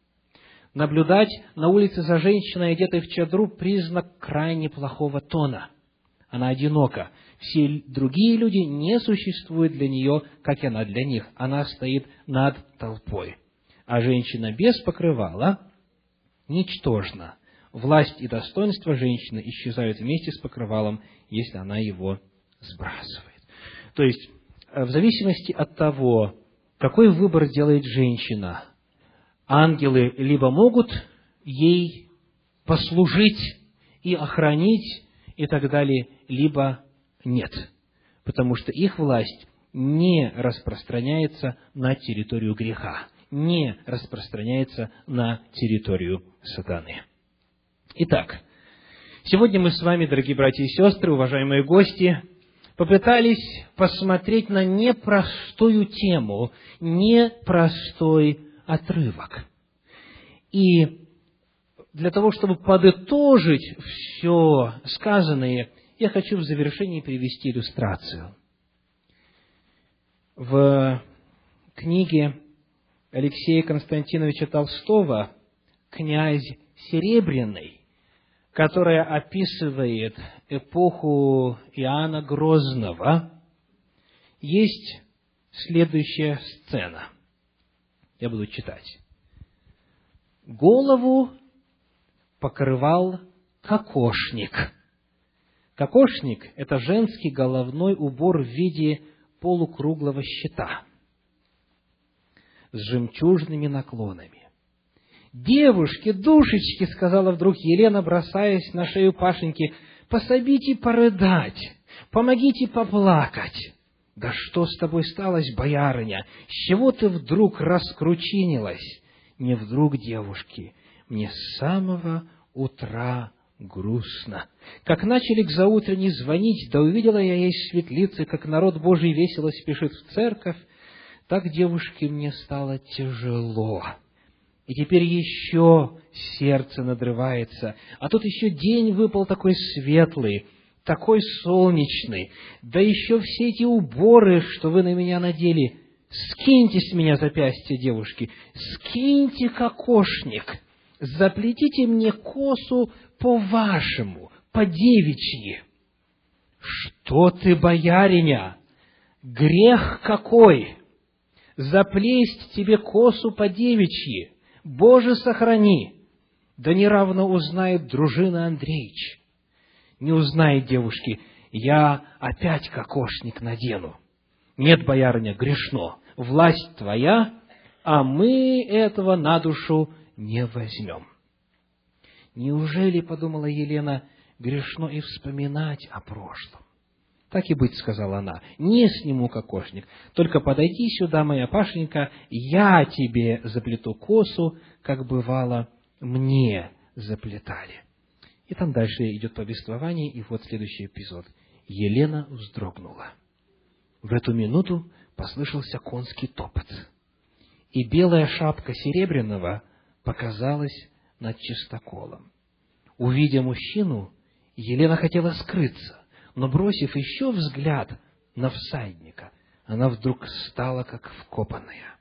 Наблюдать 0.75 1.29
на 1.55 1.69
улице 1.69 2.01
за 2.01 2.19
женщиной, 2.19 2.73
одетой 2.73 3.01
в 3.01 3.09
чадру, 3.09 3.47
признак 3.47 4.19
крайне 4.19 4.71
плохого 4.71 5.21
тона. 5.21 5.69
Она 6.31 6.49
одинока. 6.49 7.11
Все 7.39 7.83
другие 7.87 8.39
люди 8.39 8.57
не 8.57 8.99
существуют 9.01 9.75
для 9.75 9.87
нее, 9.87 10.23
как 10.43 10.65
и 10.65 10.67
она 10.67 10.87
для 10.87 11.05
них. 11.05 11.29
Она 11.35 11.67
стоит 11.67 12.07
над 12.27 12.57
толпой. 12.79 13.37
А 13.85 14.01
женщина 14.01 14.51
без 14.53 14.81
покрывала 14.81 15.61
ничтожна. 16.49 17.37
Власть 17.73 18.19
и 18.21 18.27
достоинство 18.27 18.95
женщины 18.95 19.43
исчезают 19.45 19.99
вместе 19.99 20.33
с 20.33 20.41
покрывалом, 20.41 21.03
если 21.29 21.59
она 21.59 21.77
его 21.77 22.19
сбрасывает. 22.61 23.43
То 23.95 24.05
есть, 24.05 24.31
в 24.75 24.89
зависимости 24.89 25.53
от 25.53 25.77
того, 25.77 26.35
какой 26.79 27.11
выбор 27.11 27.49
делает 27.49 27.85
женщина– 27.85 28.65
ангелы 29.47 30.15
либо 30.17 30.51
могут 30.51 30.91
ей 31.45 32.09
послужить 32.65 33.59
и 34.03 34.15
охранить 34.15 35.05
и 35.37 35.47
так 35.47 35.69
далее, 35.71 36.09
либо 36.29 36.85
нет, 37.25 37.53
потому 38.25 38.55
что 38.55 38.73
их 38.73 38.99
власть 38.99 39.47
не 39.73 40.33
распространяется 40.37 41.57
на 41.75 41.95
территорию 41.95 42.55
греха, 42.55 43.09
не 43.31 43.77
распространяется 43.87 44.91
на 45.07 45.41
территорию 45.53 46.23
сатаны. 46.43 47.03
Итак, 47.95 48.41
сегодня 49.25 49.61
мы 49.61 49.71
с 49.71 49.83
вами, 49.83 50.07
дорогие 50.07 50.37
братья 50.37 50.63
и 50.63 50.69
сестры, 50.69 51.13
уважаемые 51.13 51.65
гости, 51.65 52.23
попытались 52.77 53.67
посмотреть 53.77 54.49
на 54.49 54.65
непростую 54.65 55.87
тему, 55.87 56.53
непростой 56.81 58.39
отрывок. 58.73 59.45
И 60.51 61.07
для 61.93 62.11
того, 62.11 62.33
чтобы 62.33 62.57
подытожить 62.57 63.77
все 63.79 64.75
сказанное, 64.87 65.71
я 65.99 66.09
хочу 66.09 66.39
в 66.39 66.45
завершении 66.45 67.01
привести 67.01 67.51
иллюстрацию. 67.51 68.35
В 70.37 71.03
книге 71.75 72.39
Алексея 73.11 73.63
Константиновича 73.63 74.47
Толстого 74.47 75.31
«Князь 75.91 76.47
Серебряный», 76.91 77.83
которая 78.53 79.05
описывает 79.05 80.17
эпоху 80.49 81.59
Иоанна 81.75 82.23
Грозного, 82.23 83.31
есть 84.41 85.03
следующая 85.53 86.39
сцена– 86.39 87.09
я 88.23 88.31
буду 88.31 88.47
читать. 88.47 88.87
Голову 90.47 91.31
покрывал 92.39 93.19
кокошник. 93.63 94.53
Кокошник– 95.75 96.47
это 96.57 96.79
женский 96.79 97.31
головной 97.31 97.97
убор 97.99 98.45
в 98.45 98.47
виде 98.47 99.03
полукруглого 99.41 100.23
щита 100.23 100.85
с 102.71 102.79
жемчужными 102.93 103.67
наклонами. 103.67 104.49
«Девушки, 105.33 106.13
душечки!»— 106.13 106.85
сказала 106.93 107.33
вдруг 107.33 107.57
Елена, 107.57 108.03
бросаясь 108.03 108.73
на 108.73 108.87
шею 108.87 109.13
Пашеньки. 109.15 109.75
«Пособите 110.09 110.77
порыдать, 110.77 111.61
помогите 112.13 112.69
поплакать!» 112.69 113.75
Да 114.17 114.33
что 114.33 114.67
с 114.67 114.77
тобой 114.77 115.05
сталось, 115.05 115.55
боярыня? 115.57 116.27
С 116.49 116.53
чего 116.69 116.93
ты 116.93 117.09
вдруг 117.09 117.61
раскручинилась? 117.61 119.01
Не 119.39 119.55
вдруг, 119.57 119.97
девушки, 119.97 120.75
мне 121.09 121.31
с 121.31 121.59
самого 121.59 122.25
утра 122.55 123.33
грустно. 123.59 124.47
Как 124.85 125.05
начали 125.05 125.43
к 125.43 125.51
заутренне 125.51 126.11
звонить, 126.11 126.71
да 126.71 126.81
увидела 126.81 127.19
я 127.19 127.35
ей 127.35 127.53
светлицы, 127.71 128.25
как 128.25 128.45
народ 128.47 128.81
Божий 128.81 129.13
весело 129.13 129.51
спешит 129.51 129.93
в 129.93 130.13
церковь, 130.13 130.57
так 131.29 131.51
девушке 131.51 132.09
мне 132.09 132.33
стало 132.33 132.79
тяжело. 132.79 133.83
И 134.67 134.75
теперь 134.75 135.05
еще 135.05 135.99
сердце 136.39 136.83
надрывается, 136.83 137.77
а 137.99 138.09
тут 138.09 138.25
еще 138.25 138.51
день 138.51 138.93
выпал 138.93 139.27
такой 139.27 139.55
светлый, 139.55 140.47
такой 140.85 141.21
солнечный, 141.43 142.33
да 142.63 142.81
еще 142.81 143.21
все 143.21 143.49
эти 143.49 143.65
уборы, 143.65 144.41
что 144.41 144.71
вы 144.71 144.83
на 144.83 144.95
меня 144.95 145.21
надели, 145.21 145.77
скиньте 146.11 146.81
с 146.81 146.93
меня 146.93 147.17
запястье, 147.17 147.79
девушки, 147.79 148.31
скиньте 148.55 149.49
кокошник, 149.49 150.59
заплетите 150.99 151.87
мне 151.87 152.13
косу 152.13 152.91
по-вашему, 153.19 154.31
по-девичьи. 154.53 155.61
Что 156.59 157.31
ты, 157.31 157.57
бояриня, 157.57 158.57
грех 159.23 160.01
какой! 160.03 160.77
Заплесть 161.57 162.53
тебе 162.55 162.79
косу 162.79 163.31
по-девичьи, 163.33 164.33
Боже, 164.65 165.15
сохрани! 165.17 165.95
Да 166.57 166.73
неравно 166.73 167.27
узнает 167.27 167.89
дружина 167.89 168.47
Андреич 168.47 169.22
не 170.03 170.13
узнает 170.13 170.67
девушки, 170.67 171.21
я 171.53 172.03
опять 172.19 172.69
кокошник 172.69 173.41
надену. 173.41 173.97
Нет, 174.57 174.85
боярыня, 174.85 175.35
грешно. 175.35 175.99
Власть 176.17 176.77
твоя, 176.77 177.33
а 177.85 178.03
мы 178.03 178.65
этого 178.69 179.17
на 179.17 179.39
душу 179.39 179.91
не 180.17 180.45
возьмем. 180.45 181.07
Неужели, 182.35 183.01
подумала 183.01 183.47
Елена, 183.47 184.03
грешно 184.39 184.87
и 184.87 185.01
вспоминать 185.01 185.87
о 185.91 186.01
прошлом? 186.01 186.63
Так 187.31 187.45
и 187.49 187.55
быть, 187.55 187.75
сказала 187.77 188.19
она, 188.19 188.43
не 188.59 188.89
сниму 188.89 189.29
кокошник, 189.29 189.87
только 190.15 190.41
подойди 190.41 190.89
сюда, 190.99 191.25
моя 191.25 191.47
Пашенька, 191.47 192.11
я 192.29 192.85
тебе 192.85 193.41
заплету 193.45 193.95
косу, 193.95 194.59
как 194.83 195.07
бывало 195.07 195.69
мне 196.01 196.73
заплетали. 196.95 197.82
И 198.53 198.55
там 198.55 198.71
дальше 198.71 199.05
идет 199.17 199.33
повествование, 199.33 200.13
и 200.13 200.23
вот 200.29 200.45
следующий 200.45 200.85
эпизод. 200.85 201.25
Елена 201.69 202.27
вздрогнула. 202.29 203.15
В 204.03 204.13
эту 204.13 204.35
минуту 204.35 204.93
послышался 205.17 205.79
конский 205.79 206.27
топот, 206.27 206.67
и 207.71 207.89
белая 207.89 208.27
шапка 208.27 208.75
серебряного 208.75 209.63
показалась 210.05 210.91
над 211.19 211.39
чистоколом. 211.39 212.31
Увидя 212.99 213.41
мужчину, 213.41 214.13
Елена 214.55 214.97
хотела 214.97 215.31
скрыться, 215.31 216.05
но, 216.35 216.47
бросив 216.47 216.95
еще 216.95 217.33
взгляд 217.33 217.99
на 218.35 218.51
всадника, 218.51 219.33
она 219.65 219.89
вдруг 219.89 220.29
стала 220.51 220.83
как 220.83 221.11
вкопанная. 221.25 221.97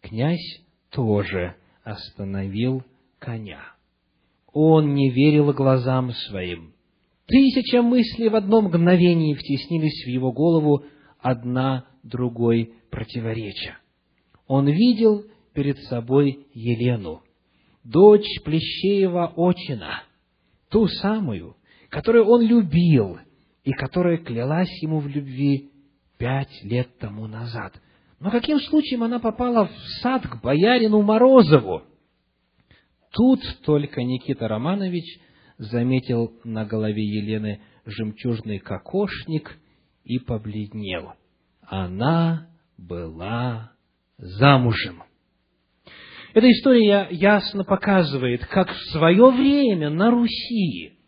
Князь 0.00 0.62
тоже 0.90 1.56
остановил 1.82 2.84
коня. 3.18 3.74
Он 4.52 4.94
не 4.94 5.10
верил 5.10 5.52
глазам 5.52 6.12
своим. 6.12 6.74
Тысяча 7.26 7.82
мыслей 7.82 8.28
в 8.28 8.36
одно 8.36 8.60
мгновение 8.60 9.34
втеснились 9.34 10.04
в 10.04 10.08
его 10.08 10.32
голову, 10.32 10.84
одна 11.18 11.86
другой 12.02 12.74
противореча. 12.90 13.78
Он 14.46 14.68
видел 14.68 15.24
перед 15.54 15.78
собой 15.84 16.46
Елену, 16.52 17.22
дочь 17.84 18.42
Плещеева 18.44 19.32
Очина, 19.36 20.02
ту 20.68 20.86
самую, 20.88 21.56
которую 21.88 22.26
он 22.26 22.42
любил 22.42 23.18
и 23.64 23.72
которая 23.72 24.18
клялась 24.18 24.82
ему 24.82 24.98
в 24.98 25.06
любви 25.06 25.70
пять 26.18 26.62
лет 26.62 26.98
тому 26.98 27.26
назад. 27.26 27.80
Но 28.20 28.30
каким 28.30 28.60
случаем 28.60 29.02
она 29.02 29.18
попала 29.18 29.66
в 29.66 29.76
сад 30.02 30.26
к 30.26 30.42
боярину 30.42 31.02
Морозову? 31.02 31.82
Тут 33.12 33.40
только 33.64 34.02
Никита 34.02 34.48
Романович 34.48 35.20
заметил 35.58 36.32
на 36.44 36.64
голове 36.64 37.04
Елены 37.04 37.60
жемчужный 37.84 38.58
кокошник 38.58 39.58
и 40.04 40.18
побледнел. 40.18 41.12
Она 41.60 42.48
была 42.78 43.72
замужем. 44.16 45.02
Эта 46.32 46.50
история 46.50 47.08
ясно 47.10 47.64
показывает, 47.64 48.46
как 48.46 48.70
в 48.70 48.90
свое 48.92 49.30
время 49.30 49.90
на 49.90 50.10
Руси 50.10 50.98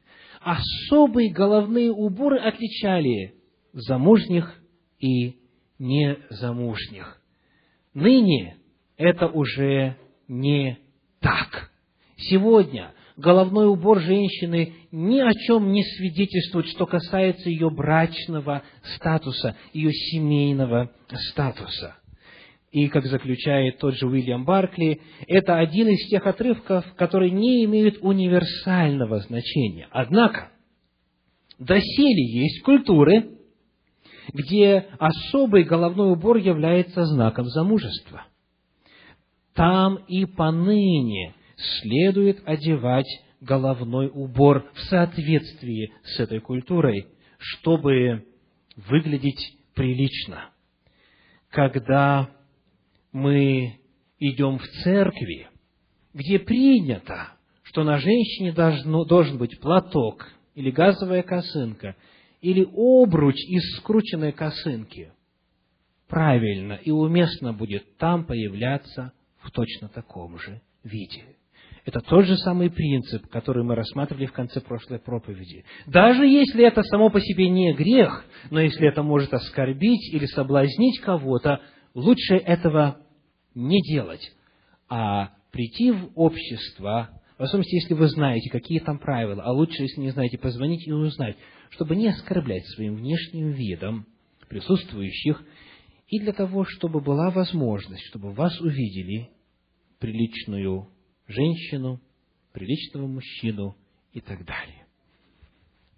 особые 0.42 1.32
головные 1.32 1.90
уборы 1.90 2.38
отличали 2.38 3.34
замужних 3.72 4.54
и 4.98 5.38
незамужних. 5.78 7.18
Ныне 7.94 8.58
это 8.98 9.26
уже 9.26 9.96
не 10.28 10.78
так. 11.20 11.70
Сегодня 12.28 12.92
головной 13.16 13.68
убор 13.68 14.00
женщины 14.00 14.74
ни 14.90 15.20
о 15.20 15.32
чем 15.32 15.72
не 15.72 15.82
свидетельствует, 15.82 16.66
что 16.68 16.86
касается 16.86 17.48
ее 17.48 17.70
брачного 17.70 18.62
статуса, 18.96 19.56
ее 19.72 19.92
семейного 19.92 20.90
статуса. 21.30 21.96
И, 22.72 22.88
как 22.88 23.06
заключает 23.06 23.78
тот 23.78 23.94
же 23.94 24.06
Уильям 24.08 24.44
Баркли, 24.44 25.00
это 25.28 25.58
один 25.58 25.88
из 25.88 26.08
тех 26.08 26.26
отрывков, 26.26 26.84
которые 26.96 27.30
не 27.30 27.64
имеют 27.64 27.98
универсального 28.00 29.20
значения. 29.20 29.86
Однако, 29.92 30.50
доселе 31.58 32.42
есть 32.42 32.62
культуры, 32.64 33.30
где 34.32 34.86
особый 34.98 35.62
головной 35.62 36.10
убор 36.10 36.38
является 36.38 37.04
знаком 37.04 37.46
замужества. 37.46 38.26
Там 39.54 39.96
и 40.08 40.24
поныне 40.24 41.34
следует 41.56 42.42
одевать 42.46 43.06
головной 43.40 44.10
убор 44.12 44.70
в 44.74 44.80
соответствии 44.80 45.92
с 46.04 46.20
этой 46.20 46.40
культурой, 46.40 47.08
чтобы 47.38 48.26
выглядеть 48.76 49.56
прилично. 49.74 50.50
Когда 51.50 52.30
мы 53.12 53.78
идем 54.18 54.58
в 54.58 54.66
церкви, 54.82 55.48
где 56.12 56.38
принято, 56.38 57.28
что 57.62 57.84
на 57.84 57.98
женщине 57.98 58.52
должно, 58.52 59.04
должен 59.04 59.38
быть 59.38 59.60
платок 59.60 60.26
или 60.54 60.70
газовая 60.70 61.22
косынка, 61.22 61.96
или 62.40 62.64
обруч 62.64 63.36
из 63.36 63.76
скрученной 63.78 64.32
косынки, 64.32 65.12
правильно 66.08 66.74
и 66.74 66.90
уместно 66.90 67.52
будет 67.52 67.96
там 67.96 68.24
появляться 68.24 69.12
в 69.40 69.50
точно 69.50 69.88
таком 69.88 70.38
же 70.38 70.60
виде. 70.82 71.24
Это 71.84 72.00
тот 72.00 72.24
же 72.24 72.36
самый 72.38 72.70
принцип, 72.70 73.26
который 73.28 73.62
мы 73.62 73.74
рассматривали 73.74 74.26
в 74.26 74.32
конце 74.32 74.60
прошлой 74.60 74.98
проповеди. 74.98 75.64
Даже 75.86 76.26
если 76.26 76.64
это 76.64 76.82
само 76.82 77.10
по 77.10 77.20
себе 77.20 77.50
не 77.50 77.74
грех, 77.74 78.24
но 78.50 78.60
если 78.60 78.88
это 78.88 79.02
может 79.02 79.34
оскорбить 79.34 80.12
или 80.12 80.24
соблазнить 80.24 81.00
кого-то, 81.00 81.60
лучше 81.94 82.36
этого 82.36 82.98
не 83.54 83.82
делать, 83.82 84.32
а 84.88 85.32
прийти 85.52 85.90
в 85.90 86.10
общество, 86.14 87.10
в 87.36 87.42
особенности, 87.42 87.74
если 87.74 87.94
вы 87.94 88.08
знаете, 88.08 88.48
какие 88.50 88.78
там 88.80 88.98
правила, 88.98 89.42
а 89.42 89.52
лучше, 89.52 89.82
если 89.82 90.00
не 90.00 90.10
знаете, 90.10 90.38
позвонить 90.38 90.86
и 90.88 90.92
узнать, 90.92 91.36
чтобы 91.68 91.96
не 91.96 92.08
оскорблять 92.08 92.64
своим 92.68 92.96
внешним 92.96 93.50
видом 93.50 94.06
присутствующих, 94.48 95.42
и 96.08 96.18
для 96.18 96.32
того, 96.32 96.64
чтобы 96.64 97.00
была 97.00 97.30
возможность, 97.30 98.04
чтобы 98.06 98.32
вас 98.32 98.58
увидели 98.60 99.28
приличную 99.98 100.88
женщину, 101.26 102.00
приличного 102.52 103.06
мужчину 103.06 103.76
и 104.12 104.20
так 104.20 104.44
далее. 104.44 104.86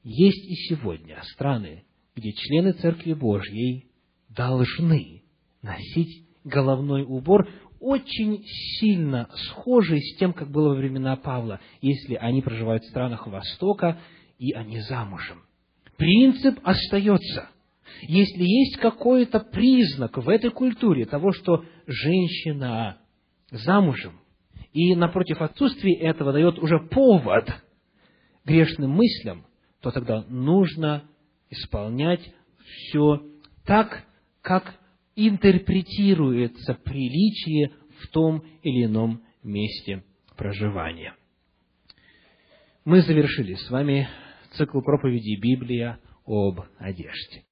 Есть 0.03 0.45
и 0.45 0.55
сегодня 0.69 1.21
страны, 1.35 1.85
где 2.15 2.33
члены 2.33 2.73
Церкви 2.73 3.13
Божьей 3.13 3.87
должны 4.29 5.23
носить 5.63 6.25
головной 6.45 7.03
убор, 7.03 7.49
очень 7.81 8.43
сильно 8.79 9.29
схожий 9.49 10.01
с 10.01 10.17
тем, 10.17 10.33
как 10.33 10.51
было 10.51 10.71
во 10.71 10.75
времена 10.77 11.17
Павла, 11.17 11.61
если 11.83 12.15
они 12.15 12.41
проживают 12.41 12.85
в 12.85 12.89
странах 12.89 13.27
Востока 13.27 14.01
и 14.39 14.53
они 14.53 14.81
замужем. 14.81 15.43
Принцип 15.97 16.59
остается. 16.63 17.51
Если 18.03 18.43
есть 18.43 18.77
какой-то 18.79 19.41
признак 19.41 20.19
в 20.19 20.29
этой 20.29 20.51
культуре 20.51 21.07
того, 21.07 21.33
что 21.33 21.65
женщина 21.87 22.99
замужем, 23.51 24.21
и 24.77 24.95
напротив 24.95 25.41
отсутствия 25.41 25.95
этого 25.95 26.35
дает 26.35 26.59
уже 26.59 26.79
повод 26.79 27.49
грешным 28.45 28.91
мыслям, 28.91 29.47
то 29.81 29.91
тогда 29.91 30.23
нужно 30.29 31.05
исполнять 31.49 32.21
все 32.63 33.23
так, 33.65 34.05
как 34.43 34.75
интерпретируется 35.15 36.75
приличие 36.75 37.73
в 38.01 38.09
том 38.09 38.45
или 38.63 38.85
ином 38.85 39.23
месте 39.43 40.05
проживания. 40.37 41.15
Мы 42.85 43.01
завершили 43.01 43.55
с 43.55 43.71
вами 43.71 44.11
цикл 44.59 44.83
проповедей 44.83 45.41
Библия 45.41 46.01
об 46.27 46.61
одежде. 46.77 47.45